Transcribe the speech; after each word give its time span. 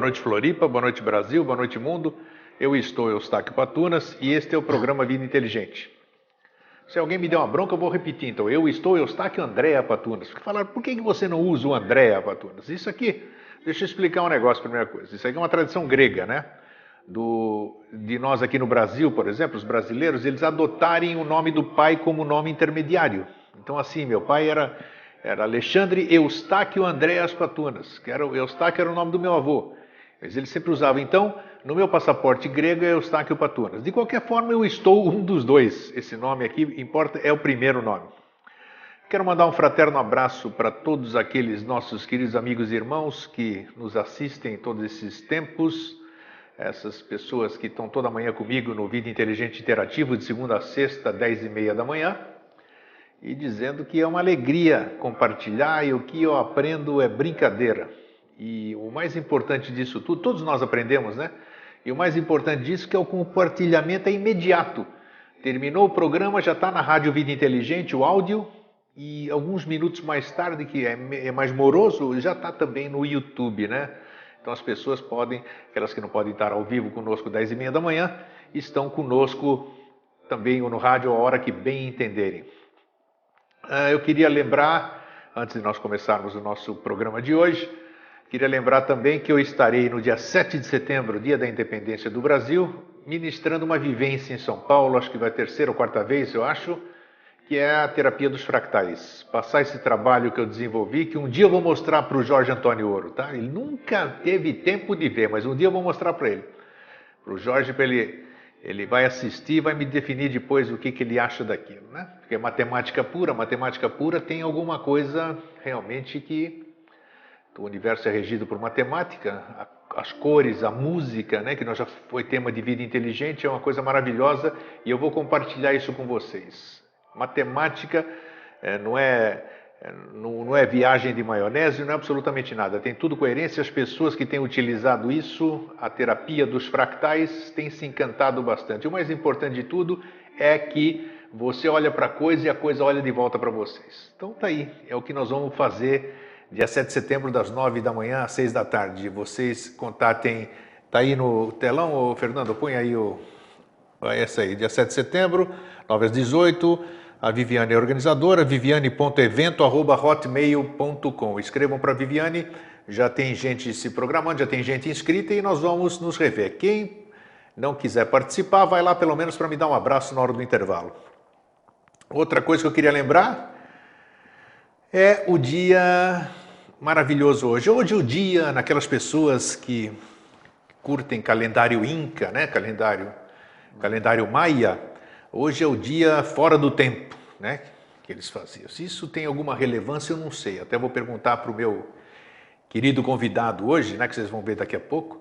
Boa 0.00 0.06
noite, 0.06 0.20
Floripa. 0.22 0.66
Boa 0.66 0.80
noite, 0.80 1.02
Brasil. 1.02 1.44
Boa 1.44 1.58
noite, 1.58 1.78
mundo. 1.78 2.14
Eu 2.58 2.74
estou 2.74 3.10
Eustáquio 3.10 3.52
Patunas 3.52 4.16
e 4.18 4.32
este 4.32 4.54
é 4.54 4.58
o 4.58 4.62
programa 4.62 5.04
Vida 5.04 5.22
Inteligente. 5.22 5.90
Se 6.88 6.98
alguém 6.98 7.18
me 7.18 7.28
der 7.28 7.36
uma 7.36 7.46
bronca, 7.46 7.74
eu 7.74 7.78
vou 7.78 7.90
repetir. 7.90 8.30
Então, 8.30 8.48
eu 8.48 8.66
estou 8.66 8.96
Eustáquio 8.96 9.44
Andréa 9.44 9.82
Patunas. 9.82 10.30
Falaram, 10.42 10.68
por 10.68 10.82
que 10.82 10.98
você 11.02 11.28
não 11.28 11.42
usa 11.42 11.68
o 11.68 11.74
Andréa 11.74 12.22
Patunas? 12.22 12.70
Isso 12.70 12.88
aqui, 12.88 13.28
deixa 13.62 13.84
eu 13.84 13.86
explicar 13.86 14.22
um 14.22 14.30
negócio, 14.30 14.62
primeira 14.62 14.86
coisa. 14.86 15.14
Isso 15.14 15.28
aqui 15.28 15.36
é 15.36 15.38
uma 15.38 15.50
tradição 15.50 15.86
grega, 15.86 16.24
né? 16.24 16.46
Do, 17.06 17.76
de 17.92 18.18
nós 18.18 18.42
aqui 18.42 18.58
no 18.58 18.66
Brasil, 18.66 19.12
por 19.12 19.28
exemplo, 19.28 19.58
os 19.58 19.64
brasileiros, 19.64 20.24
eles 20.24 20.42
adotarem 20.42 21.14
o 21.14 21.24
nome 21.24 21.50
do 21.50 21.62
pai 21.62 21.98
como 21.98 22.24
nome 22.24 22.50
intermediário. 22.50 23.26
Então, 23.62 23.76
assim, 23.78 24.06
meu 24.06 24.22
pai 24.22 24.48
era, 24.48 24.78
era 25.22 25.42
Alexandre 25.42 26.06
Eustáquio 26.10 26.86
Andréas 26.86 27.34
Patunas, 27.34 27.98
que 27.98 28.10
era, 28.10 28.24
Eustáquio 28.24 28.80
era 28.80 28.90
o 28.90 28.94
nome 28.94 29.12
do 29.12 29.18
meu 29.18 29.34
avô. 29.34 29.78
Mas 30.20 30.36
ele 30.36 30.46
sempre 30.46 30.70
usava. 30.70 31.00
Então, 31.00 31.34
no 31.64 31.74
meu 31.74 31.88
passaporte 31.88 32.48
grego 32.48 32.84
é 32.84 32.92
Eustáquio 32.92 33.36
Patunas. 33.36 33.82
De 33.82 33.90
qualquer 33.90 34.26
forma, 34.26 34.52
eu 34.52 34.64
estou 34.64 35.08
um 35.08 35.24
dos 35.24 35.44
dois. 35.44 35.92
Esse 35.96 36.16
nome 36.16 36.44
aqui 36.44 36.62
importa 36.76 37.18
é 37.18 37.32
o 37.32 37.38
primeiro 37.38 37.80
nome. 37.80 38.06
Quero 39.08 39.24
mandar 39.24 39.46
um 39.46 39.52
fraterno 39.52 39.98
abraço 39.98 40.50
para 40.50 40.70
todos 40.70 41.16
aqueles 41.16 41.64
nossos 41.64 42.06
queridos 42.06 42.36
amigos 42.36 42.70
e 42.70 42.76
irmãos 42.76 43.26
que 43.26 43.66
nos 43.76 43.96
assistem 43.96 44.56
todos 44.56 44.84
esses 44.84 45.20
tempos, 45.20 45.96
essas 46.56 47.02
pessoas 47.02 47.56
que 47.56 47.66
estão 47.66 47.88
toda 47.88 48.08
manhã 48.08 48.32
comigo 48.32 48.72
no 48.72 48.86
Vida 48.86 49.08
Inteligente 49.08 49.60
Interativo, 49.60 50.16
de 50.16 50.22
segunda 50.22 50.58
a 50.58 50.60
sexta, 50.60 51.12
dez 51.12 51.44
e 51.44 51.48
meia 51.48 51.74
da 51.74 51.84
manhã, 51.84 52.16
e 53.20 53.34
dizendo 53.34 53.84
que 53.84 54.00
é 54.00 54.06
uma 54.06 54.20
alegria 54.20 54.96
compartilhar 55.00 55.84
e 55.84 55.92
o 55.92 56.04
que 56.04 56.22
eu 56.22 56.36
aprendo 56.36 57.00
é 57.02 57.08
brincadeira. 57.08 57.90
E 58.42 58.74
o 58.76 58.90
mais 58.90 59.16
importante 59.16 59.70
disso 59.70 60.00
tudo, 60.00 60.22
todos 60.22 60.40
nós 60.40 60.62
aprendemos, 60.62 61.14
né? 61.14 61.30
E 61.84 61.92
o 61.92 61.96
mais 61.96 62.16
importante 62.16 62.62
disso 62.62 62.88
que 62.88 62.96
é 62.96 62.98
o 62.98 63.04
compartilhamento 63.04 64.08
é 64.08 64.12
imediato. 64.12 64.86
Terminou 65.42 65.84
o 65.84 65.90
programa, 65.90 66.40
já 66.40 66.52
está 66.52 66.70
na 66.70 66.80
Rádio 66.80 67.12
Vida 67.12 67.30
Inteligente, 67.30 67.94
o 67.94 68.02
áudio, 68.02 68.48
e 68.96 69.30
alguns 69.30 69.66
minutos 69.66 70.00
mais 70.00 70.32
tarde, 70.32 70.64
que 70.64 70.86
é, 70.86 71.26
é 71.26 71.30
mais 71.30 71.52
moroso, 71.52 72.18
já 72.18 72.32
está 72.32 72.50
também 72.50 72.88
no 72.88 73.04
YouTube, 73.04 73.68
né? 73.68 73.90
Então 74.40 74.54
as 74.54 74.62
pessoas 74.62 75.02
podem, 75.02 75.44
aquelas 75.70 75.92
que 75.92 76.00
não 76.00 76.08
podem 76.08 76.32
estar 76.32 76.50
ao 76.50 76.64
vivo 76.64 76.90
conosco 76.92 77.28
às 77.28 77.34
10 77.34 77.52
e 77.52 77.56
meia 77.56 77.70
da 77.70 77.80
manhã, 77.80 78.16
estão 78.54 78.88
conosco 78.88 79.70
também 80.30 80.62
no 80.62 80.78
rádio 80.78 81.12
a 81.12 81.14
hora 81.14 81.38
que 81.38 81.52
bem 81.52 81.88
entenderem. 81.88 82.46
Ah, 83.64 83.90
eu 83.90 84.00
queria 84.00 84.30
lembrar, 84.30 85.30
antes 85.36 85.56
de 85.56 85.62
nós 85.62 85.78
começarmos 85.78 86.34
o 86.34 86.40
nosso 86.40 86.74
programa 86.76 87.20
de 87.20 87.34
hoje, 87.34 87.70
Queria 88.30 88.46
lembrar 88.46 88.82
também 88.82 89.18
que 89.18 89.32
eu 89.32 89.40
estarei 89.40 89.88
no 89.88 90.00
dia 90.00 90.16
7 90.16 90.56
de 90.56 90.64
setembro, 90.64 91.18
dia 91.18 91.36
da 91.36 91.48
independência 91.48 92.08
do 92.08 92.20
Brasil, 92.20 92.72
ministrando 93.04 93.64
uma 93.64 93.76
vivência 93.76 94.32
em 94.32 94.38
São 94.38 94.56
Paulo, 94.56 94.96
acho 94.96 95.10
que 95.10 95.18
vai 95.18 95.32
terceira 95.32 95.68
ou 95.68 95.76
quarta 95.76 96.04
vez, 96.04 96.32
eu 96.32 96.44
acho, 96.44 96.78
que 97.48 97.58
é 97.58 97.74
a 97.74 97.88
terapia 97.88 98.30
dos 98.30 98.44
fractais. 98.44 99.26
Passar 99.32 99.62
esse 99.62 99.80
trabalho 99.80 100.30
que 100.30 100.40
eu 100.40 100.46
desenvolvi, 100.46 101.06
que 101.06 101.18
um 101.18 101.28
dia 101.28 101.44
eu 101.44 101.50
vou 101.50 101.60
mostrar 101.60 102.04
para 102.04 102.16
o 102.16 102.22
Jorge 102.22 102.52
Antônio 102.52 102.88
Ouro, 102.88 103.10
tá? 103.10 103.34
Ele 103.34 103.48
nunca 103.48 104.06
teve 104.22 104.52
tempo 104.52 104.94
de 104.94 105.08
ver, 105.08 105.28
mas 105.28 105.44
um 105.44 105.56
dia 105.56 105.66
eu 105.66 105.72
vou 105.72 105.82
mostrar 105.82 106.12
para 106.12 106.28
ele. 106.28 106.44
Para 107.24 107.34
o 107.34 107.36
Jorge, 107.36 107.72
para 107.72 107.82
ele, 107.82 108.24
ele 108.62 108.86
vai 108.86 109.06
assistir 109.06 109.54
e 109.54 109.60
vai 109.60 109.74
me 109.74 109.84
definir 109.84 110.28
depois 110.28 110.70
o 110.70 110.78
que, 110.78 110.92
que 110.92 111.02
ele 111.02 111.18
acha 111.18 111.42
daquilo, 111.42 111.90
né? 111.92 112.06
Porque 112.20 112.38
matemática 112.38 113.02
pura, 113.02 113.34
matemática 113.34 113.88
pura 113.88 114.20
tem 114.20 114.40
alguma 114.40 114.78
coisa 114.78 115.36
realmente 115.64 116.20
que 116.20 116.69
o 117.60 117.64
universo 117.64 118.08
é 118.08 118.10
regido 118.10 118.46
por 118.46 118.58
matemática, 118.58 119.42
as 119.94 120.12
cores, 120.12 120.64
a 120.64 120.70
música, 120.70 121.42
né, 121.42 121.54
que 121.54 121.64
nós 121.64 121.76
já 121.76 121.84
foi 122.08 122.24
tema 122.24 122.50
de 122.50 122.62
vida 122.62 122.82
inteligente, 122.82 123.46
é 123.46 123.50
uma 123.50 123.60
coisa 123.60 123.82
maravilhosa 123.82 124.54
e 124.84 124.90
eu 124.90 124.96
vou 124.96 125.10
compartilhar 125.10 125.74
isso 125.74 125.92
com 125.92 126.06
vocês. 126.06 126.82
Matemática 127.14 128.06
é, 128.62 128.78
não, 128.78 128.96
é, 128.96 129.44
é, 129.82 129.92
não, 130.14 130.44
não, 130.44 130.56
é 130.56 130.64
viagem 130.64 131.14
de 131.14 131.22
maionese, 131.22 131.82
não 131.82 131.90
é 131.90 131.94
absolutamente 131.94 132.54
nada. 132.54 132.80
Tem 132.80 132.94
tudo 132.94 133.16
coerência. 133.16 133.60
As 133.60 133.68
pessoas 133.68 134.14
que 134.14 134.24
têm 134.24 134.40
utilizado 134.40 135.12
isso, 135.12 135.70
a 135.78 135.90
terapia 135.90 136.46
dos 136.46 136.66
fractais, 136.66 137.50
têm 137.50 137.68
se 137.68 137.84
encantado 137.84 138.42
bastante. 138.42 138.88
O 138.88 138.90
mais 138.90 139.10
importante 139.10 139.54
de 139.54 139.64
tudo 139.64 140.02
é 140.38 140.58
que 140.58 141.10
você 141.32 141.68
olha 141.68 141.90
para 141.90 142.06
a 142.06 142.10
coisa 142.10 142.46
e 142.46 142.50
a 142.50 142.54
coisa 142.54 142.84
olha 142.84 143.02
de 143.02 143.10
volta 143.10 143.38
para 143.38 143.50
vocês. 143.50 144.10
Então 144.16 144.32
tá 144.32 144.46
aí, 144.46 144.70
é 144.88 144.96
o 144.96 145.02
que 145.02 145.12
nós 145.12 145.28
vamos 145.28 145.54
fazer 145.54 146.29
dia 146.50 146.66
7 146.66 146.88
de 146.88 146.92
setembro, 146.92 147.30
das 147.30 147.50
9 147.50 147.80
da 147.80 147.92
manhã 147.92 148.24
às 148.24 148.32
6 148.32 148.52
da 148.52 148.64
tarde. 148.64 149.08
Vocês 149.08 149.68
contatem, 149.68 150.48
tá 150.90 150.98
aí 150.98 151.14
no 151.14 151.52
telão, 151.52 151.94
ô 151.94 152.16
Fernando, 152.16 152.54
põe 152.54 152.74
aí 152.74 152.96
o, 152.96 153.20
essa 154.02 154.42
aí, 154.42 154.56
dia 154.56 154.68
7 154.68 154.88
de 154.88 154.94
setembro, 154.94 155.48
9 155.88 156.06
às 156.06 156.12
18, 156.12 156.84
a 157.22 157.30
Viviane 157.30 157.74
é 157.74 157.76
organizadora, 157.76 158.42
viviane.evento.hotmail.com. 158.44 161.38
Escrevam 161.38 161.78
para 161.78 161.92
Viviane, 161.92 162.48
já 162.88 163.10
tem 163.10 163.34
gente 163.34 163.74
se 163.74 163.90
programando, 163.90 164.38
já 164.40 164.46
tem 164.46 164.62
gente 164.62 164.88
inscrita 164.88 165.34
e 165.34 165.42
nós 165.42 165.60
vamos 165.60 166.00
nos 166.00 166.16
rever. 166.16 166.56
Quem 166.56 167.00
não 167.56 167.74
quiser 167.74 168.06
participar, 168.06 168.64
vai 168.64 168.80
lá 168.82 168.94
pelo 168.94 169.14
menos 169.14 169.36
para 169.36 169.48
me 169.48 169.56
dar 169.56 169.68
um 169.68 169.74
abraço 169.74 170.14
na 170.14 170.22
hora 170.22 170.32
do 170.32 170.42
intervalo. 170.42 170.96
Outra 172.08 172.40
coisa 172.40 172.62
que 172.62 172.66
eu 172.66 172.72
queria 172.72 172.90
lembrar 172.90 173.54
é 174.92 175.22
o 175.28 175.38
dia 175.38 176.28
maravilhoso 176.80 177.46
hoje. 177.46 177.68
Hoje 177.68 177.92
é 177.92 177.96
o 177.96 178.02
dia 178.02 178.52
naquelas 178.52 178.86
pessoas 178.86 179.54
que 179.54 179.92
curtem 180.82 181.20
calendário 181.20 181.84
Inca, 181.84 182.30
né? 182.30 182.46
Calendário, 182.46 183.12
calendário 183.78 184.26
Maia. 184.26 184.80
Hoje 185.30 185.62
é 185.62 185.66
o 185.66 185.76
dia 185.76 186.22
fora 186.22 186.56
do 186.56 186.70
tempo, 186.70 187.14
né? 187.38 187.60
Que 188.02 188.10
eles 188.10 188.30
faziam. 188.30 188.66
Se 188.70 188.82
isso 188.82 189.06
tem 189.06 189.26
alguma 189.26 189.54
relevância, 189.54 190.14
eu 190.14 190.16
não 190.16 190.30
sei. 190.30 190.58
Até 190.58 190.78
vou 190.78 190.88
perguntar 190.88 191.36
para 191.36 191.50
o 191.50 191.54
meu 191.54 191.86
querido 192.70 193.02
convidado 193.02 193.68
hoje, 193.68 193.98
né? 193.98 194.08
Que 194.08 194.14
vocês 194.14 194.30
vão 194.30 194.40
ver 194.40 194.56
daqui 194.56 194.74
a 194.74 194.80
pouco. 194.80 195.20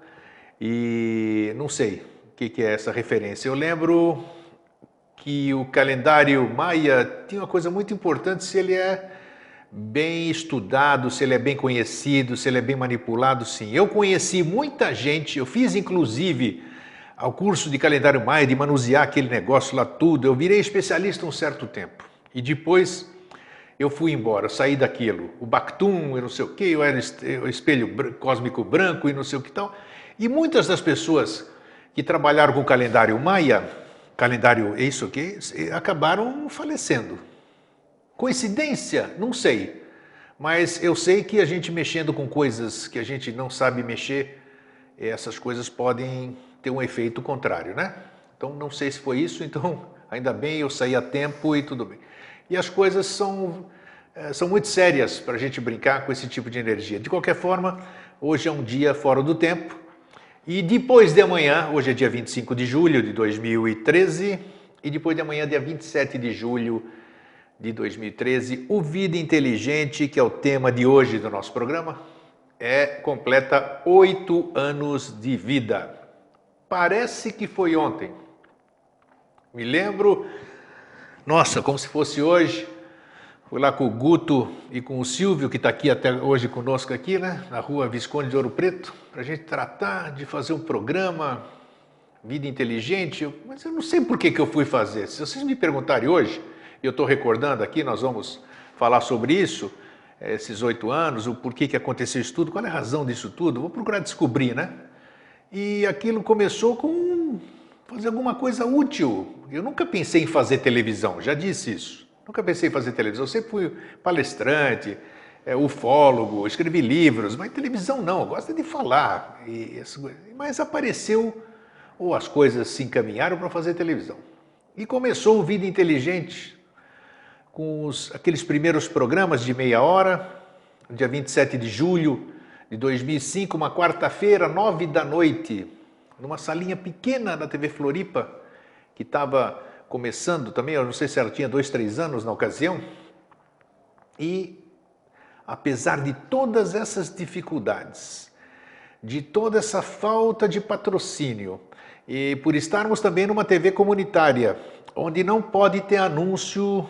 E 0.62 1.52
não 1.58 1.68
sei 1.68 2.06
o 2.32 2.36
que, 2.38 2.50
que 2.50 2.64
é 2.64 2.74
essa 2.74 2.90
referência. 2.90 3.50
Eu 3.50 3.54
lembro 3.54 4.24
que 5.18 5.54
o 5.54 5.66
calendário 5.66 6.50
Maia 6.56 7.26
tinha 7.28 7.42
uma 7.42 7.48
coisa 7.48 7.70
muito 7.70 7.94
importante 7.94 8.46
se 8.46 8.58
ele 8.58 8.74
é 8.74 9.19
bem 9.72 10.30
estudado, 10.30 11.12
se 11.12 11.24
ele 11.24 11.34
é 11.34 11.40
bem 11.40 11.56
conhecido, 11.56 12.36
se 12.36 12.50
ele 12.50 12.58
é 12.58 12.62
bem 12.62 12.76
manipulado, 12.76 13.46
sim. 13.46 13.72
Eu 13.74 13.88
conheci 13.88 14.42
muita 14.42 14.94
gente, 14.94 15.38
eu 15.38 15.46
fiz 15.46 15.76
inclusive 15.76 16.64
ao 17.16 17.34
curso 17.34 17.70
de 17.70 17.78
calendário 17.78 18.26
maia, 18.26 18.48
de 18.48 18.56
manusear 18.56 19.04
aquele 19.04 19.30
negócio 19.30 19.76
lá 19.76 19.86
tudo, 19.86 20.26
eu 20.26 20.34
virei 20.34 20.60
especialista 20.60 21.26
um 21.26 21.32
certo 21.32 21.68
tempo. 21.68 22.06
E 22.34 22.42
depois 22.42 23.10
eu 23.78 23.90
fui 23.90 24.12
embora, 24.12 24.50
saí 24.50 24.76
daquilo. 24.76 25.30
O 25.40 25.46
Bactum, 25.46 26.16
eu 26.16 26.22
não 26.22 26.30
sei 26.30 26.46
o 26.46 26.50
que, 26.50 26.64
eu 26.64 26.84
era 26.84 26.98
o 27.44 27.48
espelho 27.48 28.14
cósmico 28.16 28.64
branco 28.64 29.10
e 29.10 29.14
não 29.14 29.24
sei 29.24 29.38
o 29.38 29.42
que 29.42 29.52
tal. 29.52 29.76
E 30.18 30.28
muitas 30.28 30.68
das 30.68 30.82
pessoas 30.82 31.50
que 31.94 32.02
trabalharam 32.02 32.54
com 32.54 32.62
o 32.62 32.66
calendário 32.66 33.20
maia, 33.20 33.70
calendário 34.16 34.78
isso 34.78 35.06
aqui, 35.06 35.38
acabaram 35.72 36.50
falecendo. 36.50 37.20
Coincidência? 38.20 39.12
Não 39.18 39.32
sei. 39.32 39.82
Mas 40.38 40.84
eu 40.84 40.94
sei 40.94 41.24
que 41.24 41.40
a 41.40 41.46
gente 41.46 41.72
mexendo 41.72 42.14
com 42.14 42.28
coisas 42.28 42.86
que 42.86 43.00
a 43.00 43.04
gente 43.04 43.32
não 43.32 43.50
sabe 43.50 43.82
mexer, 43.82 44.42
essas 44.98 45.40
coisas 45.40 45.70
podem 45.70 46.36
ter 46.62 46.70
um 46.70 46.82
efeito 46.82 47.22
contrário, 47.22 47.74
né? 47.74 47.96
Então 48.36 48.54
não 48.54 48.70
sei 48.70 48.92
se 48.92 49.00
foi 49.00 49.20
isso, 49.22 49.42
então 49.42 49.86
ainda 50.12 50.34
bem 50.34 50.58
eu 50.58 50.70
saí 50.70 50.98
a 50.98 51.02
tempo 51.02 51.56
e 51.56 51.64
tudo 51.64 51.86
bem. 51.86 51.98
E 52.50 52.58
as 52.58 52.68
coisas 52.70 53.06
são, 53.06 53.68
eh, 54.14 54.34
são 54.34 54.50
muito 54.50 54.68
sérias 54.68 55.18
para 55.22 55.36
a 55.36 55.38
gente 55.38 55.62
brincar 55.62 56.06
com 56.06 56.12
esse 56.12 56.28
tipo 56.28 56.50
de 56.50 56.60
energia. 56.60 57.00
De 57.00 57.10
qualquer 57.10 57.36
forma, 57.36 57.80
hoje 58.20 58.50
é 58.50 58.52
um 58.52 58.62
dia 58.62 58.94
fora 58.94 59.24
do 59.24 59.34
tempo. 59.34 59.80
E 60.46 60.62
depois 60.62 61.14
de 61.14 61.22
amanhã, 61.22 61.70
hoje 61.72 61.92
é 61.92 61.94
dia 61.94 62.10
25 62.10 62.54
de 62.54 62.66
julho 62.66 63.02
de 63.02 63.14
2013, 63.14 64.38
e 64.84 64.92
depois 64.92 65.16
de 65.16 65.22
amanhã, 65.22 65.48
dia 65.48 65.62
27 65.62 66.18
de 66.18 66.34
julho 66.34 66.84
de 67.60 67.74
2013, 67.74 68.66
o 68.70 68.82
Vida 68.82 69.18
Inteligente, 69.18 70.08
que 70.08 70.20
é 70.20 70.24
o 70.24 70.30
tema 70.30 70.72
de 70.72 70.86
hoje 70.86 71.20
do 71.20 71.30
nosso 71.30 71.52
programa, 71.52 72.00
é 72.58 72.86
completa 72.86 73.82
oito 73.86 74.50
anos 74.56 75.20
de 75.20 75.36
vida. 75.36 76.00
Parece 76.70 77.34
que 77.34 77.48
foi 77.48 77.76
ontem. 77.76 78.12
Me 79.54 79.64
lembro, 79.64 80.26
nossa, 81.26 81.62
como 81.62 81.78
se 81.78 81.88
fosse 81.88 82.22
hoje. 82.22 82.68
Fui 83.50 83.60
lá 83.60 83.72
com 83.72 83.88
o 83.88 83.90
Guto 83.90 84.52
e 84.72 84.80
com 84.80 85.00
o 85.00 85.06
Silvio, 85.06 85.50
que 85.50 85.58
está 85.58 85.70
aqui 85.70 85.90
até 85.90 86.14
hoje 86.14 86.48
conosco 86.48 86.94
aqui, 86.94 87.18
né? 87.18 87.44
Na 87.50 87.60
rua 87.60 87.90
Visconde 87.90 88.30
de 88.30 88.38
Ouro 88.38 88.52
Preto, 88.52 88.94
para 89.12 89.22
a 89.22 89.24
gente 89.24 89.44
tratar 89.44 90.12
de 90.12 90.24
fazer 90.24 90.54
um 90.54 90.60
programa 90.60 91.44
Vida 92.24 92.48
Inteligente. 92.48 93.28
Mas 93.48 93.66
eu 93.66 93.72
não 93.72 93.82
sei 93.82 94.02
por 94.02 94.20
que, 94.20 94.30
que 94.30 94.40
eu 94.40 94.46
fui 94.46 94.66
fazer. 94.66 95.08
Se 95.08 95.20
vocês 95.20 95.44
me 95.44 95.56
perguntarem 95.56 96.08
hoje, 96.08 96.40
eu 96.88 96.92
estou 96.92 97.06
recordando 97.06 97.64
aqui, 97.64 97.84
nós 97.84 98.02
vamos 98.02 98.42
falar 98.78 99.02
sobre 99.02 99.34
isso. 99.34 99.72
esses 100.22 100.62
oito 100.62 100.92
anos, 100.92 101.28
o 101.28 101.36
porquê 101.36 101.68
que 101.68 101.78
aconteceu 101.78 102.22
isso 102.22 102.34
tudo, 102.34 102.52
qual 102.52 102.66
é 102.66 102.68
a 102.68 102.72
razão 102.72 103.06
disso 103.06 103.30
tudo, 103.30 103.62
vou 103.62 103.70
procurar 103.70 104.00
descobrir, 104.00 104.54
né? 104.54 104.72
E 105.52 105.86
aquilo 105.86 106.22
começou 106.22 106.76
com 106.76 107.40
fazer 107.88 108.08
alguma 108.08 108.36
coisa 108.36 108.66
útil. 108.66 109.36
Eu 109.50 109.64
nunca 109.64 109.86
pensei 109.86 110.24
em 110.24 110.28
fazer 110.28 110.60
televisão, 110.60 111.22
já 111.22 111.34
disse 111.34 111.72
isso. 111.72 112.08
Nunca 112.28 112.44
pensei 112.44 112.70
em 112.70 112.72
fazer 112.72 112.92
televisão. 112.92 113.24
Eu 113.24 113.28
sempre 113.28 113.50
fui 113.50 113.72
palestrante, 114.04 114.98
é, 115.46 115.56
ufólogo, 115.56 116.46
escrevi 116.46 116.82
livros, 116.82 117.36
mas 117.36 117.52
televisão 117.52 118.02
não, 118.02 118.20
eu 118.22 118.26
gosto 118.28 118.54
de 118.54 118.62
falar. 118.62 119.42
E, 119.48 119.82
mas 120.38 120.60
apareceu, 120.60 121.42
ou 121.98 122.14
as 122.14 122.28
coisas 122.28 122.68
se 122.68 122.84
encaminharam 122.84 123.38
para 123.38 123.50
fazer 123.50 123.74
televisão. 123.74 124.18
E 124.78 124.86
começou 124.86 125.40
o 125.40 125.44
Vida 125.44 125.66
Inteligente, 125.66 126.59
com 127.60 127.84
os, 127.84 128.10
aqueles 128.16 128.42
primeiros 128.42 128.88
programas 128.88 129.44
de 129.44 129.54
meia 129.54 129.82
hora, 129.82 130.42
dia 130.90 131.10
27 131.10 131.58
de 131.58 131.68
julho 131.68 132.32
de 132.72 132.78
2005, 132.78 133.58
uma 133.58 133.70
quarta-feira, 133.70 134.48
nove 134.48 134.88
da 134.88 135.04
noite, 135.04 135.68
numa 136.18 136.38
salinha 136.38 136.78
pequena 136.78 137.36
da 137.36 137.50
TV 137.50 137.68
Floripa, 137.68 138.32
que 138.96 139.04
estava 139.04 139.62
começando 139.90 140.54
também, 140.54 140.76
eu 140.76 140.86
não 140.86 140.94
sei 140.94 141.10
se 141.10 141.20
ela 141.20 141.30
tinha 141.30 141.50
dois, 141.50 141.70
três 141.70 142.00
anos 142.00 142.24
na 142.24 142.32
ocasião, 142.32 142.80
e 144.18 144.64
apesar 145.46 146.02
de 146.02 146.14
todas 146.14 146.74
essas 146.74 147.14
dificuldades, 147.14 148.32
de 149.04 149.22
toda 149.22 149.60
essa 149.60 149.82
falta 149.82 150.48
de 150.48 150.62
patrocínio, 150.62 151.60
e 152.08 152.38
por 152.38 152.56
estarmos 152.56 153.02
também 153.02 153.28
numa 153.28 153.44
TV 153.44 153.74
comunitária, 153.74 154.58
onde 154.96 155.26
não 155.26 155.42
pode 155.42 155.82
ter 155.82 155.98
anúncio 155.98 156.88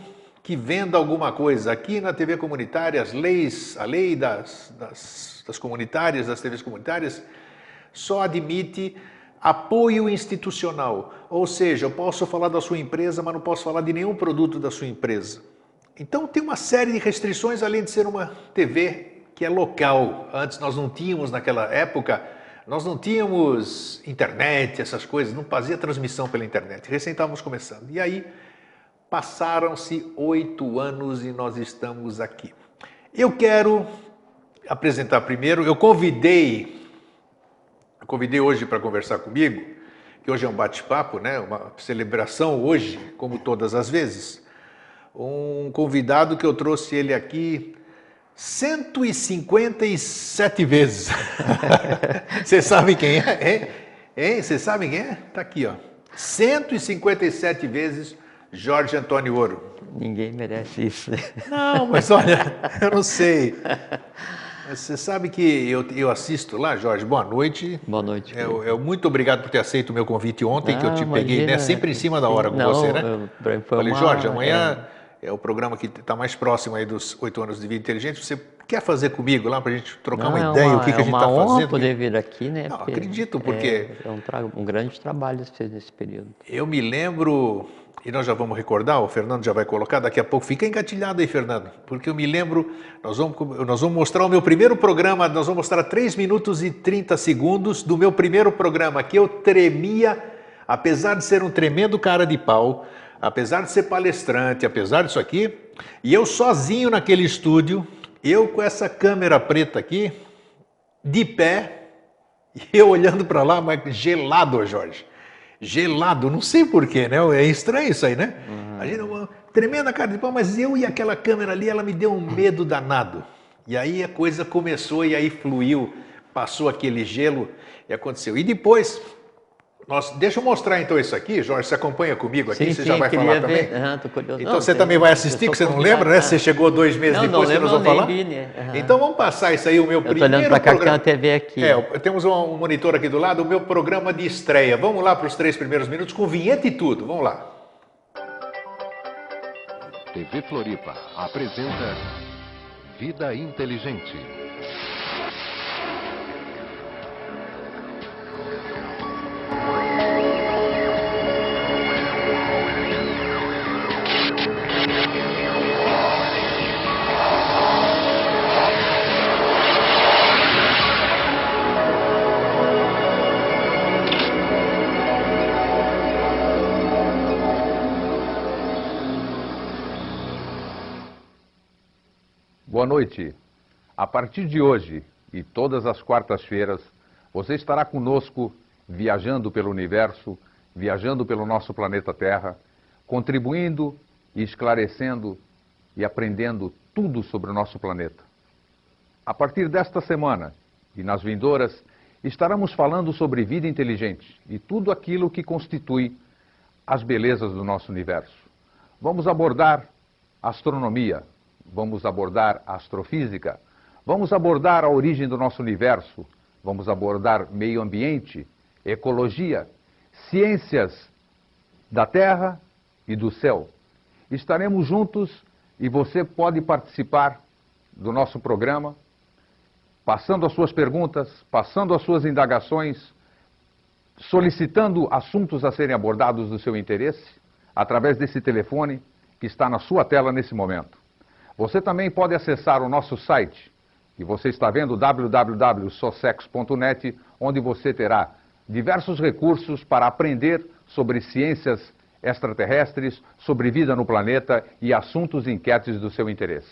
que 0.50 0.56
venda 0.56 0.98
alguma 0.98 1.32
coisa. 1.32 1.72
Aqui 1.72 2.02
na 2.02 2.12
TV 2.12 2.36
comunitária, 2.36 3.00
as 3.00 3.14
leis, 3.14 3.78
a 3.78 3.86
lei 3.86 4.16
das, 4.16 4.74
das, 4.80 5.44
das 5.46 5.60
comunitárias, 5.60 6.26
das 6.26 6.42
TVs 6.42 6.64
comunitárias, 6.64 7.22
só 7.94 8.24
admite 8.24 8.98
apoio 9.40 10.10
institucional. 10.10 11.14
Ou 11.30 11.46
seja, 11.46 11.86
eu 11.86 11.92
posso 11.92 12.26
falar 12.26 12.48
da 12.48 12.60
sua 12.60 12.80
empresa, 12.80 13.22
mas 13.22 13.32
não 13.32 13.42
posso 13.42 13.64
falar 13.64 13.82
de 13.82 13.94
nenhum 13.94 14.16
produto 14.16 14.60
da 14.60 14.72
sua 14.72 14.88
empresa. 14.88 15.44
Então 16.00 16.26
tem 16.26 16.42
uma 16.42 16.56
série 16.56 16.94
de 16.94 16.98
restrições, 16.98 17.62
além 17.62 17.84
de 17.84 17.92
ser 17.92 18.08
uma 18.08 18.36
TV 18.52 19.22
que 19.36 19.46
é 19.46 19.50
local. 19.50 20.30
Antes 20.34 20.58
nós 20.58 20.76
não 20.76 20.90
tínhamos, 20.90 21.30
naquela 21.30 21.72
época, 21.72 22.24
nós 22.66 22.84
não 22.84 22.98
tínhamos 22.98 24.02
internet, 24.04 24.82
essas 24.82 25.06
coisas, 25.06 25.32
não 25.32 25.44
fazia 25.44 25.78
transmissão 25.78 26.28
pela 26.28 26.44
internet. 26.44 26.90
Recém 26.90 27.12
estávamos 27.12 27.40
começando. 27.40 27.92
E 27.92 28.00
aí 28.00 28.26
passaram-se 29.10 30.12
oito 30.16 30.80
anos 30.80 31.26
e 31.26 31.32
nós 31.32 31.58
estamos 31.58 32.22
aqui. 32.22 32.54
Eu 33.14 33.32
quero 33.32 33.88
apresentar 34.68 35.22
primeiro, 35.22 35.64
eu 35.64 35.76
convidei, 35.76 36.88
eu 38.00 38.06
convidei 38.06 38.40
hoje 38.40 38.66
para 38.66 38.80
conversar 38.80 39.20
comigo, 39.20 39.62
que 40.24 40.30
hoje 40.30 40.46
é 40.46 40.50
um 40.50 40.54
bate-papo, 40.54 41.20
né? 41.20 41.40
uma 41.40 41.74
celebração 41.78 42.64
hoje, 42.64 43.00
como 43.18 43.40
todas 43.40 43.74
as 43.74 43.90
vezes 43.90 44.48
um 45.16 45.72
convidado 45.72 46.38
que 46.38 46.46
eu 46.46 46.54
trouxe 46.54 46.96
ele 46.96 47.12
aqui 47.14 47.76
157 48.36 50.64
vezes. 50.64 51.10
Vocês 52.46 52.64
sabem 52.66 52.96
quem 52.96 53.18
é? 53.20 53.74
Hein? 54.16 54.42
Vocês 54.42 54.62
sabem 54.62 54.90
quem 54.90 55.00
é? 55.00 55.18
Está 55.28 55.42
aqui, 55.42 55.66
ó. 55.66 55.74
157 56.16 57.68
vezes 57.68 58.16
Jorge 58.52 58.98
Antônio 58.98 59.36
Ouro. 59.36 59.62
Ninguém 59.96 60.32
merece 60.32 60.88
isso. 60.88 61.12
Não, 61.50 61.88
mas 61.88 62.10
olha, 62.12 62.56
eu 62.82 62.92
não 62.92 63.04
sei. 63.04 63.56
Você 64.70 64.96
sabe 64.96 65.30
que 65.30 65.70
eu, 65.70 65.84
eu 65.96 66.12
assisto 66.12 66.58
lá, 66.58 66.76
Jorge. 66.78 67.04
Boa 67.04 67.24
noite. 67.24 67.80
Boa 67.88 68.04
noite. 68.04 68.38
Eu, 68.38 68.64
eu 68.64 68.80
muito 68.80 69.08
obrigado 69.08 69.42
por 69.42 69.50
ter 69.50 69.60
aceito 69.60 69.90
o 69.90 69.94
meu 69.94 70.06
convite 70.06 70.46
ontem, 70.46 70.78
que 70.78 70.86
eu 70.86 70.94
te 70.94 71.06
peguei, 71.06 71.46
né? 71.46 71.58
Sempre 71.58 71.92
em 71.92 71.96
cima 71.96 72.22
da 72.22 72.30
hora 72.30 72.52
com 72.52 72.58
não, 72.58 72.74
você, 72.74 72.94
né? 72.94 73.02
Eu, 73.04 73.62
Falei, 73.62 73.92
uma, 73.92 74.00
Jorge, 74.00 74.28
amanhã. 74.28 74.88
É 74.96 75.00
é 75.22 75.32
o 75.32 75.38
programa 75.38 75.76
que 75.76 75.88
está 75.88 76.16
mais 76.16 76.34
próximo 76.36 76.76
aí 76.76 76.86
dos 76.86 77.22
oito 77.22 77.42
anos 77.42 77.60
de 77.60 77.68
vida 77.68 77.82
inteligente. 77.82 78.24
Você 78.24 78.40
quer 78.68 78.82
fazer 78.82 79.10
comigo 79.10 79.50
lá 79.50 79.60
para 79.60 79.74
a 79.74 79.78
gente 79.78 79.98
trocar 79.98 80.26
Não, 80.26 80.32
uma 80.32 80.48
é 80.48 80.52
ideia, 80.52 80.68
uma, 80.68 80.78
o 80.78 80.84
que, 80.84 80.92
é 80.92 80.94
que 80.94 81.02
a 81.02 81.04
gente 81.04 81.14
está 81.14 81.28
fazendo? 81.28 81.60
É 81.60 81.64
uma 81.64 81.68
poder 81.68 81.96
vir 81.96 82.16
aqui, 82.16 82.50
né? 82.50 82.68
Não, 82.70 82.78
acredito, 82.78 83.40
porque... 83.40 83.90
É, 84.06 84.08
é 84.08 84.10
um, 84.10 84.62
um, 84.62 84.64
grande 84.64 85.00
trabalho 85.00 85.40
nesse 85.60 85.92
período. 85.92 86.30
Eu 86.48 86.66
me 86.66 86.80
lembro, 86.80 87.70
e 88.06 88.12
nós 88.12 88.26
já 88.26 88.34
vamos 88.34 88.58
recordar, 88.58 89.02
o 89.02 89.08
Fernando 89.08 89.44
já 89.44 89.52
vai 89.52 89.66
colocar 89.66 90.00
daqui 90.00 90.20
a 90.20 90.24
pouco, 90.24 90.46
fica 90.46 90.66
engatilhado 90.66 91.22
aí, 91.22 91.28
Fernando, 91.28 91.70
porque 91.86 92.10
eu 92.10 92.16
me 92.16 92.26
lembro, 92.26 92.72
nós 93.04 93.18
vamos, 93.18 93.36
nós 93.68 93.82
vamos 93.82 93.96
mostrar 93.96 94.26
o 94.26 94.30
meu 94.30 94.42
primeiro 94.42 94.76
programa, 94.76 95.28
nós 95.28 95.48
vamos 95.48 95.58
mostrar 95.58 95.84
3 95.84 96.16
minutos 96.16 96.64
e 96.64 96.72
30 96.72 97.18
segundos 97.18 97.84
do 97.84 97.98
meu 97.98 98.12
primeiro 98.12 98.52
programa, 98.52 99.04
que 99.04 99.18
eu 99.18 99.28
tremia, 99.28 100.18
apesar 100.68 101.16
de 101.16 101.26
ser 101.26 101.44
um 101.44 101.50
tremendo 101.50 102.00
cara 102.00 102.26
de 102.26 102.38
pau, 102.38 102.86
apesar 103.22 103.64
de 103.64 103.72
ser 103.72 103.84
palestrante, 103.84 104.66
apesar 104.66 105.04
disso 105.04 105.20
aqui, 105.20 105.54
e 106.02 106.14
eu 106.14 106.26
sozinho 106.26 106.90
naquele 106.90 107.24
estúdio, 107.24 107.86
eu 108.24 108.48
com 108.48 108.62
essa 108.62 108.88
câmera 108.88 109.40
preta 109.40 109.78
aqui, 109.78 110.12
de 111.04 111.26
pé, 111.26 111.90
e 112.74 112.78
eu 112.78 112.90
olhando 112.90 113.26
para 113.26 113.44
lá, 113.44 113.60
mas 113.60 113.94
gelado, 113.94 114.66
Jorge. 114.66 115.06
Gelado, 115.62 116.30
não 116.30 116.42
sei 116.42 116.66
porquê, 116.66 117.08
né? 117.08 117.18
É 117.36 117.44
estranho 117.44 117.92
isso 117.92 118.06
aí, 118.06 118.16
né? 118.16 118.34
Uhum. 118.48 118.80
A 118.80 118.86
gente, 118.88 119.02
uma 119.02 119.30
tremenda 119.54 119.92
cara 119.92 120.12
de 120.12 120.18
pau, 120.18 120.32
mas 120.32 120.58
eu 120.58 120.78
e 120.78 120.86
aquela 120.86 121.16
câmera 121.16 121.52
ali, 121.52 121.68
ela 121.68 121.84
me 121.84 121.92
deu 121.92 122.14
um 122.14 122.22
medo 122.22 122.64
danado. 122.64 123.24
E 123.68 123.76
aí 123.76 124.04
a 124.04 124.08
coisa 124.08 124.46
começou 124.46 125.06
e 125.06 125.16
aí 125.16 125.30
fluiu, 125.30 125.94
passou 126.34 126.70
aquele 126.70 127.04
gelo 127.04 127.50
e 127.90 127.94
aconteceu. 127.94 128.38
E 128.38 128.44
depois, 128.44 129.02
nossa, 129.90 130.16
deixa 130.20 130.40
eu 130.40 130.44
mostrar 130.44 130.80
então 130.80 131.00
isso 131.00 131.16
aqui, 131.16 131.42
Jorge. 131.42 131.68
Você 131.68 131.74
acompanha 131.74 132.16
comigo 132.16 132.52
aqui? 132.52 132.66
Sim, 132.66 132.74
você 132.74 132.84
sim, 132.84 132.88
já 132.88 132.96
vai 132.96 133.10
falar 133.10 133.34
ver. 133.34 133.42
também? 133.42 133.64
Uhum, 133.64 134.38
então 134.40 134.54
não, 134.54 134.62
você 134.62 134.76
também 134.76 135.00
vai 135.00 135.12
assistir, 135.12 135.50
que 135.50 135.58
você 135.58 135.66
não 135.66 135.80
lembra, 135.80 136.12
né? 136.12 136.22
Você 136.22 136.38
chegou 136.38 136.70
dois 136.70 136.96
meses 136.96 137.18
não, 137.18 137.24
depois 137.24 137.50
não 137.50 137.56
que 137.56 137.62
nós 137.64 137.72
vamos 137.72 137.88
falar. 137.88 138.06
Vi, 138.06 138.24
né? 138.24 138.50
uhum. 138.56 138.76
Então 138.76 139.00
vamos 139.00 139.18
passar 139.18 139.52
isso 139.52 139.68
aí, 139.68 139.80
o 139.80 139.88
meu 139.88 139.94
eu 139.98 140.02
primeiro. 140.04 140.26
Estou 140.26 140.38
olhando 140.38 140.50
para 140.50 140.60
cá 140.60 140.72
programa. 140.76 141.00
que 141.00 141.04
tem 141.06 141.14
uma 141.16 141.20
TV 141.22 141.34
aqui. 141.34 141.64
É, 141.64 142.00
temos 142.00 142.24
um 142.24 142.56
monitor 142.56 142.94
aqui 142.94 143.10
do 143.10 143.18
lado, 143.18 143.42
o 143.42 143.46
meu 143.46 143.62
programa 143.62 144.14
de 144.14 144.28
estreia. 144.28 144.78
Vamos 144.78 145.04
lá 145.04 145.16
para 145.16 145.26
os 145.26 145.34
três 145.34 145.58
primeiros 145.58 145.88
minutos 145.88 146.14
com 146.14 146.28
vinheta 146.28 146.68
e 146.68 146.72
tudo. 146.72 147.08
Vamos 147.08 147.24
lá. 147.24 147.50
TV 150.14 150.44
Floripa 150.44 150.94
apresenta 151.18 151.96
Vida 153.00 153.34
Inteligente. 153.34 154.39
Boa 182.80 182.88
noite. 182.88 183.36
A 183.98 184.08
partir 184.08 184.48
de 184.48 184.62
hoje 184.62 185.04
e 185.34 185.44
todas 185.44 185.86
as 185.86 186.02
quartas-feiras, 186.02 186.82
você 187.34 187.56
estará 187.56 187.84
conosco 187.84 188.56
viajando 188.90 189.52
pelo 189.52 189.70
universo, 189.70 190.36
viajando 190.76 191.24
pelo 191.24 191.46
nosso 191.46 191.74
planeta 191.76 192.12
Terra, 192.12 192.58
contribuindo 193.06 193.96
e 194.36 194.42
esclarecendo 194.42 195.38
e 195.96 196.04
aprendendo 196.04 196.74
tudo 196.94 197.22
sobre 197.22 197.52
o 197.52 197.54
nosso 197.54 197.78
planeta. 197.78 198.24
A 199.24 199.34
partir 199.34 199.70
desta 199.70 200.02
semana 200.02 200.56
e 200.96 201.04
nas 201.04 201.22
vindouras, 201.22 201.84
estaremos 202.24 202.74
falando 202.74 203.14
sobre 203.14 203.46
vida 203.46 203.68
inteligente 203.68 204.42
e 204.50 204.58
tudo 204.58 204.92
aquilo 204.92 205.30
que 205.30 205.44
constitui 205.44 206.18
as 206.86 207.04
belezas 207.04 207.54
do 207.54 207.64
nosso 207.64 207.92
universo. 207.92 208.50
Vamos 209.00 209.28
abordar 209.28 209.88
astronomia, 210.42 211.24
vamos 211.72 212.06
abordar 212.06 212.64
astrofísica, 212.66 213.60
vamos 214.04 214.34
abordar 214.34 214.84
a 214.84 214.90
origem 214.90 215.28
do 215.28 215.38
nosso 215.38 215.62
universo, 215.62 216.26
vamos 216.64 216.90
abordar 216.90 217.52
meio 217.52 217.82
ambiente, 217.82 218.48
ecologia, 218.90 219.68
ciências 220.30 221.10
da 221.92 222.06
terra 222.06 222.60
e 223.08 223.16
do 223.16 223.32
céu. 223.32 223.68
Estaremos 224.30 224.86
juntos 224.86 225.44
e 225.80 225.90
você 225.90 226.24
pode 226.24 226.62
participar 226.62 227.42
do 227.94 228.12
nosso 228.12 228.40
programa, 228.40 228.96
passando 230.06 230.46
as 230.46 230.54
suas 230.54 230.72
perguntas, 230.72 231.44
passando 231.52 231.94
as 231.94 232.02
suas 232.04 232.26
indagações, 232.26 233.14
solicitando 234.18 235.08
assuntos 235.12 235.66
a 235.66 235.72
serem 235.72 235.96
abordados 235.96 236.50
do 236.50 236.60
seu 236.60 236.76
interesse, 236.76 237.40
através 237.76 238.18
desse 238.18 238.42
telefone 238.42 239.02
que 239.40 239.48
está 239.48 239.70
na 239.70 239.80
sua 239.80 240.04
tela 240.04 240.32
nesse 240.32 240.54
momento. 240.54 240.98
Você 241.58 241.82
também 241.82 242.12
pode 242.12 242.36
acessar 242.36 242.82
o 242.82 242.90
nosso 242.90 243.18
site, 243.18 243.72
que 244.16 244.24
você 244.24 244.50
está 244.50 244.70
vendo 244.70 244.98
www.sosex.net, 244.98 247.18
onde 247.40 247.60
você 247.60 247.94
terá 247.94 248.36
diversos 248.70 249.20
recursos 249.20 249.84
para 249.84 250.06
aprender 250.06 250.64
sobre 250.86 251.20
ciências 251.22 251.92
extraterrestres, 252.22 253.20
sobre 253.40 253.72
vida 253.72 253.96
no 253.96 254.06
planeta 254.06 254.64
e 254.80 254.94
assuntos 254.94 255.48
inquietos 255.48 256.00
do 256.00 256.12
seu 256.12 256.30
interesse. 256.30 256.70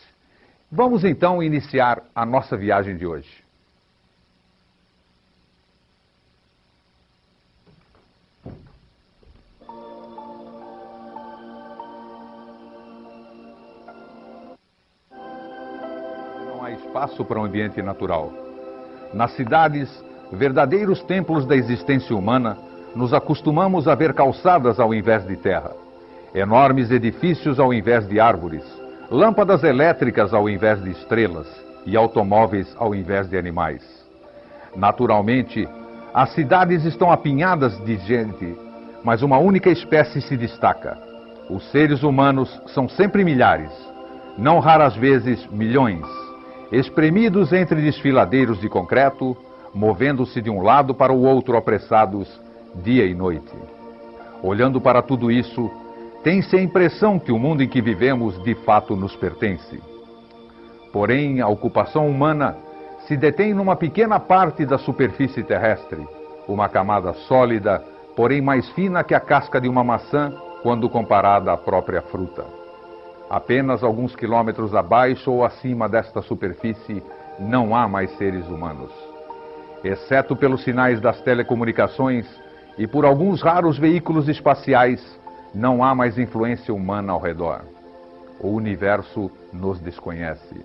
Vamos 0.72 1.04
então 1.04 1.42
iniciar 1.42 2.04
a 2.14 2.26
nossa 2.26 2.56
viagem 2.56 2.98
de 2.98 3.08
hoje. 3.08 3.44
Não 16.46 16.64
há 16.64 16.72
espaço 16.72 17.26
para 17.26 17.40
um 17.40 17.46
ambiente 17.46 17.82
natural. 17.82 18.32
Nas 19.14 19.32
cidades, 19.32 19.90
verdadeiros 20.32 21.02
templos 21.04 21.46
da 21.46 21.56
existência 21.56 22.16
humana, 22.16 22.58
nos 22.96 23.14
acostumamos 23.14 23.88
a 23.88 23.96
ver 23.96 24.14
calçadas 24.14 24.80
ao 24.80 24.94
invés 24.94 25.26
de 25.26 25.36
terra, 25.38 25.72
enormes 26.34 26.92
edifícios 26.92 27.60
ao 27.60 27.74
invés 27.74 28.08
de 28.08 28.20
árvores, 28.20 28.64
lâmpadas 29.10 29.64
elétricas 29.64 30.34
ao 30.34 30.50
invés 30.50 30.82
de 30.84 30.92
estrelas 30.92 31.48
e 31.86 31.96
automóveis 31.96 32.76
ao 32.78 32.94
invés 32.94 33.30
de 33.30 33.38
animais. 33.38 33.82
Naturalmente, 34.76 35.68
as 36.14 36.32
cidades 36.32 36.84
estão 36.84 37.12
apinhadas 37.12 37.78
de 37.86 37.98
gente, 37.98 38.58
mas 39.04 39.22
uma 39.22 39.38
única 39.38 39.70
espécie 39.70 40.22
se 40.22 40.36
destaca. 40.36 40.98
Os 41.50 41.64
seres 41.72 42.04
humanos 42.04 42.62
são 42.68 42.90
sempre 42.90 43.24
milhares, 43.24 43.72
não 44.38 44.60
raras 44.60 44.96
vezes 44.96 45.48
milhões, 45.48 46.06
espremidos 46.72 47.54
entre 47.54 47.82
desfiladeiros 47.82 48.60
de 48.60 48.68
concreto, 48.68 49.38
movendo-se 49.74 50.42
de 50.42 50.50
um 50.50 50.62
lado 50.62 50.94
para 50.94 51.14
o 51.14 51.24
outro 51.24 51.58
apressados, 51.58 52.28
dia 52.76 53.06
e 53.06 53.14
noite. 53.14 53.54
Olhando 54.42 54.80
para 54.80 55.02
tudo 55.02 55.32
isso, 55.32 55.70
tem-se 56.24 56.56
a 56.56 56.62
impressão 56.62 57.20
que 57.20 57.32
o 57.32 57.40
mundo 57.40 57.64
em 57.64 57.68
que 57.68 57.82
vivemos 57.82 58.42
de 58.44 58.54
fato 58.56 58.96
nos 58.96 59.16
pertence. 59.16 59.82
Porém, 60.92 61.42
a 61.42 61.48
ocupação 61.48 62.08
humana 62.08 62.58
se 63.08 63.16
detém 63.16 63.54
numa 63.54 63.76
pequena 63.76 64.20
parte 64.20 64.66
da 64.66 64.78
superfície 64.78 65.44
terrestre, 65.44 66.06
uma 66.48 66.68
camada 66.68 67.14
sólida, 67.14 67.84
porém 68.16 68.42
mais 68.42 68.70
fina 68.72 69.04
que 69.04 69.14
a 69.14 69.20
casca 69.20 69.62
de 69.62 69.70
uma 69.70 69.84
maçã 69.84 70.34
quando 70.62 70.90
comparada 70.90 71.54
à 71.54 71.58
própria 71.58 72.02
fruta. 72.02 72.46
Apenas 73.30 73.84
alguns 73.84 74.16
quilômetros 74.16 74.74
abaixo 74.74 75.32
ou 75.32 75.46
acima 75.46 75.88
desta 75.88 76.22
superfície 76.22 77.04
não 77.40 77.76
há 77.76 77.88
mais 77.88 78.12
seres 78.18 78.48
humanos. 78.48 78.92
Exceto 79.84 80.36
pelos 80.36 80.64
sinais 80.64 81.00
das 81.00 81.22
telecomunicações 81.22 82.26
e 82.78 82.86
por 82.86 83.06
alguns 83.06 83.42
raros 83.42 83.78
veículos 83.78 84.28
espaciais, 84.28 85.02
não 85.54 85.84
há 85.84 85.96
mais 85.96 86.18
influência 86.18 86.74
humana 86.74 87.14
ao 87.14 87.20
redor. 87.20 87.62
O 88.40 88.50
universo 88.50 89.32
nos 89.52 89.80
desconhece. 89.80 90.56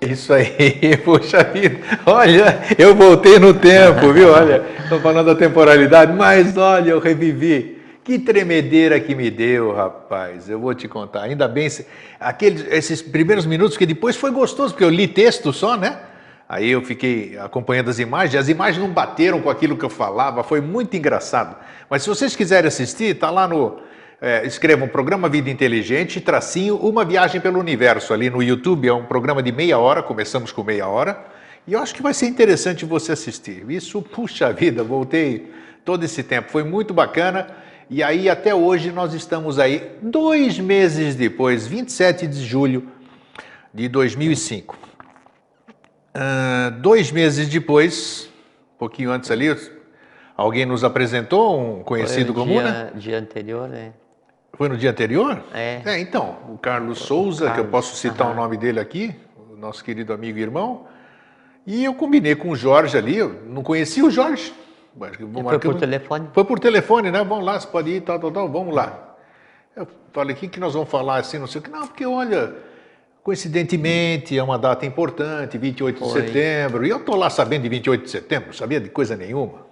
Isso 0.00 0.32
aí, 0.32 0.96
poxa 1.04 1.44
vida. 1.44 1.78
Olha, 2.06 2.60
eu 2.78 2.94
voltei 2.94 3.38
no 3.38 3.54
tempo, 3.54 4.12
viu? 4.12 4.32
Olha, 4.32 4.64
estou 4.82 4.98
falando 5.00 5.26
da 5.26 5.34
temporalidade, 5.34 6.12
mas 6.12 6.56
olha, 6.56 6.90
eu 6.90 6.98
revivi. 6.98 7.80
Que 8.02 8.18
tremedeira 8.18 8.98
que 8.98 9.14
me 9.14 9.30
deu, 9.30 9.72
rapaz. 9.72 10.48
Eu 10.48 10.58
vou 10.58 10.74
te 10.74 10.88
contar. 10.88 11.22
Ainda 11.22 11.46
bem, 11.46 11.68
aqueles, 12.18 12.66
esses 12.68 13.00
primeiros 13.00 13.46
minutos, 13.46 13.76
que 13.76 13.86
depois 13.86 14.16
foi 14.16 14.32
gostoso, 14.32 14.74
porque 14.74 14.82
eu 14.82 14.90
li 14.90 15.06
texto 15.06 15.52
só, 15.52 15.76
né? 15.76 15.98
Aí 16.52 16.68
eu 16.68 16.82
fiquei 16.82 17.38
acompanhando 17.38 17.88
as 17.88 17.98
imagens, 17.98 18.34
as 18.34 18.46
imagens 18.50 18.76
não 18.76 18.92
bateram 18.92 19.40
com 19.40 19.48
aquilo 19.48 19.74
que 19.74 19.86
eu 19.86 19.88
falava, 19.88 20.42
foi 20.42 20.60
muito 20.60 20.94
engraçado. 20.94 21.56
Mas 21.88 22.02
se 22.02 22.10
vocês 22.10 22.36
quiserem 22.36 22.68
assistir, 22.68 23.14
tá 23.14 23.30
lá 23.30 23.48
no. 23.48 23.80
É, 24.20 24.46
escrevam 24.46 24.86
Programa 24.86 25.30
Vida 25.30 25.48
Inteligente, 25.48 26.20
tracinho, 26.20 26.76
Uma 26.76 27.06
Viagem 27.06 27.40
pelo 27.40 27.58
Universo, 27.58 28.12
ali 28.12 28.28
no 28.28 28.42
YouTube. 28.42 28.86
É 28.86 28.92
um 28.92 29.06
programa 29.06 29.42
de 29.42 29.50
meia 29.50 29.78
hora, 29.78 30.02
começamos 30.02 30.52
com 30.52 30.62
meia 30.62 30.86
hora. 30.86 31.24
E 31.66 31.72
eu 31.72 31.80
acho 31.80 31.94
que 31.94 32.02
vai 32.02 32.12
ser 32.12 32.26
interessante 32.26 32.84
você 32.84 33.12
assistir. 33.12 33.64
Isso, 33.70 34.02
puxa 34.02 34.52
vida, 34.52 34.84
voltei 34.84 35.50
todo 35.86 36.04
esse 36.04 36.22
tempo, 36.22 36.50
foi 36.50 36.64
muito 36.64 36.92
bacana. 36.92 37.46
E 37.88 38.02
aí, 38.02 38.28
até 38.28 38.54
hoje, 38.54 38.92
nós 38.92 39.14
estamos 39.14 39.58
aí, 39.58 39.92
dois 40.02 40.58
meses 40.58 41.14
depois, 41.14 41.66
27 41.66 42.26
de 42.26 42.44
julho 42.44 42.88
de 43.72 43.88
2005. 43.88 44.91
Uh, 46.14 46.70
dois 46.80 47.10
meses 47.10 47.48
depois, 47.48 48.28
um 48.74 48.78
pouquinho 48.78 49.10
antes 49.10 49.30
ali, 49.30 49.56
alguém 50.36 50.66
nos 50.66 50.84
apresentou, 50.84 51.78
um 51.78 51.82
conhecido 51.82 52.34
Foi 52.34 52.42
no 52.42 52.48
comum, 52.48 52.62
dia, 52.62 52.72
né? 52.72 52.90
dia 52.94 53.18
anterior, 53.18 53.68
né? 53.68 53.92
Foi 54.52 54.68
no 54.68 54.76
dia 54.76 54.90
anterior? 54.90 55.42
É. 55.54 55.98
então, 55.98 56.36
o 56.50 56.58
Carlos 56.58 56.98
Souza, 56.98 57.44
que 57.44 57.50
eu 57.52 57.54
Carlos, 57.54 57.70
posso 57.70 57.96
citar 57.96 58.26
aham. 58.26 58.32
o 58.32 58.36
nome 58.42 58.58
dele 58.58 58.78
aqui, 58.78 59.14
o 59.50 59.56
nosso 59.56 59.82
querido 59.82 60.12
amigo 60.12 60.38
e 60.38 60.42
irmão, 60.42 60.86
e 61.66 61.84
eu 61.84 61.94
combinei 61.94 62.34
com 62.34 62.50
o 62.50 62.56
Jorge 62.56 62.98
ali, 62.98 63.16
eu 63.16 63.42
não 63.46 63.62
conhecia 63.62 64.04
o 64.04 64.10
Jorge. 64.10 64.52
mas 64.94 65.16
Foi 65.16 65.58
por 65.58 65.74
telefone? 65.76 66.28
Foi 66.34 66.44
por 66.44 66.58
telefone, 66.58 67.10
né? 67.10 67.24
Vamos 67.24 67.44
lá, 67.44 67.58
você 67.58 67.66
pode 67.66 67.90
ir, 67.90 68.02
tal, 68.02 68.18
tal, 68.18 68.30
tal, 68.30 68.48
vamos 68.48 68.74
lá. 68.74 69.16
Eu 69.74 69.88
falei, 70.12 70.34
o 70.34 70.38
que, 70.38 70.48
que 70.48 70.60
nós 70.60 70.74
vamos 70.74 70.90
falar 70.90 71.16
assim, 71.16 71.38
não 71.38 71.46
sei 71.46 71.60
o 71.60 71.64
que. 71.64 71.70
Não, 71.70 71.86
porque 71.86 72.04
olha, 72.04 72.54
coincidentemente 73.22 74.36
é 74.36 74.42
uma 74.42 74.58
data 74.58 74.84
importante, 74.84 75.56
28 75.56 76.02
de 76.02 76.10
Foi. 76.10 76.20
setembro, 76.22 76.84
e 76.84 76.90
eu 76.90 76.98
estou 76.98 77.14
lá 77.14 77.30
sabendo 77.30 77.62
de 77.62 77.68
28 77.68 78.04
de 78.04 78.10
setembro, 78.10 78.46
não 78.48 78.54
sabia 78.54 78.80
de 78.80 78.88
coisa 78.88 79.16
nenhuma. 79.16 79.66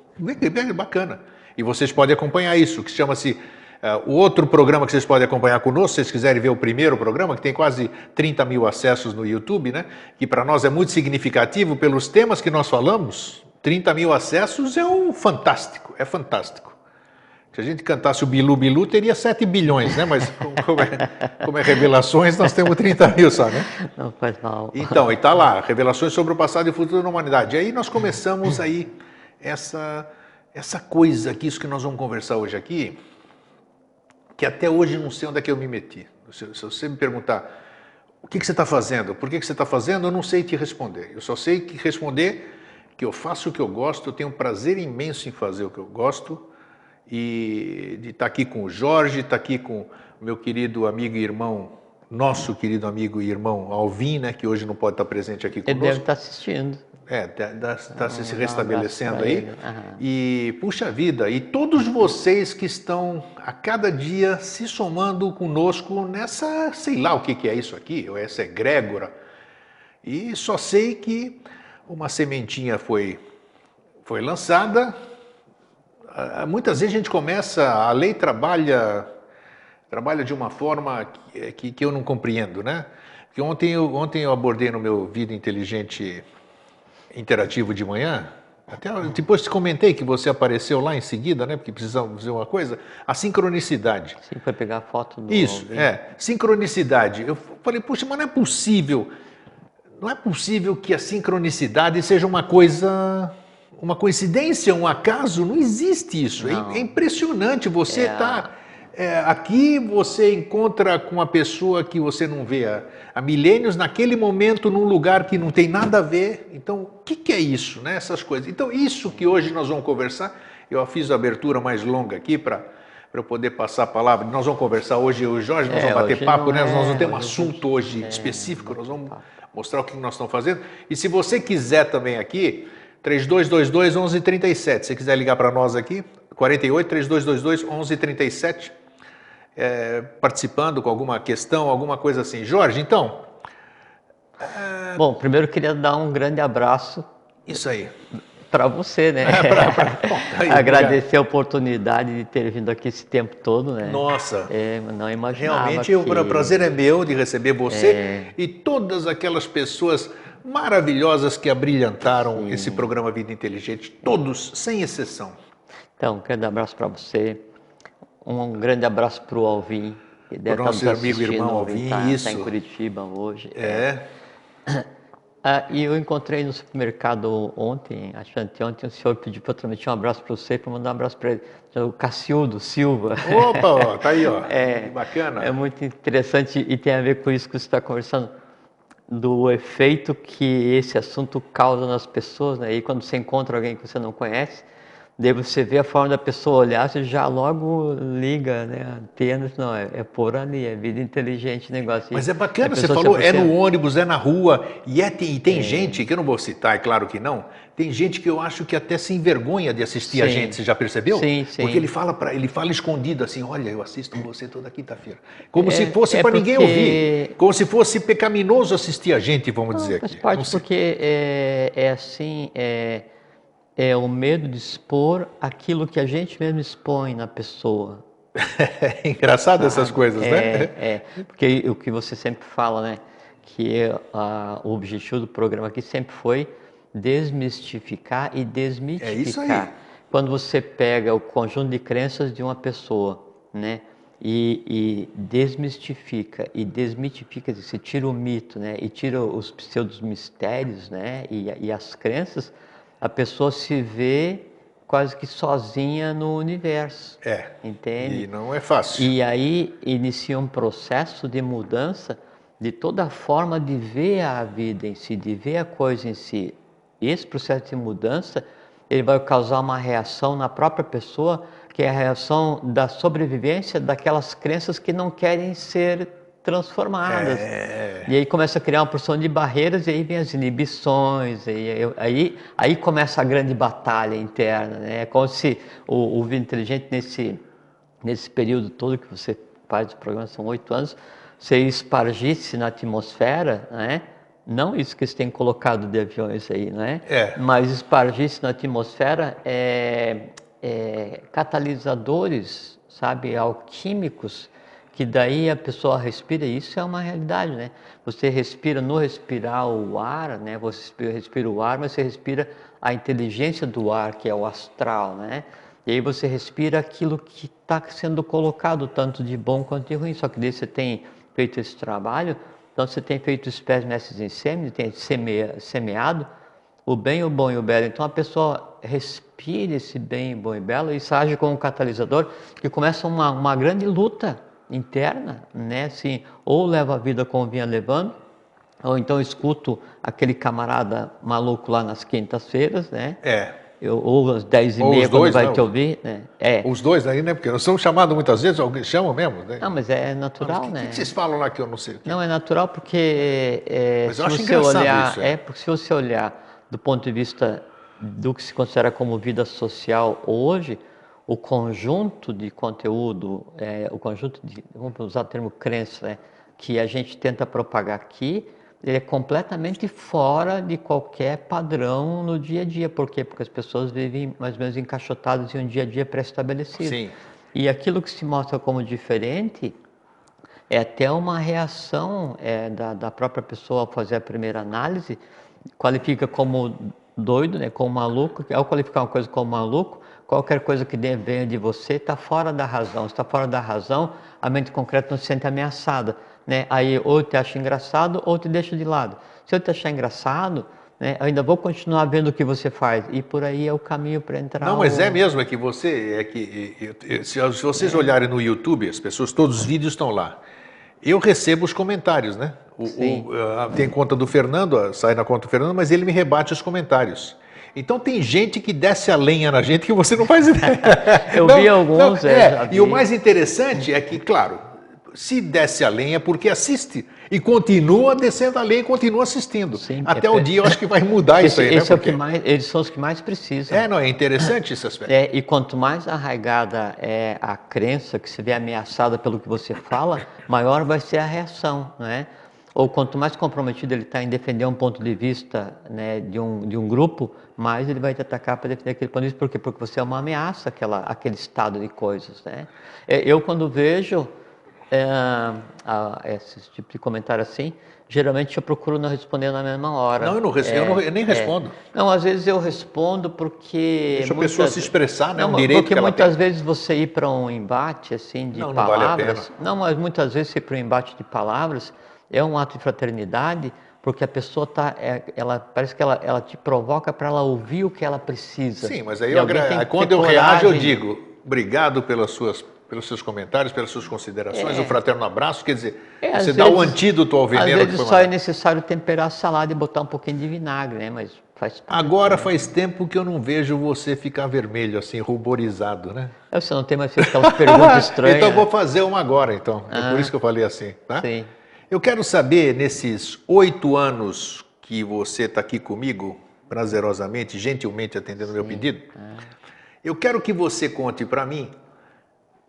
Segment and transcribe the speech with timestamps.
[0.75, 1.21] Bacana.
[1.57, 3.37] E vocês podem acompanhar isso, que chama-se.
[3.83, 6.97] eh, o outro programa que vocês podem acompanhar conosco, se vocês quiserem ver o primeiro
[6.97, 9.87] programa, que tem quase 30 mil acessos no YouTube, né?
[10.19, 13.43] Que para nós é muito significativo pelos temas que nós falamos.
[13.63, 16.77] 30 mil acessos é um fantástico, é fantástico.
[17.53, 20.05] Se a gente cantasse o Bilu Bilu, teria 7 bilhões, né?
[20.05, 20.31] Mas
[20.65, 23.65] como é, como é revelações, nós temos 30 mil só, né?
[23.97, 24.71] Não faz mal.
[24.73, 27.57] Então, e tá lá, revelações sobre o passado e o futuro da humanidade.
[27.57, 28.93] E aí nós começamos aí
[29.41, 30.09] essa,
[30.55, 32.97] essa coisa aqui, isso que nós vamos conversar hoje aqui,
[34.37, 36.07] que até hoje não sei onde é que eu me meti.
[36.31, 37.67] Se, se você me perguntar
[38.23, 40.45] o que, que você está fazendo, por que, que você está fazendo, eu não sei
[40.45, 41.11] te responder.
[41.17, 42.57] Eu só sei que responder
[42.97, 45.71] que eu faço o que eu gosto, eu tenho um prazer imenso em fazer o
[45.71, 46.50] que eu gosto
[47.11, 49.87] e de estar aqui com o Jorge, estar aqui com
[50.21, 51.73] o meu querido amigo e irmão,
[52.11, 55.65] nosso querido amigo e irmão Alvin, né, que hoje não pode estar presente aqui Ele
[55.67, 56.01] deve conosco.
[56.01, 56.79] estar assistindo.
[57.09, 59.49] É, está se, se um restabelecendo aí.
[59.65, 59.97] Aham.
[60.01, 66.73] E, puxa vida, e todos vocês que estão a cada dia se somando conosco nessa,
[66.73, 69.13] sei lá o que, que é isso aqui, ou essa egrégora.
[70.05, 71.41] E só sei que
[71.89, 73.19] uma sementinha foi,
[74.05, 74.95] foi lançada.
[76.21, 79.07] Ah, Muitas vezes a gente começa, a lei trabalha,
[79.89, 82.87] trabalha de uma forma que, que, que eu não compreendo, né?
[83.35, 86.23] Que ontem eu, ontem eu abordei no meu Vida Inteligente
[87.15, 88.29] interativo de manhã.
[88.67, 91.57] Até depois te comentei que você apareceu lá em seguida, né?
[91.57, 92.79] Porque precisamos dizer uma coisa.
[93.05, 94.17] A sincronicidade.
[94.23, 95.33] Sim, foi pegar a foto do.
[95.35, 95.79] Isso, alguém.
[95.79, 96.11] é.
[96.17, 97.25] Sincronicidade.
[97.27, 99.11] Eu falei, puxa, mas não é possível.
[100.01, 103.33] Não é possível que a sincronicidade seja uma coisa.
[103.81, 105.45] Uma coincidência, um acaso.
[105.45, 106.49] Não existe isso.
[106.49, 106.73] É- Não.
[106.73, 107.69] É, impressionante.
[107.69, 108.51] Você É a- está
[108.95, 112.83] é, aqui você encontra com uma pessoa que você não vê há,
[113.15, 116.51] há, milênios, naquele momento, num lugar que não tem nada a ver.
[116.53, 117.97] Então, o que, que, é isso, né?
[117.97, 118.49] Essas coisas.
[118.49, 120.39] Então, isso que hoje nós vamos conversar,
[120.71, 122.65] eu fiz a abertura mais longa aqui para
[123.11, 124.25] para eu poder passar a palavra.
[124.27, 126.61] Nós vamos conversar hoje, eu e o Jorge, nós é, vamos bater papo, né?
[126.61, 129.11] É, nós não temos um assunto hoje é, específico, nós vamos
[129.53, 130.61] mostrar o que nós estamos fazendo.
[130.89, 132.69] E se você quiser também aqui,
[133.03, 136.05] 3222 1137, se quiser ligar para nós aqui,
[136.35, 138.73] 48 3222 1137,
[139.57, 142.45] é, participando com alguma questão, alguma coisa assim.
[142.45, 143.27] Jorge, então.
[144.39, 144.97] É...
[144.97, 147.05] Bom, primeiro eu queria dar um grande abraço.
[147.47, 147.89] Isso aí
[148.51, 149.23] para você, né?
[149.23, 149.99] É, pra, pra...
[150.09, 153.89] Bom, aí, Agradecer a oportunidade de ter vindo aqui esse tempo todo, né?
[153.91, 154.47] Nossa!
[154.51, 155.97] É, não imaginava Realmente que...
[155.97, 158.27] o prazer é meu de receber você é...
[158.37, 160.11] e todas aquelas pessoas
[160.45, 162.51] maravilhosas que abrilhantaram Sim.
[162.51, 165.33] esse programa Vida Inteligente, todos, sem exceção.
[165.97, 167.41] Então, um grande abraço para você,
[168.25, 169.97] um grande abraço para o Alvin,
[170.29, 172.29] que deve estar nosso amigo irmão Alvin, tá, isso.
[172.29, 173.51] Está em Curitiba hoje.
[173.55, 174.07] É.
[174.67, 174.85] é.
[175.43, 179.55] Ah, e eu encontrei no supermercado ontem, acho que anteontem, o senhor pediu para eu
[179.55, 181.41] transmitir um abraço para você, para mandar um abraço para ele,
[181.77, 183.15] o Cacildo Silva.
[183.35, 184.43] Opa, ó, tá aí, ó.
[184.51, 185.43] É, que bacana.
[185.43, 188.29] É muito interessante e tem a ver com isso que você está conversando,
[189.11, 190.45] do efeito que
[190.75, 192.73] esse assunto causa nas pessoas, né?
[192.75, 194.65] E quando você encontra alguém que você não conhece,
[195.21, 198.87] Daí você vê a forma da pessoa olhar, você já logo liga, né?
[199.03, 202.09] Antenas, não, é, é por ali, é vida inteligente negócio.
[202.11, 205.39] Mas é bacana, você falou, é no ônibus, é na rua, e, é, tem, e
[205.39, 205.63] tem é.
[205.63, 207.45] gente, que eu não vou citar, é claro que não,
[207.77, 210.23] tem gente que eu acho que até se envergonha de assistir sim.
[210.23, 211.19] a gente, você já percebeu?
[211.19, 211.61] Sim, sim.
[211.61, 215.19] Porque ele fala, pra, ele fala escondido assim, olha, eu assisto você toda quinta-feira.
[215.53, 216.51] Como é, se fosse é para porque...
[216.51, 220.23] ninguém ouvir, como se fosse pecaminoso assistir a gente, vamos não, dizer faz aqui.
[220.23, 223.03] Parte porque é, é assim, é
[223.83, 228.05] é o medo de expor aquilo que a gente mesmo expõe na pessoa.
[228.35, 230.65] É engraçado essas coisas, é, né?
[230.77, 232.99] É, porque o que você sempre fala, né?
[233.41, 236.47] Que a, o objetivo do programa aqui sempre foi
[236.93, 239.17] desmistificar e desmitificar.
[239.17, 239.69] É isso aí.
[240.11, 243.81] Quando você pega o conjunto de crenças de uma pessoa, né?
[244.21, 248.77] E, e desmistifica e desmitifica, você tira o mito, né?
[248.79, 251.25] E tira os pseudos mistérios, né?
[251.31, 252.53] E, e as crenças,
[253.01, 254.47] a pessoa se vê
[254.87, 257.19] quase que sozinha no universo.
[257.25, 257.51] É.
[257.63, 258.25] Entende?
[258.25, 259.05] E não é fácil.
[259.05, 262.19] E aí inicia um processo de mudança
[262.61, 266.15] de toda a forma de ver a vida em si, de ver a coisa em
[266.15, 266.53] si.
[267.01, 268.45] E esse processo de mudança,
[268.91, 274.35] ele vai causar uma reação na própria pessoa, que é a reação da sobrevivência daquelas
[274.35, 276.07] crenças que não querem ser
[276.43, 277.39] transformadas.
[277.39, 278.05] É...
[278.09, 281.95] E aí começa a criar uma porção de barreiras e aí vem as inibições, e
[281.97, 284.79] aí, aí começa a grande batalha interna.
[284.79, 285.03] Né?
[285.03, 287.39] É como se o, o Inteligente, nesse,
[288.03, 289.37] nesse período todo que você
[289.69, 290.97] faz o programa, são oito anos,
[291.39, 294.03] você espargisse na atmosfera, né?
[294.47, 297.01] não isso que você tem colocado de aviões aí, né?
[297.09, 297.35] É.
[297.39, 300.23] mas espargisse na atmosfera é,
[300.63, 304.51] é, catalisadores, sabe, alquímicos,
[305.01, 307.71] que daí a pessoa respira, isso é uma realidade, né?
[308.05, 310.59] Você respira no respirar o ar, né?
[310.59, 312.51] Você respira o ar, mas você respira
[312.83, 315.43] a inteligência do ar, que é o astral, né?
[315.87, 320.13] E aí você respira aquilo que está sendo colocado, tanto de bom quanto de ruim.
[320.13, 322.37] Só que daí você tem feito esse trabalho,
[322.75, 326.27] então você tem feito espécies nesses insêmios, tem semeado
[326.85, 327.87] o bem, o bom e o belo.
[327.87, 332.31] Então a pessoa respira esse bem, bom e belo e isso age como um catalisador
[332.61, 335.85] que começa uma, uma grande luta interna, né?
[335.85, 338.15] Assim, ou levo a vida como vinha levando,
[338.83, 343.17] ou então escuto aquele camarada maluco lá nas quintas-feiras, né?
[343.23, 343.55] É.
[343.81, 345.53] Eu, ou às 10 e meia, quando vai não.
[345.55, 346.21] te ouvir, né?
[346.39, 346.63] É.
[346.67, 347.33] Os dois aí, né?
[347.33, 349.59] Porque nós somos chamados muitas vezes, alguém chama mesmo, né?
[349.59, 350.85] Não, mas é natural, mas né?
[350.85, 351.99] O que, vocês falam lá que eu não sei?
[352.05, 355.33] Não, é natural porque é, mas eu acho você olhar, isso, é.
[355.33, 357.63] é, porque se você olhar do ponto de vista
[358.01, 360.79] do que se considera como vida social hoje,
[361.31, 366.19] o conjunto de conteúdo, é, o conjunto de, vamos usar o termo crença, né,
[366.59, 368.49] que a gente tenta propagar aqui,
[368.83, 372.89] ele é completamente fora de qualquer padrão no dia a dia.
[372.89, 373.23] Por quê?
[373.23, 376.89] Porque as pessoas vivem mais ou menos encaixotadas em um dia a dia pré-estabelecido.
[376.89, 377.11] Sim.
[377.55, 379.73] E aquilo que se mostra como diferente
[380.69, 385.17] é até uma reação é, da, da própria pessoa ao fazer a primeira análise,
[385.79, 390.00] qualifica como doido, né, como maluco, ao qualificar uma coisa como maluco,
[390.31, 393.05] Qualquer coisa que venha de você está fora da razão.
[393.07, 396.17] Está fora da razão, a mente concreta não se sente ameaçada.
[396.47, 396.67] Né?
[396.71, 399.17] Aí ou te acha engraçado ou te deixa de lado.
[399.45, 400.65] Se eu te achar engraçado,
[401.01, 401.17] né?
[401.19, 403.05] Eu ainda vou continuar vendo o que você faz.
[403.11, 404.67] E por aí é o caminho para entrar.
[404.67, 406.15] Não, mas o- é mesmo, é que você.
[406.21, 410.39] É que, se, se vocês olharem no YouTube, as pessoas, todos os vídeos estão lá.
[411.03, 412.53] Eu recebo os comentários, né?
[412.79, 416.13] O- o- ah, tem conta do Fernando, sai na conta do Fernando, mas ele me
[416.13, 417.37] rebate os comentários.
[417.75, 420.81] Então tem gente que desce a lenha na gente que você não faz ideia.
[421.35, 424.59] Eu vi alguns, é, é, já E o mais interessante é que, claro,
[425.15, 429.77] se desce a lenha é porque assiste e continua descendo a lenha e continua assistindo.
[429.77, 431.83] Sim, Até é o dia eu acho que vai mudar isso esse, aí, né?
[431.83, 433.77] esse é o Porque- que mais, eles são os que mais precisam.
[433.77, 435.11] É, não, é interessante esse aspecto.
[435.13, 439.75] É, e quanto mais arraigada é a crença que se vê ameaçada pelo que você
[439.75, 442.27] fala, maior vai ser a reação, né?
[442.75, 446.61] Ou quanto mais comprometido ele está em defender um ponto de vista né, de, um,
[446.61, 449.39] de um grupo, mais ele vai te atacar para defender aquele ponto de vista.
[449.39, 449.59] Por quê?
[449.59, 452.69] Porque você é uma ameaça àquela, àquele estado de coisas, né?
[453.09, 454.27] É, Eu, quando vejo
[454.91, 455.05] é,
[455.85, 457.73] a- esse tipo de comentário assim,
[458.09, 460.27] geralmente eu procuro não responder na mesma hora.
[460.27, 461.71] Não, eu, não, res- eu, não- eu nem respondo.
[461.95, 464.17] Não, às vezes eu respondo porque.
[464.19, 465.43] Deixa a pessoa muitas- se expressar, né?
[465.43, 466.47] Não, um direito porque muitas tem.
[466.47, 469.53] vezes você ir para um embate assim de Não, não vale a palavras.
[469.61, 471.93] Não, mas muitas vezes ir para um embate de palavras
[472.31, 476.41] é um ato de fraternidade, porque a pessoa tá, é- ela parece que ela, ela
[476.41, 478.87] te provoca para ela ouvir o que ela precisa.
[478.89, 483.07] Sim, mas aí eu agra- que quando eu reajo, eu digo obrigado pelas suas, pelos
[483.07, 484.81] seus comentários, pelas suas considerações, É.
[484.81, 485.65] um fraterno abraço.
[485.65, 488.07] Quer dizer, É, às você dá o vezes- antídoto ao Às veneno que vezes foi
[488.09, 491.11] só é necessário temperar a salada e botar um pouquinho de vinagre, né?
[491.11, 491.83] Mas faz.
[491.87, 496.31] Agora faz tempo que eu não vejo você ficar vermelho, assim, ruborizado, né?
[496.53, 498.37] Você não tem mais feito aquelas perguntas estranhas.
[498.39, 499.85] então eu vou fazer uma agora, então.
[499.91, 500.11] É Ah.
[500.11, 501.21] por isso que eu falei assim, tá?
[501.21, 501.45] Sim.
[501.91, 508.55] Eu quero saber, nesses oito anos que você está aqui comigo, prazerosamente, gentilmente atendendo o
[508.55, 509.03] meu pedido,
[510.05, 511.69] eu quero que você conte para mim,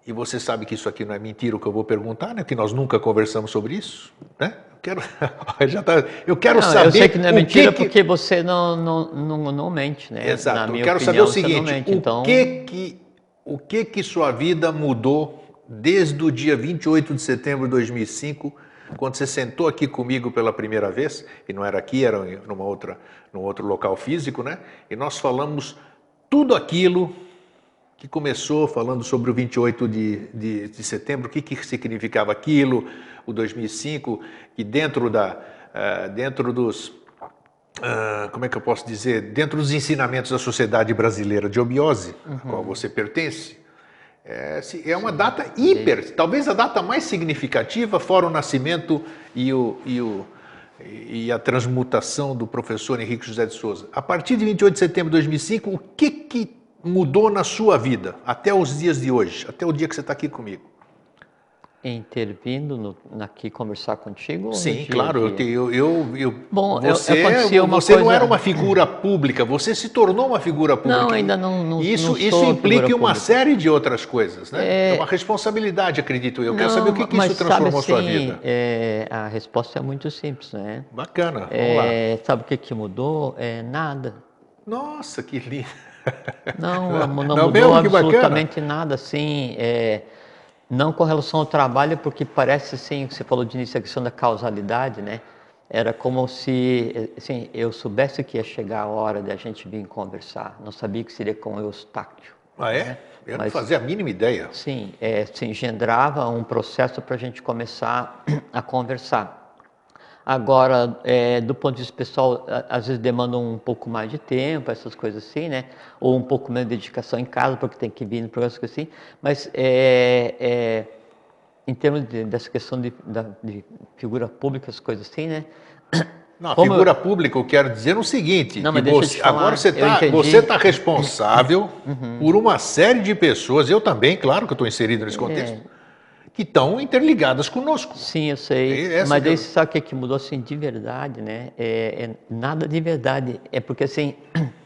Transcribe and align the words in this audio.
e 0.07 0.11
você 0.11 0.39
sabe 0.39 0.65
que 0.65 0.73
isso 0.73 0.89
aqui 0.89 1.05
não 1.05 1.13
é 1.13 1.19
mentira 1.19 1.55
o 1.55 1.59
que 1.59 1.67
eu 1.67 1.71
vou 1.71 1.83
perguntar, 1.83 2.33
né? 2.33 2.43
Que 2.43 2.55
nós 2.55 2.73
nunca 2.73 2.99
conversamos 2.99 3.51
sobre 3.51 3.75
isso, 3.75 4.11
né? 4.39 4.55
Eu 4.71 4.77
quero, 4.81 5.03
Já 5.69 5.83
tá- 5.83 6.03
eu 6.25 6.35
quero 6.35 6.59
Não, 6.59 6.71
saber. 6.71 6.87
eu 6.87 6.91
sei 6.91 7.07
que 7.07 7.19
não 7.19 7.29
é 7.29 7.31
mentira 7.31 7.71
que 7.71 7.83
porque 7.83 8.01
você 8.01 8.41
não, 8.41 8.75
não, 8.75 9.13
não, 9.13 9.51
não 9.51 9.69
mente, 9.69 10.11
né? 10.11 10.31
Exato. 10.31 10.57
Na 10.57 10.65
minha 10.67 10.81
eu 10.81 10.85
quero 10.85 10.97
opinião, 10.97 11.27
saber 11.27 11.29
o 11.29 11.31
seguinte: 11.31 11.71
mente, 11.71 11.91
o 11.91 11.93
então... 11.93 12.23
que 12.23 12.45
que 12.65 13.01
o 13.45 13.59
que 13.59 13.85
que 13.85 14.01
sua 14.01 14.31
vida 14.31 14.71
mudou 14.71 15.61
desde 15.69 16.23
o 16.23 16.31
dia 16.31 16.57
28 16.57 17.13
de 17.13 17.21
setembro 17.21 17.67
de 17.67 17.71
2005, 17.71 18.51
quando 18.97 19.15
você 19.15 19.27
sentou 19.27 19.67
aqui 19.67 19.87
comigo 19.87 20.31
pela 20.31 20.51
primeira 20.53 20.91
vez, 20.91 21.25
e 21.47 21.53
não 21.53 21.63
era 21.63 21.77
aqui, 21.77 22.05
era 22.05 22.19
numa 22.47 22.63
outra, 22.63 22.99
num 23.33 23.41
outro 23.41 23.65
local 23.65 23.95
físico, 23.95 24.43
né? 24.43 24.59
E 24.89 24.95
nós 24.95 25.17
falamos 25.17 25.77
tudo 26.29 26.55
aquilo 26.55 27.13
que 27.97 28.07
começou 28.07 28.67
falando 28.67 29.03
sobre 29.03 29.29
o 29.29 29.33
28 29.33 29.87
de, 29.87 30.27
de, 30.33 30.67
de 30.69 30.83
setembro, 30.83 31.27
o 31.27 31.29
que, 31.29 31.39
que 31.39 31.55
significava 31.63 32.31
aquilo, 32.31 32.87
o 33.27 33.31
2005, 33.31 34.19
que 34.55 34.63
dentro, 34.63 35.07
da, 35.07 35.39
ah, 35.71 36.07
dentro 36.07 36.51
dos, 36.51 36.91
ah, 37.79 38.27
como 38.31 38.43
é 38.43 38.49
que 38.49 38.57
eu 38.57 38.61
posso 38.61 38.87
dizer, 38.87 39.33
dentro 39.33 39.59
dos 39.59 39.71
ensinamentos 39.71 40.31
da 40.31 40.39
sociedade 40.39 40.91
brasileira 40.95 41.47
de 41.47 41.59
obiose, 41.59 42.15
a 42.25 42.39
qual 42.39 42.63
você 42.63 42.89
pertence, 42.89 43.60
é, 44.31 44.91
é 44.91 44.97
uma 44.97 45.11
data 45.11 45.53
hiper, 45.57 46.15
talvez 46.15 46.47
a 46.47 46.53
data 46.53 46.81
mais 46.81 47.03
significativa, 47.03 47.99
fora 47.99 48.25
o 48.25 48.29
nascimento 48.29 49.03
e, 49.35 49.53
o, 49.53 49.77
e, 49.85 49.99
o, 49.99 50.25
e 50.79 51.31
a 51.31 51.37
transmutação 51.37 52.35
do 52.35 52.47
professor 52.47 52.99
Henrique 52.99 53.25
José 53.25 53.45
de 53.45 53.53
Souza. 53.53 53.89
A 53.91 54.01
partir 54.01 54.37
de 54.37 54.45
28 54.45 54.73
de 54.73 54.79
setembro 54.79 55.09
de 55.09 55.17
2005, 55.17 55.69
o 55.69 55.77
que, 55.77 56.09
que 56.09 56.55
mudou 56.83 57.29
na 57.29 57.43
sua 57.43 57.77
vida 57.77 58.15
até 58.25 58.53
os 58.53 58.79
dias 58.79 59.01
de 59.01 59.11
hoje, 59.11 59.45
até 59.47 59.65
o 59.65 59.71
dia 59.71 59.87
que 59.87 59.93
você 59.93 60.01
está 60.01 60.13
aqui 60.13 60.29
comigo? 60.29 60.70
Intervindo 61.83 62.77
no, 62.77 62.95
aqui 63.23 63.49
conversar 63.49 63.95
contigo? 63.97 64.53
Sim, 64.53 64.85
claro. 64.87 65.29
Eu, 65.29 65.39
eu, 65.39 65.73
eu, 65.73 66.17
eu- 66.17 66.35
Bom, 66.51 66.79
eu- 66.79 66.95
você, 66.95 67.59
uma 67.59 67.81
você 67.81 67.93
não 67.95 68.03
coisa- 68.03 68.15
era 68.15 68.23
uma 68.23 68.37
figura 68.37 68.85
pública, 68.85 69.43
você 69.43 69.73
se 69.73 69.89
tornou 69.89 70.27
uma 70.27 70.39
figura 70.39 70.77
pública. 70.77 71.01
Não, 71.03 71.09
ainda 71.09 71.35
não- 71.35 71.63
não- 71.63 71.81
Isso, 71.81 72.09
não 72.11 72.17
isso 72.17 72.45
implica 72.45 72.85
uma 72.89 72.97
pública. 72.99 73.15
série 73.15 73.55
de 73.55 73.67
outras 73.67 74.05
coisas, 74.05 74.51
né? 74.51 74.63
É, 74.63 74.89
É- 74.91 74.97
uma 74.99 75.07
responsabilidade, 75.07 75.99
acredito 75.99 76.41
eu. 76.43 76.51
Eu 76.51 76.55
quero 76.55 76.69
Não, 76.69 76.75
saber 76.77 76.89
o 76.91 76.93
que, 76.93 77.07
que 77.07 77.17
isso 77.17 77.35
transformou 77.35 77.81
sabe, 77.81 77.85
sua 77.85 77.99
assim, 77.99 78.07
vida. 78.27 78.39
é, 78.43 79.07
a 79.09 79.27
resposta 79.27 79.79
é 79.79 79.81
muito 79.81 80.11
simples, 80.11 80.53
né? 80.53 80.85
Bacana, 80.91 81.47
vamos 81.49 81.77
lá. 81.77 81.85
É, 81.87 82.19
sabe 82.23 82.43
o 82.43 82.45
que, 82.45 82.57
que 82.57 82.73
mudou? 82.75 83.33
É 83.39 83.63
nada. 83.63 84.13
Nossa, 84.67 85.23
que 85.23 85.39
lindo. 85.39 85.65
Não, 86.59 86.91
não, 87.07 87.07
Não 87.23 87.25
mudou 87.47 87.51
mesmo? 87.51 87.73
Absolutamente 87.73 88.61
nada, 88.61 88.93
assim, 88.95 89.55
é, 89.57 90.01
não 90.71 90.93
com 90.93 91.03
relação 91.03 91.41
ao 91.41 91.45
trabalho, 91.45 91.97
porque 91.97 92.23
parece, 92.23 92.75
assim, 92.75 93.05
você 93.05 93.25
falou 93.25 93.43
de 93.43 93.57
início, 93.57 93.77
a 93.77 93.81
questão 93.81 94.01
da 94.01 94.09
causalidade, 94.09 95.01
né? 95.01 95.19
Era 95.69 95.91
como 95.91 96.25
se, 96.29 97.11
assim, 97.17 97.49
eu 97.53 97.73
soubesse 97.73 98.23
que 98.23 98.37
ia 98.37 98.43
chegar 98.43 98.83
a 98.83 98.87
hora 98.87 99.21
de 99.21 99.31
a 99.31 99.35
gente 99.35 99.67
vir 99.67 99.85
conversar, 99.85 100.57
não 100.63 100.71
sabia 100.71 101.03
que 101.03 101.11
seria 101.11 101.35
com 101.35 101.55
o 101.55 101.59
Eustáquio. 101.59 102.33
Ah, 102.57 102.73
é? 102.73 102.97
Eu 103.27 103.37
não 103.37 103.45
Mas- 103.45 103.53
fazia 103.53 103.77
a 103.77 103.79
mínima 103.79 104.09
ideia. 104.09 104.47
Sim, 104.53 104.93
é, 105.01 105.25
se 105.25 105.45
engendrava 105.45 106.27
um 106.29 106.43
processo 106.43 107.01
para 107.01 107.15
a 107.15 107.19
gente 107.19 107.41
começar 107.41 108.23
a 108.53 108.61
conversar. 108.61 109.40
Agora, 110.25 110.99
é, 111.03 111.41
do 111.41 111.53
ponto 111.55 111.75
de 111.75 111.81
vista 111.81 111.95
pessoal, 111.97 112.45
às 112.69 112.87
vezes 112.87 113.01
demanda 113.01 113.37
um 113.37 113.57
pouco 113.57 113.89
mais 113.89 114.09
de 114.11 114.19
tempo, 114.19 114.69
essas 114.69 114.93
coisas 114.93 115.23
assim, 115.25 115.49
né? 115.49 115.65
Ou 115.99 116.15
um 116.15 116.21
pouco 116.21 116.51
menos 116.51 116.69
de 116.69 116.75
dedicação 116.75 117.17
em 117.19 117.25
casa, 117.25 117.57
porque 117.57 117.75
tem 117.75 117.89
que 117.89 118.05
vir 118.05 118.21
no 118.21 118.29
programa, 118.29 118.55
coisas 118.59 118.77
assim. 118.77 118.87
Mas, 119.21 119.49
é, 119.53 120.35
é, 120.39 120.83
em 121.67 121.73
termos 121.73 122.07
de- 122.07 122.23
dessa 122.23 122.49
questão 122.49 122.79
de, 122.79 122.93
da- 123.05 123.25
de 123.43 123.63
figura 123.97 124.27
pública, 124.27 124.69
as 124.69 124.79
coisas 124.79 125.09
assim, 125.09 125.27
né? 125.27 125.45
Não, 126.39 126.55
Como 126.55 126.71
figura 126.71 126.95
pública, 126.95 127.37
eu 127.37 127.45
quero 127.45 127.69
dizer 127.69 127.95
o 127.97 128.03
seguinte: 128.03 128.61
Não, 128.61 128.75
eu 128.75 128.83
você- 128.83 129.19
falar, 129.19 129.37
agora 129.37 129.55
você 129.57 129.69
eu 129.69 130.39
está 130.39 130.57
tá 130.57 130.57
responsável 130.57 131.69
Uhum. 131.85 132.17
por 132.19 132.35
uma 132.35 132.57
série 132.57 132.99
de 133.01 133.13
pessoas, 133.13 133.69
eu 133.69 133.79
também, 133.79 134.17
claro 134.17 134.47
que 134.47 134.53
eu 134.53 134.55
estou 134.55 134.67
inserido 134.67 135.05
nesse 135.05 135.17
contexto, 135.17 135.53
É. 135.53 135.80
que 136.33 136.43
estão 136.43 136.79
interligadas 136.79 137.49
conosco. 137.49 137.97
Sim, 137.97 138.25
eu 138.31 138.37
sei. 138.37 138.93
Essa 138.95 139.09
Mas 139.09 139.23
eu- 139.23 139.29
daí 139.29 139.37
você 139.37 139.49
sabe 139.49 139.69
o 139.69 139.71
que, 139.73 139.81
que 139.81 139.95
mudou 139.95 140.15
assim 140.15 140.39
de 140.41 140.55
verdade, 140.55 141.21
né? 141.21 141.51
É, 141.57 142.05
é 142.05 142.15
nada 142.29 142.67
de 142.67 142.79
verdade. 142.79 143.39
É 143.51 143.59
porque 143.59 143.83
assim. 143.83 144.15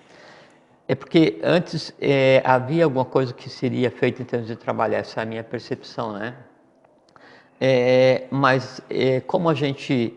É 0.87 0.93
porque 0.93 1.39
antes 1.43 1.91
é, 1.99 2.43
havia 2.45 2.83
alguma 2.83 3.05
coisa 3.05 3.33
que 3.33 3.49
seria 3.49 3.89
feita 3.89 4.21
em 4.21 4.25
termos 4.25 4.47
de 4.47 4.55
trabalho, 4.55 4.93
essa 4.93 5.19
é 5.19 5.23
a 5.23 5.25
minha 5.25 5.43
percepção, 5.43 6.13
né? 6.13 6.35
É, 7.59 8.25
mas 8.29 8.81
é, 8.87 9.19
como 9.21 9.49
a 9.49 9.55
gente. 9.55 10.13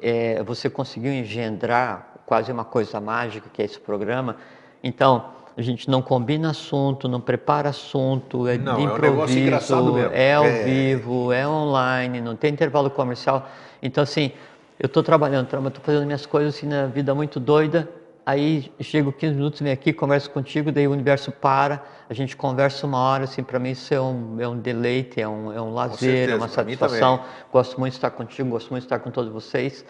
é, 0.00 0.42
você 0.42 0.70
conseguiu 0.70 1.12
engendrar 1.12 2.14
quase 2.24 2.50
uma 2.50 2.64
coisa 2.64 2.98
mágica 2.98 3.50
que 3.52 3.60
é 3.60 3.64
esse 3.66 3.78
programa, 3.78 4.36
então 4.82 5.32
a 5.56 5.62
gente 5.62 5.88
não 5.88 6.02
combina 6.02 6.50
assunto, 6.50 7.08
não 7.08 7.20
prepara 7.20 7.68
assunto, 7.68 8.46
é 8.48 8.58
Não, 8.58 8.76
de 8.76 8.84
é 8.84 8.88
um 8.88 8.98
negócio 8.98 9.38
engraçado 9.38 9.80
improviso, 9.82 10.08
mesmo. 10.10 10.14
é 10.16 10.34
ao 10.34 10.44
É. 10.44 10.62
vivo, 10.64 11.32
é 11.32 11.46
online, 11.46 12.20
não 12.20 12.34
tem 12.34 12.52
intervalo 12.52 12.90
comercial. 12.90 13.48
Então, 13.82 14.02
assim, 14.02 14.32
eu 14.80 14.86
estou 14.86 15.02
trabalhando, 15.02 15.46
estou 15.46 15.82
fazendo 15.82 16.04
minhas 16.06 16.26
coisas 16.26 16.56
assim 16.56 16.66
na 16.66 16.86
vida 16.86 17.14
muito 17.14 17.38
doida. 17.38 17.88
Aí 18.26 18.72
chego 18.80 19.12
15 19.12 19.34
minutos, 19.34 19.60
venho 19.60 19.74
aqui, 19.74 19.92
converso 19.92 20.30
contigo, 20.30 20.72
daí 20.72 20.88
o 20.88 20.92
universo 20.92 21.30
para, 21.30 21.84
a 22.08 22.14
gente 22.14 22.34
conversa 22.34 22.86
uma 22.86 22.98
hora, 22.98 23.24
assim, 23.24 23.42
para 23.42 23.58
mim 23.58 23.72
isso 23.72 23.92
é 23.92 24.00
um, 24.00 24.36
é 24.40 24.48
um 24.48 24.58
deleite, 24.58 25.20
é 25.20 25.28
um, 25.28 25.52
é 25.52 25.60
um 25.60 25.74
lazer, 25.74 25.98
certeza, 25.98 26.32
é 26.32 26.36
uma 26.36 26.48
satisfação. 26.48 27.20
Gosto 27.52 27.78
muito 27.78 27.92
de 27.92 27.98
estar 27.98 28.10
contigo, 28.10 28.48
gosto 28.48 28.70
muito 28.70 28.80
de 28.80 28.86
estar 28.86 28.98
com 28.98 29.10
todos 29.10 29.30
vocês. 29.30 29.84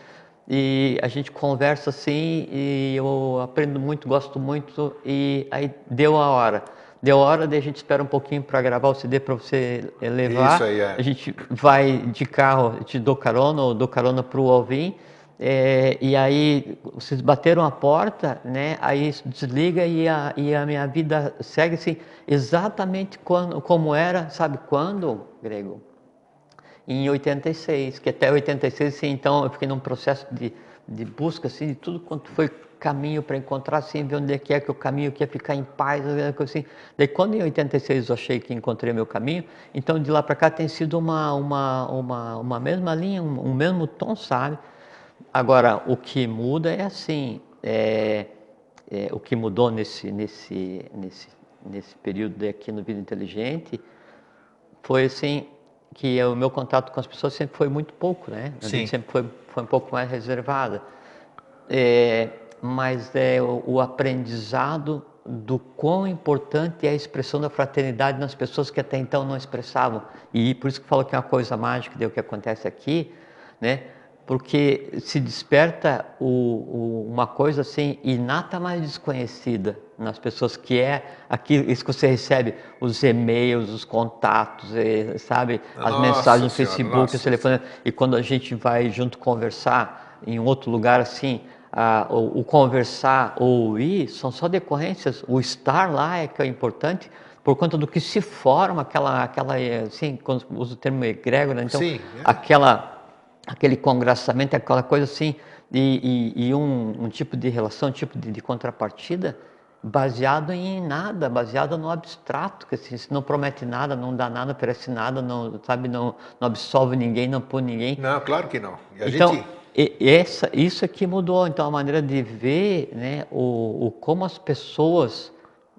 E 0.49 0.99
a 1.03 1.09
gente 1.09 1.31
conversa 1.31 1.91
assim 1.91 2.49
e 2.51 2.95
eu 2.97 3.41
aprendo 3.43 3.81
muito, 3.81 4.09
gosto 4.09 4.39
muito 4.39 4.95
e 5.05 5.47
aí 5.51 5.71
deu 5.91 6.17
a 6.17 6.29
hora. 6.29 6.63
Deu 7.03 7.19
a 7.19 7.23
hora, 7.23 7.47
daí 7.47 7.59
a 7.59 7.63
gente 7.63 7.77
espera 7.77 8.03
um 8.03 8.07
pouquinho 8.07 8.43
para 8.43 8.63
gravar 8.63 8.89
o 8.89 8.95
CD 8.95 9.21
para 9.21 9.35
você 9.35 9.93
levar. 10.01 10.55
Isso 10.55 10.65
aí, 10.65 10.81
é. 10.81 10.95
A 10.97 11.03
gente 11.03 11.35
vai 11.51 11.99
de 11.99 12.25
carro, 12.25 12.83
te 12.83 12.99
dou 12.99 13.15
carona 13.15 13.61
ou 13.61 13.75
dou 13.75 13.87
carona 13.87 14.23
para 14.23 14.41
o 14.41 14.51
Alvin. 14.51 14.95
É, 15.39 15.99
e 16.01 16.17
aí 16.17 16.79
vocês 16.95 17.21
bateram 17.21 17.65
a 17.65 17.71
porta, 17.71 18.41
né? 18.45 18.79
Aí 18.81 19.15
desliga 19.27 19.85
e 19.85 20.09
a, 20.09 20.33
e 20.37 20.55
a 20.55 20.65
minha 20.65 20.87
vida 20.87 21.35
segue 21.41 21.75
assim, 21.75 21.97
exatamente 22.27 23.19
quando, 23.19 23.61
como 23.61 23.95
era, 23.95 24.31
sabe 24.31 24.59
quando, 24.69 25.27
Grego? 25.43 25.83
Em 26.87 27.09
86, 27.09 27.99
que 27.99 28.11
até 28.11 28.31
86, 28.31 28.94
assim, 28.94 29.09
então 29.09 29.44
eu 29.44 29.51
fiquei 29.51 29.66
num 29.66 29.79
processo 29.79 30.27
de, 30.31 30.53
de 30.87 31.05
busca, 31.05 31.47
assim, 31.49 31.68
de 31.68 31.75
tudo 31.75 31.99
quanto 32.01 32.31
foi 32.31 32.49
caminho 32.79 33.23
para 33.23 33.38
encontrar, 33.38 33.79
assim, 33.79 34.07
ver 34.07 34.16
onde 34.16 34.35
é 34.35 34.38
que 34.38 34.53
é 34.53 34.61
que 34.61 34.70
o 34.70 34.75
caminho 34.75 35.11
que 35.11 35.23
ia 35.23 35.27
ficar 35.27 35.55
em 35.55 35.64
paz, 35.64 36.05
assim. 36.38 36.66
Daí 36.99 37.09
quando 37.09 37.35
em 37.35 37.42
86 37.42 38.11
eu 38.11 38.12
achei 38.12 38.38
que 38.38 38.53
encontrei 38.53 38.92
meu 38.92 39.07
caminho, 39.07 39.44
então 39.73 39.99
de 39.99 40.11
lá 40.11 40.23
para 40.23 40.35
cá 40.35 40.51
tem 40.51 40.68
sido 40.68 40.99
uma, 40.99 41.33
uma, 41.33 41.90
uma, 41.90 42.37
uma 42.37 42.61
mesma 42.61 42.94
linha, 42.94 43.23
um, 43.23 43.49
um 43.49 43.55
mesmo 43.55 43.87
tom, 43.87 44.14
sabe? 44.14 44.59
Agora, 45.33 45.83
o 45.87 45.97
que 45.97 46.27
muda 46.27 46.70
é 46.70 46.83
assim, 46.83 47.40
é, 47.62 48.27
é, 48.90 49.09
o 49.11 49.18
que 49.18 49.35
mudou 49.35 49.70
nesse, 49.70 50.12
nesse, 50.12 50.85
nesse, 50.94 51.29
nesse 51.64 51.94
período 51.97 52.47
aqui 52.47 52.70
no 52.70 52.83
Vida 52.83 53.01
Inteligente 53.01 53.81
foi 54.83 55.07
assim, 55.07 55.49
que 55.95 56.23
o 56.25 56.35
meu 56.35 56.51
contato 56.51 56.93
com 56.93 57.01
as 57.01 57.07
pessoas 57.07 57.33
sempre 57.33 57.57
foi 57.57 57.69
muito 57.69 57.95
pouco, 57.95 58.31
né? 58.31 58.53
A 58.61 58.65
Sim. 58.65 58.79
gente 58.79 58.91
sempre 58.91 59.11
foi, 59.11 59.25
foi 59.49 59.63
um 59.63 59.67
pouco 59.67 59.93
mais 59.93 60.11
reservada. 60.11 60.83
É, 61.71 62.29
mas 62.61 63.15
é 63.15 63.41
o, 63.41 63.63
o 63.65 63.81
aprendizado 63.81 65.05
do 65.25 65.59
quão 65.59 66.07
importante 66.07 66.87
é 66.87 66.91
a 66.91 66.95
expressão 66.95 67.41
da 67.41 67.49
fraternidade 67.49 68.19
nas 68.19 68.35
pessoas 68.35 68.71
que 68.71 68.81
até 68.81 68.99
então 68.99 69.25
não 69.25 69.37
expressavam. 69.37 70.03
E 70.35 70.55
por 70.55 70.69
isso 70.69 70.81
que 70.81 70.85
eu 70.85 70.89
falo 70.89 71.05
que 71.05 71.15
é 71.15 71.19
uma 71.19 71.25
coisa 71.25 71.57
mágica 71.57 71.97
de 71.97 72.05
o 72.05 72.11
que 72.11 72.21
acontece 72.21 72.69
aqui, 72.69 73.15
né? 73.61 73.85
Porque 74.27 74.99
se 75.01 75.21
desperta 75.21 76.05
o, 76.19 76.27
o, 76.27 77.09
uma 77.11 77.27
coisa 77.27 77.61
assim 77.61 77.99
inata 78.03 78.59
mais 78.59 78.83
desconhecida 78.83 79.79
nas 79.99 80.19
pessoas 80.19 80.57
que 80.57 80.81
é 80.81 81.05
aquilo 81.29 81.71
isso 81.71 81.85
que 81.85 81.93
você 81.93 82.07
recebe 82.07 82.55
os 82.81 83.03
e-mails, 83.03 83.71
os 83.71 83.85
contatos, 83.85 84.75
eh, 84.75 85.17
sabe, 85.19 85.61
as 85.77 85.93
Nossa 85.93 86.01
mensagens 86.01 86.43
no 86.43 86.51
Facebook, 86.51 86.97
nossa 86.97 87.17
o 87.17 87.21
telefone 87.21 87.61
e 87.85 87.93
quando 87.93 88.17
a 88.17 88.23
gente 88.23 88.55
vai 88.55 88.91
junto 88.91 89.19
conversar 89.19 90.19
em 90.27 90.39
outro 90.39 90.71
lugar 90.71 91.01
assim, 91.01 91.41
ah, 91.73 92.07
o, 92.09 92.41
o, 92.41 92.45
conversar 92.45 93.35
ou 93.37 93.71
o 93.71 93.79
ir 93.79 94.09
são 94.09 94.31
só 94.31 94.47
decorrências. 94.47 95.25
O 95.27 95.41
estar 95.41 95.91
lá 95.91 96.19
é 96.19 96.29
que 96.29 96.41
é 96.41 96.47
importante 96.47 97.11
por 97.43 97.57
conta 97.57 97.77
do 97.77 97.87
que 97.87 98.01
se 98.01 98.21
forma 98.21 98.83
aquela, 98.83 99.25
aquela 99.25 99.57
assim, 99.87 100.17
quando 100.17 100.47
uso 100.51 100.75
o 100.75 100.77
termo 100.77 101.05
egrégora, 101.05 101.63
então 101.63 101.79
Sim, 101.79 101.97
é. 101.97 102.21
aquela, 102.25 103.07
aquele 103.47 103.77
congraçamento, 103.77 104.57
aquela 104.57 104.83
coisa 104.83 105.05
assim, 105.05 105.35
e, 105.71 106.33
e, 106.37 106.49
e 106.49 106.55
um, 106.55 107.05
um, 107.05 107.09
tipo 107.09 107.37
de 107.37 107.49
relação, 107.49 107.91
um 107.91 107.93
tipo 107.93 108.19
de, 108.19 108.31
de, 108.31 108.41
contrapartida 108.41 109.37
baseado 109.85 110.51
em 110.51 110.81
nada, 110.81 111.29
baseado 111.29 111.77
no 111.77 111.90
abstrato, 111.90 112.66
que 112.66 112.75
assim, 112.75 112.97
se 112.97 113.12
não 113.12 113.20
promete 113.20 113.66
nada, 113.66 113.94
não 113.94 114.16
dá 114.16 114.31
nada, 114.31 114.53
oferece 114.53 114.90
nada, 114.90 115.20
não 115.20 115.61
sabe, 115.62 115.88
não, 115.88 116.14
não 116.40 116.49
absolve 116.49 116.97
ninguém, 116.97 117.29
não 117.29 117.42
põe 117.42 117.62
ninguém. 117.62 117.99
Não, 118.01 118.18
claro 118.20 118.49
que 118.49 118.59
não. 118.59 118.79
então 118.99 119.44
gente... 119.77 120.03
essa, 120.03 120.51
isso 120.55 120.87
aqui 120.87 121.07
mudou, 121.07 121.47
então 121.47 121.66
a 121.66 121.70
maneira 121.70 122.01
de 122.01 122.23
ver, 122.23 122.92
né, 122.94 123.27
o, 123.31 123.88
o 123.88 123.90
como 123.90 124.25
as 124.25 124.38
pessoas 124.38 125.31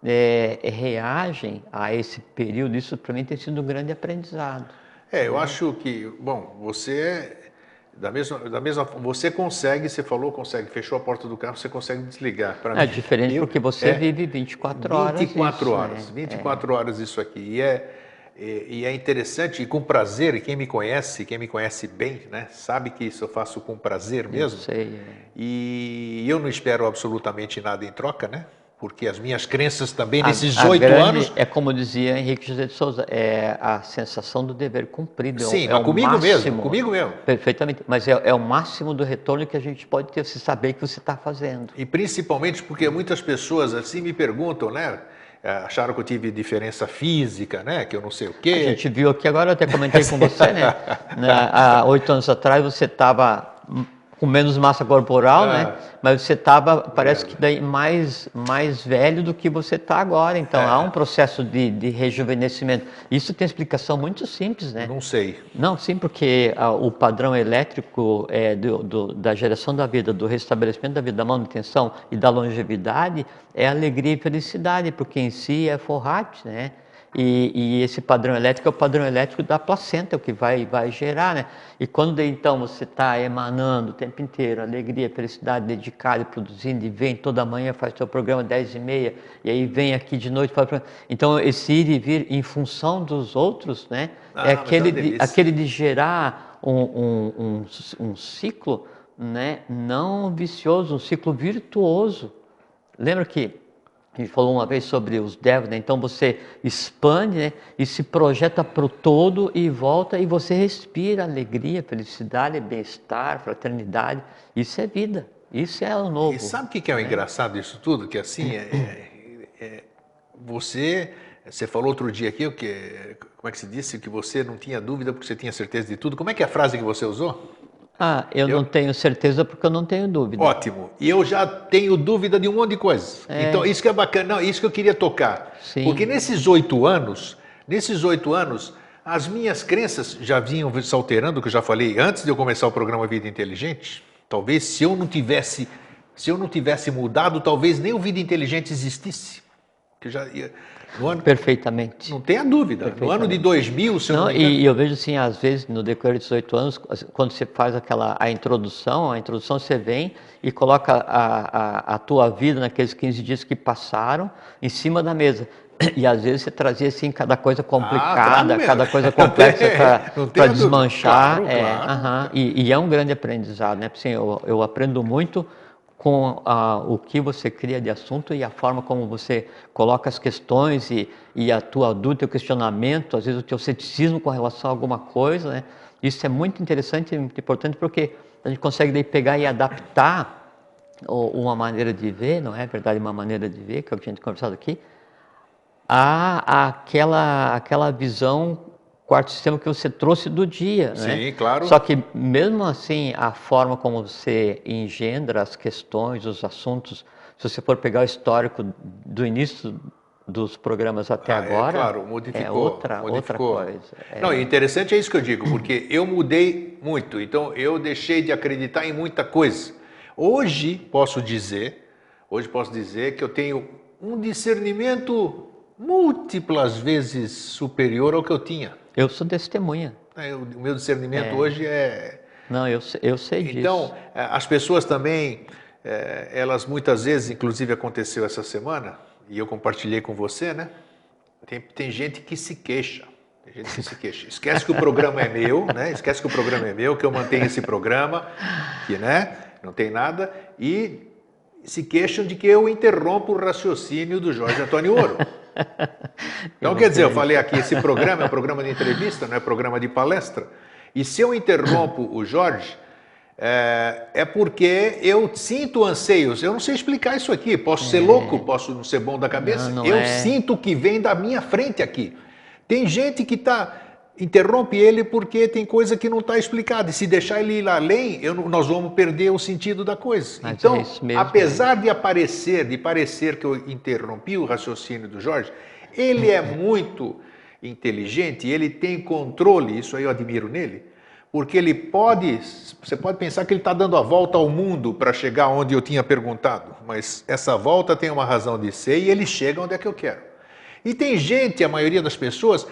é, 0.04 0.60
reagem 0.62 1.64
a 1.74 1.92
esse 1.92 2.22
período, 2.22 2.78
isso 2.78 2.96
para 2.96 3.12
mim 3.12 3.26
tem 3.26 3.36
sido 3.36 3.60
um 3.60 3.66
grande 3.66 3.92
aprendizado. 3.92 4.70
É, 5.12 5.28
eu 5.28 5.36
acho 5.36 5.74
que, 5.74 6.14
bom, 6.20 6.58
você 6.62 7.52
da 7.96 8.12
mesma, 8.12 8.38
da 8.50 8.60
mesma 8.60 8.84
você 8.84 9.32
consegue, 9.32 9.88
você 9.88 10.04
falou, 10.04 10.32
consegue, 10.32 10.70
fechou 10.70 10.98
a 10.98 11.02
porta 11.02 11.28
do 11.28 11.38
carro, 11.38 11.56
você 11.56 11.70
consegue 11.70 12.04
desligar. 12.04 12.58
Pra 12.62 12.82
é 12.82 12.86
mim, 12.86 12.92
diferente 12.92 13.36
eu, 13.36 13.46
porque 13.48 13.60
você 13.60 13.90
é, 13.90 13.94
vive 13.94 14.26
24 14.26 14.94
horas. 14.94 15.20
24 15.20 15.62
isso, 15.62 15.72
horas, 15.72 16.06
né? 16.08 16.12
24 16.14 16.74
é. 16.74 16.76
horas 16.76 17.00
isso 17.00 17.22
aqui. 17.22 17.40
E 17.40 17.62
é, 17.62 17.90
e, 18.38 18.80
e, 18.82 18.86
é 18.86 18.94
interessante 18.94 19.64
e 19.64 19.66
com 19.66 19.82
prazer, 19.82 20.36
e 20.36 20.42
quem 20.42 20.58
me 20.58 20.68
conhece, 20.68 21.24
quem 21.24 21.38
me 21.38 21.48
conhece 21.48 21.88
bem, 21.88 22.24
né, 22.30 22.48
sabe 22.52 22.90
que 22.90 23.06
isso 23.06 23.24
eu 23.24 23.30
faço 23.30 23.62
com 23.62 23.78
prazer 23.78 24.28
mesmo. 24.28 24.60
Eu 24.60 24.64
sei. 24.64 25.00
E 25.34 26.26
eu 26.28 26.38
não 26.38 26.50
espero 26.50 26.86
absolutamente 26.86 27.62
nada 27.62 27.86
em 27.86 27.92
troca, 27.94 28.28
né? 28.28 28.46
Porque 28.86 29.08
as 29.08 29.18
minhas 29.18 29.48
crenças 29.48 29.92
também 29.92 30.22
a, 30.22 30.28
nesses 30.28 30.56
oito 30.64 30.86
anos. 30.86 31.34
É 31.36 31.44
como 31.44 31.74
dizia 31.74 32.20
Henrique 32.20 32.48
José 32.48 32.68
de 32.68 32.74
Souza, 32.74 33.04
é 33.10 33.58
a 33.60 33.82
sensação 33.82 34.46
do 34.46 34.54
dever 34.54 34.86
cumprido. 34.86 35.42
Sim, 35.42 35.68
é, 35.68 35.74
é 35.74 35.80
comigo 35.84 36.12
máximo, 36.12 36.22
mesmo, 36.22 36.62
comigo 36.62 36.92
mesmo. 36.92 37.12
Perfeitamente, 37.26 37.82
mas 37.88 38.08
é, 38.08 38.12
é, 38.24 38.32
o 38.32 38.38
máximo 38.38 38.94
do 38.94 39.04
retorno 39.04 39.44
que 39.48 39.58
a 39.58 39.60
gente 39.60 39.88
pode 39.88 40.12
ter 40.12 40.24
se 40.24 40.40
saber 40.40 40.74
que 40.74 40.82
você 40.82 41.00
está 41.00 41.18
fazendo. 41.18 41.74
E 41.76 41.84
principalmente 41.84 42.62
porque 42.62 42.88
muitas 42.88 43.20
pessoas 43.22 43.74
assim 43.74 44.02
me 44.02 44.14
perguntam, 44.14 44.70
né? 44.70 45.00
Acharam 45.44 45.96
que 45.96 46.00
eu 46.00 46.04
tive 46.04 46.30
diferença 46.30 46.86
física, 46.86 47.64
né? 47.64 47.86
Que 47.86 47.96
eu 47.96 48.02
não 48.02 48.12
sei 48.12 48.28
o 48.28 48.36
quê. 48.36 48.66
A 48.68 48.70
gente 48.70 48.88
viu 48.88 49.10
aqui 49.10 49.28
agora, 49.28 49.50
eu 49.50 49.54
até 49.54 49.66
comentei 49.66 50.06
com 50.06 50.20
você, 50.20 50.52
né? 50.52 50.76
Há 51.52 51.84
oito 51.86 52.12
anos 52.12 52.30
atrás 52.30 52.64
você 52.64 52.86
estava 52.86 53.56
com 54.20 54.26
menos 54.26 54.58
massa 54.58 54.86
corporal, 54.86 55.46
né? 55.48 55.74
Mas 56.02 56.22
você 56.22 56.34
estava, 56.34 56.82
parece 56.82 57.26
que 57.26 57.36
daí 57.40 57.60
mais, 57.60 58.30
mais 58.34 58.86
velho 58.86 59.22
do 59.22 59.34
que 59.34 59.50
você 59.50 59.76
está 59.76 59.98
agora. 59.98 60.38
Então 60.38 60.62
É. 60.62 60.66
há 60.66 60.80
um 60.80 60.90
processo 60.90 61.44
de, 61.44 61.70
de 61.70 61.90
rejuvenescimento. 61.90 62.86
Isso 63.12 63.34
tem 63.34 63.46
explicação 63.46 63.98
muito 63.98 64.26
simples, 64.26 64.74
né? 64.74 64.86
Não 64.88 65.02
sei. 65.02 65.40
Não, 65.54 65.78
sim, 65.78 65.98
porque 65.98 66.54
ah, 66.56 66.72
o 66.72 66.90
padrão 66.92 67.36
elétrico 67.36 68.26
é, 68.30 68.56
do, 68.56 68.78
do- 68.84 69.14
da 69.14 69.36
geração 69.36 69.76
da 69.76 69.86
vida, 69.86 70.14
do 70.14 70.28
restabelecimento 70.28 70.94
da 70.94 71.02
vida, 71.02 71.18
da 71.18 71.26
manutenção 71.26 71.92
e 72.10 72.16
da 72.16 72.30
longevidade 72.30 73.26
é 73.54 73.68
alegria 73.68 74.14
e 74.14 74.18
felicidade, 74.18 74.92
porque 74.92 75.20
em 75.20 75.30
si 75.30 75.68
é 75.68 75.78
forrate, 75.78 76.40
né? 76.48 76.72
E, 77.18 77.52
e 77.56 77.82
esse 77.82 78.02
padrão 78.02 78.36
elétrico 78.36 78.68
é 78.68 78.72
o 78.72 78.74
padrão 78.74 79.06
elétrico 79.06 79.42
da 79.42 79.58
placenta, 79.58 80.16
é 80.16 80.18
o 80.18 80.20
que 80.20 80.34
vai, 80.34 80.66
vai 80.66 80.92
gerar, 80.92 81.34
né? 81.34 81.46
E 81.80 81.88
quando 81.88 82.20
então 82.22 82.60
você 82.60 82.84
está 82.84 83.18
emanando 83.18 83.92
o 83.92 83.94
tempo 83.94 84.22
inteiro 84.22 84.62
alegria, 84.62 85.10
felicidade, 85.10 85.66
dedicado, 85.66 86.24
e 86.24 86.26
produzindo, 86.26 86.86
e 86.86 86.90
vem 86.90 87.16
toda 87.16 87.46
manhã, 87.46 87.72
faz 87.72 87.94
seu 87.96 88.06
programa 88.06 88.44
10 88.44 88.76
e 88.76 88.80
meia, 88.80 89.16
e 89.46 89.50
aí 89.50 89.66
vem 89.66 89.94
aqui 89.94 90.18
de 90.18 90.30
noite, 90.30 90.54
faz. 90.54 90.68
Então 91.10 91.40
esse 91.40 91.72
ir 91.72 91.88
e 91.88 91.98
vir 92.00 92.28
em 92.30 92.42
função 92.42 93.02
dos 93.02 93.34
outros, 93.34 93.88
né? 93.90 94.10
Ah, 94.34 94.52
é 94.52 94.56
mas 94.56 94.66
aquele, 94.66 94.90
é 94.90 94.92
de, 94.92 95.18
aquele 95.18 95.52
de 95.54 95.66
gerar 95.66 96.60
um, 96.62 96.82
um, 96.82 97.34
um, 97.40 97.66
um 98.08 98.16
ciclo 98.18 98.86
né, 99.18 99.60
não 99.70 100.36
vicioso, 100.36 100.96
um 100.96 101.00
ciclo 101.00 101.32
virtuoso. 101.32 102.34
Lembra 103.00 103.24
que 103.24 103.65
a 104.22 104.26
gente 104.26 104.34
falou 104.34 104.54
uma 104.54 104.66
vez 104.66 104.84
sobre 104.84 105.20
os 105.20 105.36
devas, 105.36 105.70
né? 105.70 105.78
então 105.78 106.00
você 106.00 106.40
expande 106.64 107.38
né, 107.38 107.54
e 107.78 107.86
se 107.86 108.04
projeta 108.04 108.64
para 108.64 108.86
o 108.86 108.90
todo 108.90 109.52
e 109.54 109.70
volta 109.70 110.18
e 110.18 110.26
você 110.26 110.54
respira 110.54 111.24
alegria, 111.24 111.84
felicidade, 111.84 112.60
bem-estar, 112.60 113.40
fraternidade. 113.40 114.22
Isso 114.56 114.80
é 114.80 114.88
vida, 114.88 115.28
isso 115.52 115.84
é 115.84 115.96
o 115.96 116.10
novo. 116.10 116.36
E 116.36 116.40
sabe 116.40 116.68
o 116.68 116.70
que 116.70 116.82
que 116.82 116.92
é 116.92 116.96
o 116.96 117.00
engraçado 117.00 117.54
disso 117.54 117.80
tudo? 117.82 118.08
Que 118.08 118.18
assim, 118.18 118.52
é, 118.52 118.70
é- 119.60 119.66
é- 119.66 119.84
você, 120.46 121.14
você 121.50 121.66
falou 121.68 121.90
outro 121.90 122.12
dia 122.12 122.30
aqui, 122.30 122.46
o 122.46 122.52
que, 122.52 123.18
como 123.38 123.50
é 123.50 123.52
que 123.52 123.58
se 123.60 123.68
disse? 123.68 124.00
Que 124.00 124.10
você 124.10 124.44
não 124.44 124.58
tinha 124.58 124.82
dúvida 124.82 125.14
porque 125.14 125.26
você 125.26 125.36
tinha 125.36 125.52
certeza 125.52 125.88
de 125.88 125.98
tudo. 125.98 126.18
Como 126.18 126.30
é 126.30 126.34
que 126.34 126.44
é 126.44 126.46
a 126.46 126.50
frase 126.50 126.78
que 126.78 126.84
você 126.84 127.06
usou? 127.06 127.52
Ah, 128.00 128.26
eu, 128.34 128.50
Eu- 128.50 128.58
não 128.58 128.66
tenho 128.66 128.94
certeza 128.94 129.46
porque 129.46 129.66
eu 129.66 129.70
não 129.70 129.86
tenho 129.86 130.08
dúvida. 130.08 130.44
Ótimo. 130.44 130.90
E 131.00 131.10
eu 131.10 131.24
já 131.24 131.48
tenho 131.48 131.96
dúvida 131.96 132.40
de 132.40 132.48
um 132.48 132.54
monte 132.54 132.72
de 132.72 132.78
coisas. 132.78 133.24
É. 133.30 133.50
Então, 133.50 133.66
isso 133.66 133.82
que 133.82 133.88
é 133.88 133.94
bacana. 133.94 134.36
Não, 134.36 134.42
isso 134.42 134.60
que 134.60 134.66
eu 134.66 134.72
queria 134.72 134.94
tocar. 134.94 135.58
Sim. 135.62 135.86
Porque 135.86 136.06
nesses 136.06 136.46
oito 136.46 136.86
anos, 136.86 137.38
nesses 137.68 138.04
oito 138.04 138.34
anos, 138.34 138.74
as 139.04 139.28
minhas 139.28 139.64
crenças 139.64 140.18
já 140.20 140.40
vinham 140.40 140.72
se 140.82 140.94
alterando, 140.94 141.42
que 141.42 141.48
eu 141.48 141.52
já 141.52 141.62
falei 141.62 141.98
antes 141.98 142.24
de 142.24 142.30
eu 142.30 142.36
começar 142.36 142.68
o 142.68 142.72
programa 142.72 143.08
Vida 143.08 143.28
Inteligente. 143.28 144.04
Talvez 144.28 144.64
se 144.64 144.84
eu 144.84 144.96
não 144.96 145.08
tivesse, 145.08 145.68
se 146.16 146.30
eu 146.30 146.38
não 146.38 146.50
tivesse 146.50 146.92
mudado, 146.92 147.40
talvez 147.40 147.80
nem 147.80 147.94
o 147.94 148.00
Vida 148.00 148.20
Inteligente 148.20 148.74
existisse. 148.74 149.42
Que 150.02 150.10
já 150.10 150.28
ano, 151.02 151.22
Perfeitamente. 151.22 152.12
não 152.12 152.22
tenha 152.22 152.44
dúvida. 152.44 152.94
No 153.00 153.12
ano 153.12 153.28
de 153.28 153.38
2000, 153.38 154.00
se 154.00 154.12
não, 154.12 154.20
Não, 154.22 154.28
me 154.28 154.34
engano, 154.36 154.50
e, 154.50 154.62
e 154.62 154.66
eu 154.66 154.74
vejo 154.74 154.94
assim, 154.94 155.18
às 155.18 155.38
vezes, 155.38 155.68
no 155.68 155.84
decorrer 155.84 156.18
de 156.18 156.24
18 156.24 156.56
anos, 156.58 156.78
quando 157.12 157.32
você 157.32 157.46
faz 157.46 157.76
aquela 157.76 158.16
a 158.20 158.30
introdução, 158.30 159.12
a 159.12 159.18
introdução 159.20 159.60
você 159.60 159.78
vem 159.78 160.14
e 160.42 160.52
coloca 160.52 160.94
a, 160.94 161.94
a, 161.94 161.96
a 161.96 162.00
tua 162.00 162.30
vida 162.30 162.60
naqueles 162.60 162.94
15 162.94 163.22
dias 163.22 163.44
que 163.44 163.56
passaram 163.56 164.30
em 164.62 164.70
cima 164.70 165.02
da 165.04 165.14
mesa. 165.14 165.48
E 165.96 166.08
às 166.08 166.24
vezes 166.24 166.44
você 166.44 166.52
trazia 166.52 166.88
assim 166.88 167.12
cada 167.12 167.36
coisa 167.36 167.62
complicada, 167.62 168.56
claro 168.56 168.66
cada 168.66 168.88
coisa 168.88 169.12
complexa 169.12 169.70
para 170.34 170.48
desmanchar. 170.48 171.38
Claro, 171.38 171.48
é, 171.50 171.60
claro. 171.60 171.92
aham, 171.92 172.30
e, 172.34 172.64
e 172.64 172.72
é 172.72 172.78
um 172.78 172.88
grande 172.88 173.12
aprendizado, 173.12 173.78
né? 173.78 173.92
Assim, 173.94 174.10
eu, 174.10 174.42
eu 174.46 174.64
aprendo 174.64 175.04
muito 175.04 175.46
com 176.06 176.40
a, 176.46 176.78
o 176.78 177.00
que 177.00 177.20
você 177.20 177.50
cria 177.50 177.82
de 177.82 177.90
assunto 177.90 178.32
e 178.32 178.44
a 178.44 178.50
forma 178.52 178.84
como 178.84 179.08
você 179.08 179.48
coloca 179.74 180.08
as 180.08 180.20
questões 180.20 180.92
e, 180.92 181.10
e 181.36 181.52
a 181.52 181.60
tua 181.60 181.96
dúvida, 181.96 182.26
o 182.26 182.28
questionamento, 182.28 183.18
às 183.18 183.26
vezes 183.26 183.42
o 183.42 183.44
teu 183.44 183.58
ceticismo 183.58 184.20
com 184.20 184.30
relação 184.30 184.70
a 184.70 184.72
alguma 184.72 185.00
coisa, 185.00 185.50
né? 185.50 185.64
Isso 186.04 186.24
é 186.24 186.30
muito 186.30 186.62
interessante 186.62 187.16
e 187.16 187.18
muito 187.18 187.40
importante 187.40 187.76
porque 187.76 188.16
a 188.44 188.50
gente 188.50 188.60
consegue 188.60 188.92
daí 188.92 189.04
pegar 189.04 189.40
e 189.40 189.48
adaptar 189.48 190.54
uma 191.10 191.56
maneira 191.56 191.92
de 191.92 192.12
ver, 192.12 192.40
não 192.40 192.56
é 192.56 192.68
verdade, 192.68 193.00
uma 193.00 193.12
maneira 193.12 193.50
de 193.50 193.60
ver, 193.60 193.82
que 193.82 193.92
é 193.92 193.98
o 193.98 194.00
que 194.00 194.08
a 194.08 194.12
gente 194.12 194.20
tem 194.20 194.24
conversado 194.24 194.54
aqui, 194.54 194.78
a 195.90 196.68
aquela, 196.68 197.56
aquela 197.56 197.90
visão 197.90 198.60
quarto 199.06 199.32
sistema 199.32 199.60
que 199.60 199.68
você 199.68 199.90
trouxe 199.90 200.30
do 200.30 200.46
dia. 200.48 200.90
né? 200.96 201.16
Sim, 201.18 201.34
claro. 201.38 201.66
Só 201.68 201.78
que 201.80 201.98
mesmo 202.14 202.64
assim, 202.64 203.14
a 203.16 203.32
forma 203.32 203.78
como 203.78 204.02
você 204.08 204.62
engendra 204.66 205.42
as 205.42 205.56
questões, 205.56 206.26
os 206.26 206.44
assuntos, 206.44 207.06
se 207.38 207.48
você 207.50 207.62
for 207.62 207.78
pegar 207.78 208.02
o 208.02 208.04
histórico 208.04 208.66
do 209.06 209.26
início 209.26 209.80
dos 210.28 210.58
programas 210.58 211.12
até 211.12 211.32
Ah, 211.34 211.36
é, 211.36 211.40
agora, 211.46 211.74
claro, 211.78 212.08
modificou, 212.08 212.48
é 212.48 212.52
outra, 212.52 212.96
outra 213.04 213.12
modificou. 213.38 213.56
coisa. 213.58 213.80
É. 214.12 214.20
Não, 214.22 214.34
interessante 214.34 214.96
é 214.96 214.98
isso 214.98 215.12
que 215.12 215.18
eu 215.18 215.22
digo, 215.22 215.48
porque 215.50 215.86
eu 215.90 216.04
mudei 216.06 216.80
muito, 216.82 217.22
então 217.22 217.54
eu 217.54 217.78
deixei 217.78 218.24
de 218.24 218.32
acreditar 218.32 218.88
em 218.88 218.94
muita 218.94 219.24
coisa. 219.24 219.72
Hoje 220.18 220.78
posso 220.92 221.22
dizer, 221.22 221.90
hoje 222.28 222.48
posso 222.50 222.72
dizer 222.72 223.16
que 223.16 223.24
eu 223.24 223.30
tenho 223.30 223.70
um 224.02 224.20
discernimento 224.20 225.48
múltiplas 225.78 226.78
vezes 226.78 227.32
superior 227.32 228.16
ao 228.16 228.24
que 228.24 228.32
eu 228.32 228.40
tinha. 228.40 228.76
Eu 228.96 229.10
sou 229.10 229.28
testemunha. 229.28 229.96
É, 230.16 230.34
O 230.34 230.46
meu 230.46 230.74
discernimento 230.74 231.36
hoje 231.36 231.66
é 231.66 232.22
Não, 232.50 232.68
eu, 232.68 232.80
eu 233.02 233.18
sei 233.18 233.44
disso. 233.44 233.60
então, 233.60 233.96
eh, 234.14 234.28
as 234.32 234.46
pessoas 234.48 234.86
também, 234.86 235.46
eh, 235.84 236.30
elas 236.32 236.66
muitas 236.66 237.04
vezes, 237.04 237.30
inclusive 237.30 237.74
aconteceu 237.74 238.24
essa 238.24 238.44
semana, 238.44 238.98
e 239.28 239.38
eu 239.38 239.46
compartilhei 239.48 240.00
com 240.00 240.14
você, 240.14 240.54
né? 240.54 240.70
Tem, 241.46 241.60
tem 241.60 241.92
gente 241.92 242.22
que 242.22 242.38
se 242.38 242.56
queixa. 242.56 243.04
Tem 243.44 243.54
gente 243.54 243.74
que 243.74 243.84
se 243.84 243.96
queixa. 243.96 244.28
Esquece 244.28 244.64
que 244.64 244.72
o 244.72 244.76
programa 244.76 245.22
é 245.22 245.28
meu, 245.30 245.66
né? 245.66 245.92
Esquece 245.92 246.22
que 246.22 246.28
o 246.28 246.30
programa 246.30 246.68
é 246.68 246.74
meu, 246.74 246.96
que 246.96 247.06
eu 247.06 247.12
mantenho 247.12 247.46
esse 247.46 247.62
programa, 247.62 248.28
que, 248.88 248.98
né? 248.98 249.38
Não 249.62 249.74
tem 249.74 249.92
nada. 249.92 250.32
E 250.58 251.12
se 251.64 251.84
queixam 251.84 252.26
de 252.26 252.36
que 252.36 252.48
eu 252.48 252.70
interrompo 252.70 253.34
o 253.34 253.38
raciocínio 253.38 254.20
do 254.20 254.32
Jorge 254.32 254.62
Antônio 254.62 254.96
Ouro. 254.96 255.18
Então, 256.58 256.76
quer 256.76 256.90
dizer, 256.90 257.04
eu 257.04 257.12
falei 257.12 257.38
aqui, 257.38 257.58
esse 257.58 257.76
programa 257.82 258.24
é 258.24 258.26
um 258.26 258.30
programa 258.30 258.64
de 258.64 258.70
entrevista, 258.70 259.28
não 259.28 259.38
é 259.38 259.40
programa 259.40 259.80
de 259.80 259.88
palestra. 259.88 260.48
E 260.94 261.04
se 261.04 261.22
eu 261.22 261.34
interrompo 261.34 262.10
o 262.12 262.26
Jorge, 262.26 262.78
é, 263.38 264.08
é 264.14 264.26
porque 264.26 264.98
eu 265.02 265.30
sinto 265.36 265.84
anseios. 265.84 266.42
Eu 266.42 266.54
não 266.54 266.60
sei 266.60 266.76
explicar 266.76 267.18
isso 267.18 267.32
aqui. 267.32 267.58
Posso 267.58 267.90
ser 267.90 268.00
louco, 268.00 268.40
posso 268.40 268.74
não 268.74 268.84
ser 268.84 269.00
bom 269.00 269.20
da 269.20 269.28
cabeça. 269.28 269.70
É. 269.70 269.74
Não, 269.74 269.84
não 269.84 269.86
eu 269.86 269.98
é. 269.98 270.06
sinto 270.20 270.54
o 270.54 270.58
que 270.58 270.74
vem 270.74 271.02
da 271.02 271.14
minha 271.14 271.42
frente 271.42 271.84
aqui. 271.84 272.16
Tem 272.68 272.88
gente 272.88 273.26
que 273.26 273.38
tá 273.38 273.74
interrompe 274.20 274.78
ele 274.78 275.04
porque 275.04 275.48
tem 275.48 275.66
coisa 275.66 275.98
que 275.98 276.10
não 276.10 276.20
está 276.20 276.38
explicada. 276.38 276.90
E 276.90 276.94
se 276.94 277.06
deixar 277.06 277.42
ele 277.42 277.60
ir 277.60 277.68
além, 277.68 278.20
eu 278.24 278.34
nós 278.34 278.68
vamos 278.68 278.94
perder 278.94 279.32
o 279.32 279.40
sentido 279.40 279.84
da 279.84 279.96
coisa. 279.96 280.40
Mas 280.42 280.54
então, 280.54 280.76
é 280.76 280.82
isso 280.82 281.04
mesmo, 281.04 281.22
apesar 281.22 281.76
de 281.76 281.90
aparecer, 281.90 282.66
de 282.66 282.78
parecer 282.78 283.38
que 283.38 283.46
eu 283.46 283.56
interrompi 283.68 284.38
o 284.38 284.46
raciocínio 284.46 285.08
do 285.08 285.20
Jorge, 285.20 285.52
ele 285.98 286.30
é 286.30 286.42
muito 286.42 287.16
inteligente, 287.62 288.48
ele 288.48 288.70
tem 288.70 289.00
controle, 289.00 289.80
isso 289.80 289.98
aí 289.98 290.04
eu 290.04 290.10
admiro 290.10 290.48
nele, 290.48 290.84
porque 291.32 291.58
ele 291.58 291.74
pode, 291.74 292.40
você 292.82 292.96
pode 292.96 293.18
pensar 293.18 293.44
que 293.46 293.54
ele 293.54 293.60
está 293.60 293.74
dando 293.74 293.98
a 293.98 294.02
volta 294.02 294.38
ao 294.38 294.48
mundo 294.48 294.94
para 294.94 295.12
chegar 295.12 295.48
onde 295.50 295.74
eu 295.74 295.82
tinha 295.82 296.04
perguntado, 296.04 296.76
mas 296.86 297.24
essa 297.28 297.58
volta 297.58 297.96
tem 297.96 298.10
uma 298.10 298.24
razão 298.24 298.58
de 298.60 298.72
ser 298.72 299.00
e 299.00 299.10
ele 299.10 299.26
chega 299.26 299.62
onde 299.62 299.74
é 299.74 299.78
que 299.78 299.88
eu 299.88 299.94
quero. 299.94 300.22
E 300.84 300.94
tem 300.94 301.18
gente, 301.18 301.64
a 301.64 301.68
maioria 301.68 302.02
das 302.02 302.16
pessoas, 302.16 302.68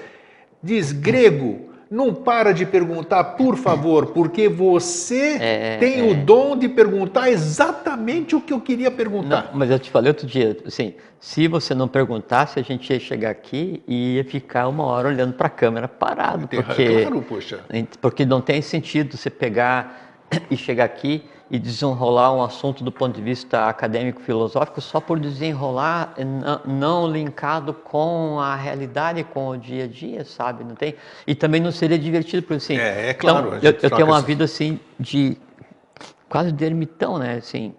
diz 0.63 0.91
grego, 0.91 1.69
não 1.91 2.13
para 2.13 2.53
de 2.53 2.65
perguntar, 2.65 3.23
por 3.35 3.55
favor, 3.55 4.07
porque 4.07 4.47
você 4.49 5.37
É, 5.41 5.77
tem 5.77 6.09
o 6.09 6.15
dom 6.25 6.57
de 6.57 6.67
perguntar 6.67 7.29
exatamente 7.29 8.35
o 8.35 8.41
que 8.41 8.51
eu 8.53 8.59
queria 8.61 8.89
perguntar. 8.89 9.49
Não, 9.51 9.59
mas 9.59 9.69
eu 9.69 9.77
te 9.77 9.91
falei 9.91 10.09
outro 10.09 10.25
dia, 10.25 10.57
assim, 10.65 10.95
se 11.19 11.47
você 11.47 11.75
não 11.75 11.87
perguntasse, 11.87 12.59
a 12.59 12.63
gente 12.63 12.91
ia 12.91 12.99
chegar 12.99 13.29
aqui 13.29 13.83
e 13.87 14.15
ia 14.15 14.23
ficar 14.23 14.67
uma 14.67 14.83
hora 14.85 15.09
olhando 15.09 15.33
para 15.33 15.47
a 15.47 15.51
câmera 15.51 15.87
parado, 15.87 16.47
porque, 16.47 17.01
Claro, 17.01 17.21
poxa. 17.21 17.59
porque 18.01 18.25
não 18.25 18.41
tem 18.41 18.61
sentido 18.61 19.15
você 19.15 19.29
pegar 19.29 20.17
e 20.49 20.57
chegar 20.57 20.85
aqui 20.85 21.23
e 21.53 21.59
desenrolar 21.59 22.33
um 22.33 22.41
assunto 22.41 22.83
do 22.83 22.91
ponto 22.91 23.15
de 23.15 23.21
vista 23.21 23.67
acadêmico-filosófico 23.67 24.81
só 24.81 24.99
por 24.99 25.19
desenrolar, 25.19 26.15
não 26.65 27.07
linkado 27.07 27.75
com 27.75 28.39
a 28.39 28.55
realidade, 28.55 29.23
com 29.23 29.49
o 29.49 29.55
dia 29.55 29.83
a 29.83 29.87
dia, 29.87 30.25
sabe? 30.25 30.63
Não 30.63 30.73
tem? 30.73 30.95
E 31.27 31.35
também 31.35 31.61
não 31.61 31.71
seria 31.71 31.99
divertido, 31.99 32.41
porque 32.41 32.55
assim, 32.55 32.77
É, 32.77 33.09
é 33.09 33.13
claro, 33.13 33.51
a 33.53 33.57
então, 33.57 33.69
eu, 33.69 33.77
eu 33.83 33.89
tenho 33.91 34.07
uma 34.07 34.19
vida 34.19 34.45
assim 34.45 34.79
de 34.99 35.37
quase 36.27 36.51
de 36.51 36.65
ermitão, 36.65 37.19
né? 37.19 37.35
Assim, 37.35 37.75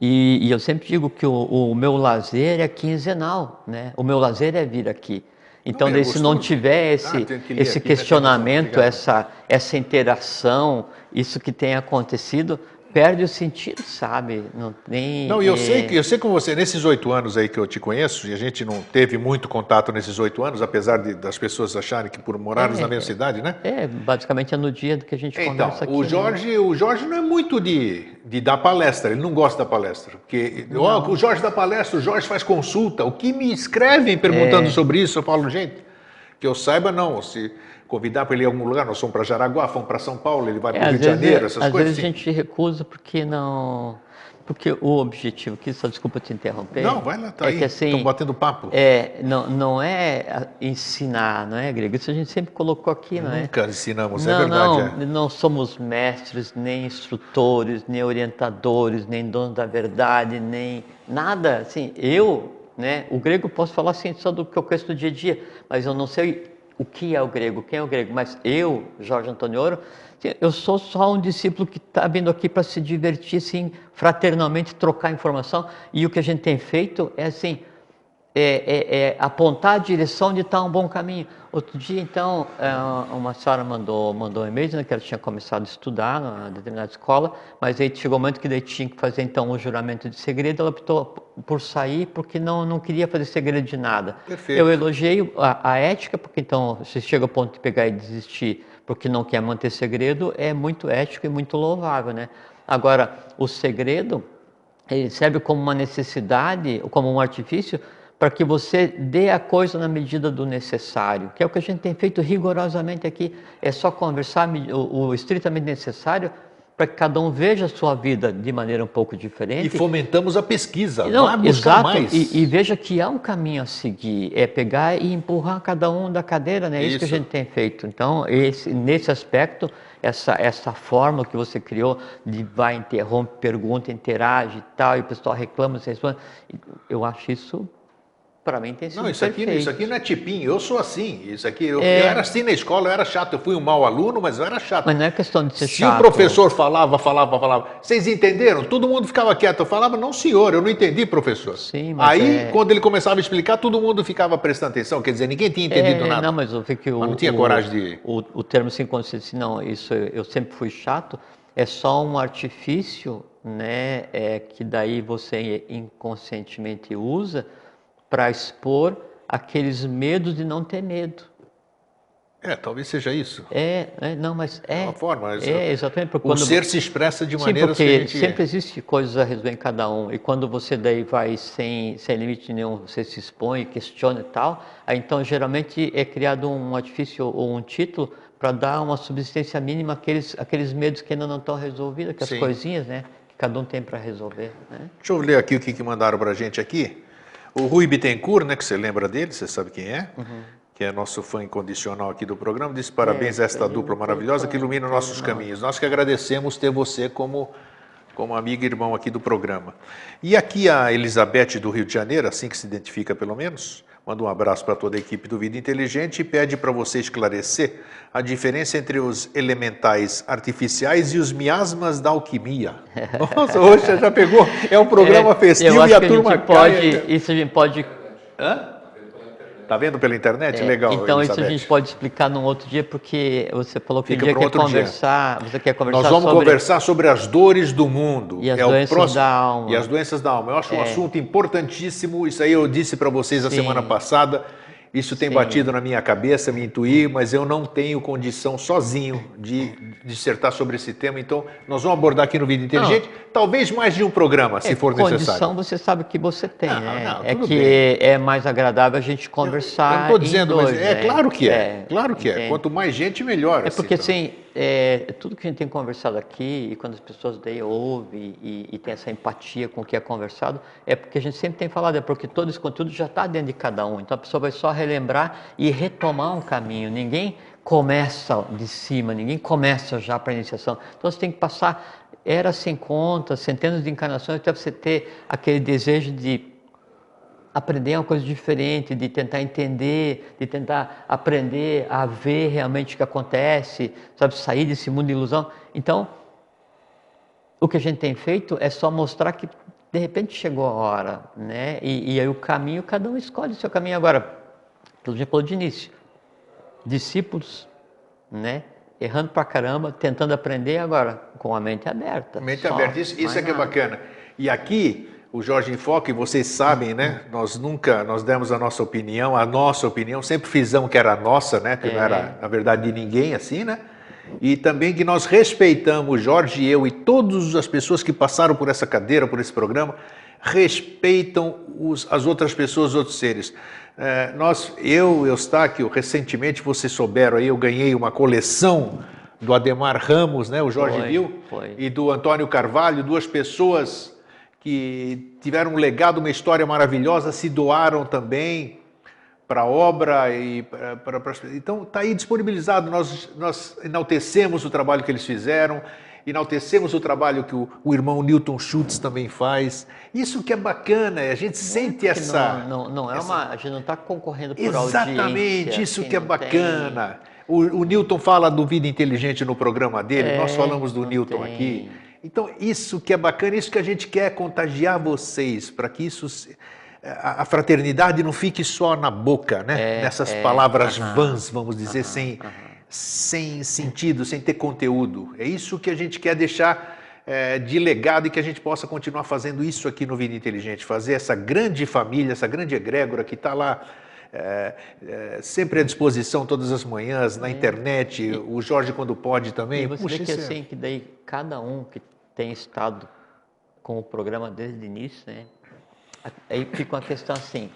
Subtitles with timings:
[0.00, 3.92] e, e eu sempre digo que o, o meu lazer é quinzenal, né?
[3.96, 5.22] O meu lazer é vir aqui.
[5.66, 11.50] Então, daí, se não tiver Ah, esse, ler esse questionamento, essa, essa interação, isso que
[11.50, 12.60] tem acontecido,
[12.94, 14.44] perde o sentido, sabe?
[14.54, 15.26] Não tem.
[15.26, 17.58] Não, e eu é, sei que eu sei com você, nesses oito anos aí que
[17.58, 21.12] eu te conheço, e a gente não teve muito contato nesses oito anos, apesar de,
[21.14, 23.56] das pessoas acharem que por morarmos É, na mesma cidade, né?
[23.64, 25.92] É, basicamente é no dia que a gente Então, conversa aqui.
[25.92, 26.08] o né?
[26.08, 30.12] Jorge, o Jorge não é muito de, de dar palestra, ele não gosta da palestra.
[30.16, 30.66] Porque
[31.08, 33.04] o Jorge dá palestra, o Jorge faz consulta.
[33.04, 34.16] O que me escrevem É.
[34.16, 35.74] perguntando sobre isso, eu falo, gente,
[36.38, 37.20] que eu saiba, não.
[37.20, 37.50] Se
[37.94, 40.48] convidar para ele ir a algum lugar, nós fomos para Jaraguá, fomos para São Paulo,
[40.48, 42.30] ele vai É, para o Rio às de Janeiro, essas às coisas vezes a gente
[42.30, 44.02] recusa porque não.
[44.44, 46.82] Porque o objetivo aqui, só desculpa te interromper.
[46.82, 48.68] Não, vai lá, tá é aí, que assim, estão batendo papo.
[48.72, 51.96] É, não, não é ensinar, não é, Grego?
[51.96, 53.42] Isso a gente sempre colocou aqui, não é?
[53.42, 54.96] Nunca ensinamos, é não, verdade.
[54.96, 55.06] não, é.
[55.06, 61.58] não somos mestres, nem instrutores, nem orientadores, nem donos da verdade, nem nada.
[61.58, 63.06] Assim, eu, né?
[63.10, 65.86] O grego posso falar assim só do que eu conheço do dia a dia, mas
[65.86, 68.12] eu não sei o que é o grego, quem é o grego.
[68.12, 69.78] Mas eu, Jorge Antônio Ouro,
[70.40, 75.10] eu sou só um discípulo que está vindo aqui para se divertir, assim, fraternalmente, trocar
[75.10, 75.68] informação.
[75.92, 77.60] E o que a gente tem feito é assim,
[78.34, 81.26] é, é- é apontar a direção de estar um bom caminho.
[81.52, 82.68] Outro dia, então, é,
[83.14, 86.90] uma senhora mandou, mandou um e-mail dizendo que ela tinha começado a estudar numa determinada
[86.90, 90.16] escola, mas aí chegou o momento que daí tinha que fazer então um juramento de
[90.16, 91.04] segredo, ela optou
[91.46, 94.16] por sair porque não, não queria fazer segredo de nada.
[94.26, 94.58] Perfeito.
[94.58, 98.66] Eu elogiei a, a ética, porque então, se chega ao ponto de pegar e desistir
[98.84, 102.28] porque não quer manter segredo, é muito ético e muito louvável, né?
[102.66, 104.22] Agora, o segredo,
[104.90, 107.80] ele serve como uma necessidade, como um artifício,
[108.24, 111.60] para que você dê a coisa na medida do necessário, que é o que a
[111.60, 113.36] gente tem feito rigorosamente aqui.
[113.60, 116.30] É só conversar o, o estritamente necessário
[116.74, 119.66] para que cada um veja a sua vida de maneira um pouco diferente.
[119.66, 122.14] E fomentamos a pesquisa, Não, vai buscar exato, mais.
[122.14, 126.10] E, e veja que há um caminho a seguir, é pegar e empurrar cada um
[126.10, 126.82] da cadeira, né?
[126.82, 127.16] É isso, que a Isso.
[127.16, 127.86] gente tem feito.
[127.86, 129.70] Então, esse, nesse aspecto,
[130.02, 135.04] essa, essa forma que você criou de vai, interrompe, pergunta, interage e tal, e o
[135.04, 136.16] pessoal reclama, você responde,
[136.88, 137.68] eu acho isso,
[138.44, 139.60] para mim, tem sido Não, isso aqui, perfeito.
[139.60, 141.22] isso aqui não é tipinho, eu sou assim.
[141.24, 142.02] Isso aqui, eu, É.
[142.02, 144.44] eu era assim na escola, eu era chato, eu fui um mau aluno, mas eu
[144.44, 144.84] era chato.
[144.84, 145.94] Mas não é questão de ser Se chato.
[145.94, 148.62] o professor falava, falava, falava, vocês entenderam?
[148.62, 149.60] Todo mundo ficava quieto.
[149.60, 151.56] Eu falava, não, senhor, eu não entendi, professor.
[151.56, 155.00] Sim, mas Aí, é- quando ele começava a explicar, todo mundo ficava prestando atenção.
[155.00, 156.22] Quer dizer, ninguém tinha entendido É, nada.
[156.26, 158.68] Não, mas eu vi que o, Mas não tinha o- coragem de- O, o termo
[158.68, 161.18] assim, quando você disse, não, isso eu sempre fui chato,
[161.56, 167.46] é só um artifício, né, é, que daí você inconscientemente usa
[168.14, 168.96] para expor
[169.28, 171.24] aqueles medos de não ter medo.
[172.40, 173.44] É, talvez seja isso.
[173.50, 174.84] É, é, não, mas é.
[174.84, 176.10] uma forma, mas é, exatamente.
[176.10, 178.18] Porque O quando, ser se expressa de Sim, maneiras porque que a gente...
[178.18, 180.12] sempre existe coisas a resolver em cada um.
[180.12, 184.64] E quando você daí vai sem, sem limite nenhum, você se expõe, questiona e tal,
[184.86, 189.94] aí então geralmente é criado um artifício ou um título para dar uma subsistência mínima
[189.94, 192.38] àqueles, àqueles medos que ainda não estão resolvidos, aquelas Sim.
[192.38, 193.04] coisinhas, né?
[193.26, 194.52] Que cada um tem para resolver.
[194.70, 194.88] Né?
[194.98, 197.03] Deixa eu ler aqui o que, que mandaram pra gente aqui.
[197.54, 200.10] O Rui Bittencourt, né, que você lembra dele, você sabe quem é,
[200.74, 204.48] que é nosso fã incondicional aqui do programa, disse parabéns a esta eu dupla maravilhosa
[204.48, 205.62] que ilumina nossos caminhos.
[205.62, 207.48] Nós que agradecemos ter você como,
[208.12, 209.72] como amigo e irmão aqui do programa.
[210.20, 214.22] E aqui a Elizabeth do Rio de Janeiro, assim que se identifica pelo menos, manda
[214.22, 217.80] um abraço para toda a equipe do Vida Inteligente e pede para você esclarecer
[218.12, 222.74] a diferença entre os elementais artificiais e os miasmas da alquimia.
[223.36, 224.46] Nossa, hoje já pegou.
[224.70, 227.04] É um programa É, festivo eu acho e a que turma a gente pode, cai.
[227.08, 227.86] isso a gente pode
[228.38, 228.73] Hã?
[229.66, 230.60] Tá vendo pela internet?
[230.60, 230.92] É, Legal.
[230.92, 231.50] Então isso a Elizabeth.
[231.58, 234.68] gente pode explicar num outro dia, porque você falou que um dia quer outro dia.
[234.68, 238.38] conversar, você quer conversar Nós vamos sobre conversar sobre as dores do mundo.
[238.42, 239.70] E as é doenças próximo- da alma.
[239.70, 240.52] E as doenças da alma.
[240.52, 240.82] Eu acho um É.
[240.82, 242.26] assunto importantíssimo.
[242.26, 243.56] Isso aí eu disse para vocês a Sim.
[243.56, 244.44] semana passada.
[244.94, 245.34] Isso tem Sim.
[245.34, 249.72] batido na minha cabeça, me intuí, mas eu não tenho condição sozinho de
[250.04, 251.18] dissertar sobre esse tema.
[251.18, 254.76] Então, nós vamos abordar aqui no Vida Inteligente, talvez mais de um programa, se É,
[254.76, 255.54] for condição necessário.
[255.56, 257.04] você sabe que você tem, Não, né?
[257.04, 257.96] não, é que bem.
[257.98, 259.96] é mais agradável a gente Eu conversar.
[259.96, 261.02] não estou dizendo, dois, mas é né?
[261.02, 261.86] claro que é.
[261.88, 262.48] claro que é.
[262.48, 263.66] Quanto mais gente, melhor.
[263.66, 264.26] É porque também.
[264.26, 268.36] assim, é, tudo que a gente tem conversado aqui, e quando as pessoas daí ouvem
[268.40, 271.58] e, e tem essa empatia com o que é conversado, é porque a gente sempre
[271.58, 273.98] tem falado, é porque todo esse conteúdo já está dentro de cada um.
[273.98, 276.88] Então a pessoa vai só relembrar e retomar um caminho.
[276.90, 280.78] Ninguém começa de cima, ninguém começa já para a iniciação.
[280.96, 285.60] Então você tem que passar eras sem conta, centenas de encarnações, até você ter aquele
[285.60, 286.53] desejo de
[287.54, 293.02] aprender uma coisa diferente, de tentar entender, de tentar aprender a ver realmente o que
[293.02, 295.48] acontece, sabe, sair desse mundo de ilusão.
[295.72, 296.08] Então,
[297.60, 299.48] o que a gente tem feito é só mostrar que
[299.92, 301.78] de repente chegou a hora, né?
[301.80, 303.96] E, e aí o caminho, cada um escolhe o seu caminho.
[303.96, 304.36] Agora,
[305.04, 305.92] pelo exemplo de início,
[306.84, 307.68] discípulos,
[308.30, 308.64] né?
[309.00, 312.40] Errando pra caramba, tentando aprender agora com a mente aberta.
[312.40, 314.00] Mente só, aberta, isso, isso é que é bacana.
[314.36, 317.22] E aqui, o Jorge Enfoque, vocês sabem, né?
[317.32, 321.16] Nós nunca, nós demos a nossa opinião, a nossa opinião, sempre fizemos que era a
[321.16, 321.76] nossa, né?
[321.76, 322.04] Que não É.
[322.04, 323.80] era, na verdade, de ninguém, assim, né?
[324.40, 328.68] E também que nós respeitamos, Jorge e eu, e todas as pessoas que passaram por
[328.68, 329.96] essa cadeira, por esse programa,
[330.40, 333.52] respeitam os- as outras pessoas, os outros seres.
[333.98, 339.00] É, nós, eu, Eustáquio, recentemente, vocês souberam aí, eu ganhei uma coleção
[339.40, 340.62] do Ademar Ramos, né?
[340.62, 341.40] O Jorge Foi, viu?
[341.50, 341.74] foi.
[341.76, 344.13] e do Antônio Carvalho, duas pessoas
[344.64, 348.80] que tiveram um legado, uma história maravilhosa, se doaram também
[349.46, 352.90] para a obra e para, para, para- então está aí disponibilizado.
[352.90, 355.82] Nós, nós enaltecemos o trabalho que eles fizeram,
[356.26, 359.86] enaltecemos o trabalho que o, o irmão Newton Schultz também faz.
[360.14, 363.48] Isso que é bacana, a gente sente Que essa Não, não, não é essa- uma.
[363.50, 365.82] A gente não está concorrendo por Exatamente, audiência.
[365.82, 367.20] isso que é bacana.
[367.46, 371.42] O, o Newton fala do Vida Inteligente no programa dele, É, nós falamos do Newton
[371.42, 371.54] tem.
[371.54, 371.90] aqui.
[372.24, 376.48] Então, isso que é bacana, isso que a gente quer contagiar vocês, para que isso.
[377.02, 380.00] A, fraternidade não fique só na boca, né?
[380.00, 382.38] Nessas é, palavras aham, vãs, vamos dizer, sem,
[382.88, 385.34] sem sentido, sem ter conteúdo.
[385.38, 388.86] É isso que a gente quer deixar eh, de legado e que a gente possa
[388.86, 393.34] continuar fazendo isso aqui no Vida Inteligente, fazer essa grande família, essa grande egrégora que
[393.34, 393.82] está lá
[394.32, 394.74] eh,
[395.06, 399.84] eh, sempre à disposição todas as manhãs, na internet, o Jorge quando pode também.
[399.84, 402.00] E você Puxa, vê que é- assim, que daí cada um que
[402.34, 403.08] tem estado
[403.82, 405.44] com o programa desde o início, né?
[406.48, 407.70] Aí fica uma questão assim,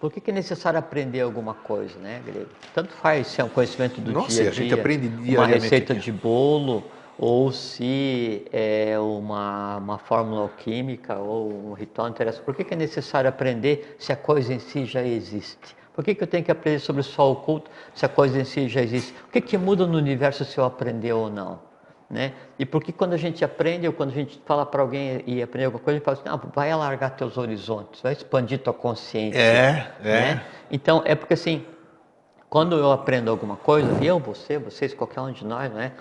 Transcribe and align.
Por 0.00 0.12
que, 0.12 0.20
que 0.20 0.30
é 0.30 0.34
necessário 0.34 0.78
aprender 0.78 1.20
alguma 1.20 1.54
coisa, 1.54 1.98
né, 1.98 2.22
Grego? 2.24 2.50
Tanto 2.72 2.92
faz 2.94 3.26
se 3.26 3.40
é 3.40 3.44
um 3.44 3.48
conhecimento 3.48 4.00
do 4.00 4.12
Nossa, 4.12 4.28
dia 4.28 4.40
a 4.40 4.42
dia, 4.44 4.50
a 4.50 4.54
gente 4.54 4.74
aprende 4.74 5.08
uma 5.08 5.46
receita 5.46 5.92
aqui. 5.92 6.02
de 6.02 6.12
bolo, 6.12 6.84
ou 7.18 7.50
se 7.50 8.46
é 8.52 8.96
uma, 8.98 9.76
uma 9.78 9.98
fórmula 9.98 10.42
alquímica 10.42 11.16
ou 11.18 11.70
um 11.70 11.72
ritual 11.72 12.08
interessante. 12.08 12.44
Por 12.44 12.54
que, 12.54 12.62
que 12.62 12.74
é 12.74 12.76
necessário 12.76 13.28
aprender 13.28 13.96
se 13.98 14.12
a 14.12 14.16
coisa 14.16 14.54
em 14.54 14.60
si 14.60 14.84
já 14.86 15.02
existe? 15.02 15.76
Por 15.92 16.04
que, 16.04 16.14
que 16.14 16.22
eu 16.22 16.28
tenho 16.28 16.44
que 16.44 16.50
aprender 16.52 16.78
sobre 16.78 17.00
o 17.00 17.04
sol 17.04 17.32
oculto 17.32 17.68
se 17.92 18.06
a 18.06 18.08
coisa 18.08 18.38
em 18.40 18.44
si 18.44 18.68
já 18.68 18.80
existe? 18.80 19.12
O 19.26 19.32
que, 19.32 19.40
que 19.40 19.58
muda 19.58 19.84
no 19.84 19.98
universo 19.98 20.44
se 20.44 20.56
eu 20.58 20.64
aprender 20.64 21.12
ou 21.12 21.28
não? 21.28 21.67
Né? 22.10 22.32
E 22.58 22.64
por 22.64 22.82
que 22.82 22.90
quando 22.90 23.12
a 23.12 23.18
gente 23.18 23.44
aprende, 23.44 23.86
ou 23.86 23.92
quando 23.92 24.10
a 24.10 24.14
gente 24.14 24.40
fala 24.46 24.64
para 24.64 24.80
alguém 24.80 25.22
e 25.26 25.42
aprender 25.42 25.66
alguma 25.66 25.82
coisa, 25.82 25.96
a 25.96 25.98
gente 25.98 26.04
fala 26.04 26.16
assim, 26.18 26.46
ah, 26.46 26.50
vai 26.54 26.70
alargar 26.70 27.10
teus 27.10 27.36
horizontes, 27.36 28.00
vai 28.00 28.14
expandir 28.14 28.60
tua 28.60 28.72
consciência. 28.72 29.38
É, 29.38 29.92
é. 30.00 30.04
né? 30.04 30.44
Então, 30.70 31.02
é 31.04 31.14
porque 31.14 31.34
assim, 31.34 31.66
quando 32.48 32.76
eu 32.76 32.90
aprendo 32.90 33.30
alguma 33.30 33.56
coisa, 33.56 34.02
eu, 34.02 34.18
você, 34.18 34.58
vocês, 34.58 34.94
qualquer 34.94 35.20
um 35.20 35.32
de 35.32 35.44
nós, 35.44 35.70
né? 35.70 35.92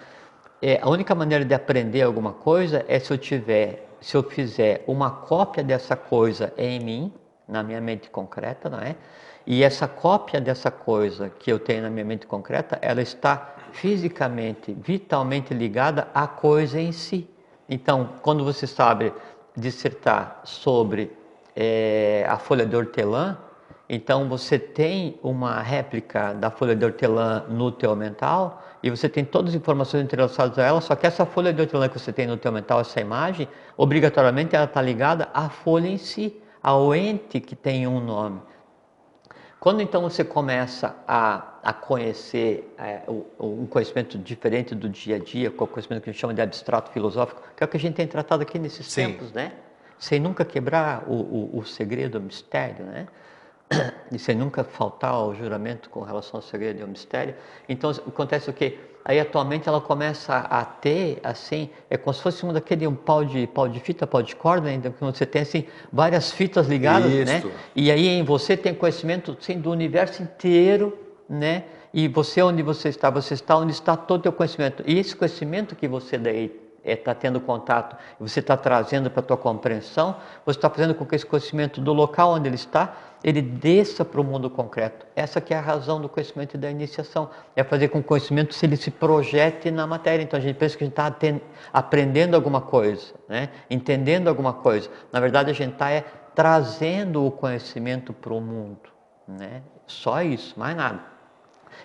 É, 0.62 0.80
a 0.82 0.90
única 0.90 1.14
maneira 1.14 1.44
de 1.44 1.54
aprender 1.54 2.02
alguma 2.02 2.32
coisa 2.32 2.86
é 2.88 2.98
se 3.00 3.12
eu 3.12 3.18
tiver, 3.18 3.86
se 4.00 4.16
eu 4.16 4.24
fizer 4.24 4.84
uma 4.88 5.12
cópia 5.12 5.62
dessa 5.62 5.96
coisa 5.96 6.54
em 6.58 6.80
mim, 6.80 7.14
na 7.48 7.62
minha 7.62 7.82
mente 7.82 8.10
concreta, 8.10 8.70
não 8.70 8.80
é? 8.80 8.96
E 9.46 9.64
essa 9.64 9.88
cópia 9.88 10.42
dessa 10.42 10.72
coisa 10.72 11.30
que 11.30 11.52
eu 11.52 11.60
tenho 11.60 11.82
na 11.82 11.90
minha 11.90 12.06
mente 12.06 12.26
concreta, 12.26 12.80
ela 12.82 13.02
está 13.02 13.56
fisicamente, 13.72 14.74
vitalmente 14.74 15.54
ligada 15.54 16.08
à 16.14 16.28
coisa 16.28 16.80
em 16.80 16.92
si. 16.92 17.30
Então, 17.70 18.12
quando 18.22 18.44
você 18.44 18.66
sabe 18.66 19.14
dissertar 19.56 20.42
sobre 20.44 21.12
eh, 21.56 22.26
a 22.30 22.38
folha 22.38 22.66
de 22.66 22.76
hortelã, 22.76 23.38
então 23.90 24.28
você 24.28 24.60
tem 24.60 25.18
uma 25.24 25.62
réplica 25.62 26.34
da 26.34 26.52
folha 26.52 26.76
de 26.76 26.84
hortelã 26.84 27.46
no 27.48 27.72
teu 27.72 27.96
mental 27.96 28.62
e 28.84 28.90
você 28.90 29.08
tem 29.08 29.24
todas 29.24 29.52
as 29.52 29.56
informações 29.56 30.04
entrelaçadas 30.04 30.60
a 30.60 30.64
ela, 30.64 30.82
só 30.82 30.96
que 30.96 31.08
essa 31.08 31.26
folha 31.26 31.54
de 31.54 31.62
hortelã 31.62 31.88
que 31.88 31.98
você 31.98 32.12
tem 32.12 32.28
no 32.28 32.38
teu 32.38 32.52
mental, 32.52 32.82
essa 32.82 33.00
imagem, 33.00 33.48
obrigatoriamente 33.76 34.56
ela 34.56 34.66
está 34.66 34.82
ligada 34.82 35.30
à 35.34 35.50
folha 35.50 35.88
em 35.88 35.98
si, 35.98 36.40
ao 36.62 36.94
ente 36.94 37.40
que 37.40 37.56
tem 37.56 37.88
um 37.88 38.00
nome. 38.00 38.42
Quando 39.60 39.82
então 39.82 40.02
você 40.02 40.24
começa 40.24 40.96
a, 41.08 41.56
a 41.64 41.74
conhecer 41.74 42.74
é, 42.78 43.02
um 43.40 43.66
conhecimento 43.66 44.18
diferente 44.18 44.76
do 44.76 44.88
dia 44.88 45.16
a 45.16 45.20
dia, 45.20 45.50
com 45.50 45.64
o 45.64 45.68
conhecimento 45.68 46.04
que 46.04 46.10
a 46.10 46.14
gente 46.14 46.20
chama 46.20 46.34
de 46.34 46.42
abstrato 46.42 46.92
filosófico, 46.92 47.42
que 47.56 47.64
é 47.64 47.66
o 47.66 47.68
que 47.68 47.78
a 47.78 47.80
gente 47.80 47.96
tem 47.96 48.08
tratado 48.08 48.44
aqui 48.44 48.60
nesses 48.60 48.86
Sim. 48.86 49.08
tempos, 49.08 49.32
né? 49.32 49.54
Sem 49.98 50.20
nunca 50.20 50.46
quebrar 50.46 51.06
o, 51.08 51.14
o, 51.14 51.58
o 51.58 51.66
segredo, 51.66 52.20
o 52.20 52.22
mistério, 52.22 52.86
né? 52.86 53.08
E 54.12 54.18
sem 54.18 54.36
nunca 54.36 54.64
faltar 54.64 55.12
ao 55.12 55.36
juramento 55.36 55.90
com 55.90 56.02
relação 56.02 56.38
ao 56.38 56.42
segredo 56.42 56.80
e 56.80 56.82
ao 56.82 56.88
mistério. 56.88 57.36
Então 57.68 57.92
acontece 57.92 58.50
o 58.50 58.54
quê? 58.54 58.78
Aí 59.04 59.20
atualmente 59.20 59.68
ela 59.70 59.80
começa 59.80 60.36
a 60.38 60.66
ter 60.66 61.20
assim, 61.24 61.70
é 61.90 61.96
como 61.96 62.14
se 62.14 62.22
fosse 62.22 62.46
um 62.46 62.52
daquele 62.52 62.86
um 62.88 62.96
pau 62.96 63.24
de 63.24 63.48
pau 63.48 63.68
de 63.68 63.80
fita, 63.80 64.06
pau 64.06 64.22
de 64.22 64.36
corda, 64.36 64.70
ainda 64.70 64.90
que 64.90 65.00
você 65.02 65.26
tem 65.26 65.42
assim 65.42 65.66
várias 65.92 66.32
fitas 66.32 66.68
ligadas, 66.68 67.12
né? 67.26 67.38
Isso. 67.38 67.52
E 67.76 67.92
aí 67.92 68.08
em 68.08 68.24
você 68.24 68.58
tem 68.58 68.74
conhecimento 68.74 69.38
sim, 69.40 69.60
do 69.60 69.72
universo 69.72 70.24
inteiro, 70.24 70.98
né? 71.30 71.64
E 71.94 72.08
você 72.08 72.42
onde 72.42 72.62
você 72.62 72.90
está, 72.90 73.10
você 73.10 73.34
está 73.34 73.58
onde 73.58 73.72
está 73.72 73.96
todo 73.96 74.20
o 74.20 74.24
teu 74.24 74.34
conhecimento. 74.34 74.84
E 74.86 75.00
esse 75.00 75.16
conhecimento 75.16 75.76
que 75.76 75.88
você 75.88 76.18
daí 76.18 76.67
está 76.94 77.14
tendo 77.14 77.40
contato 77.40 77.96
você 78.20 78.40
está 78.40 78.58
trazendo 78.58 79.10
para 79.10 79.20
a 79.22 79.24
tua 79.24 79.38
compreensão, 79.38 80.16
você 80.46 80.58
está 80.58 80.70
fazendo 80.70 80.96
com 80.96 81.06
que 81.06 81.16
esse 81.16 81.26
conhecimento 81.26 81.80
do 81.80 81.94
local 81.94 82.34
onde 82.34 82.48
ele 82.48 82.56
está, 82.56 82.96
ele 83.24 83.42
desça 83.42 84.06
para 84.06 84.22
o 84.22 84.24
mundo 84.24 84.50
concreto. 84.50 85.06
Essa 85.16 85.42
que 85.42 85.54
é 85.54 85.58
a 85.58 85.62
razão 85.62 86.00
do 86.00 86.08
conhecimento 86.08 86.56
e 86.56 86.58
da 86.58 86.70
iniciação, 86.70 87.30
é 87.56 87.64
fazer 87.64 87.88
com 87.90 88.00
que 88.00 88.06
o 88.06 88.08
conhecimento 88.08 88.54
se 88.54 88.66
ele 88.66 88.78
se 88.78 88.92
projete 88.92 89.72
na 89.72 89.88
matéria. 89.88 90.24
Então 90.24 90.38
a 90.38 90.42
gente 90.42 90.56
pensa 90.56 90.78
que 90.78 90.84
a 90.84 90.88
gente 90.88 90.94
está 90.94 91.14
aprendendo 91.74 92.36
alguma 92.36 92.62
coisa, 92.62 93.14
né? 93.28 93.50
entendendo 93.70 94.28
alguma 94.28 94.54
coisa. 94.54 94.90
Na 95.12 95.20
verdade 95.20 95.50
a 95.50 95.54
gente 95.54 95.74
está 95.74 95.92
é, 95.92 96.04
trazendo 96.36 97.26
o 97.26 97.32
conhecimento 97.32 98.14
para 98.14 98.34
o 98.34 98.40
mundo, 98.40 98.90
né? 99.28 99.64
Só 99.88 100.22
isso, 100.22 100.60
mais 100.60 100.76
nada. 100.76 101.17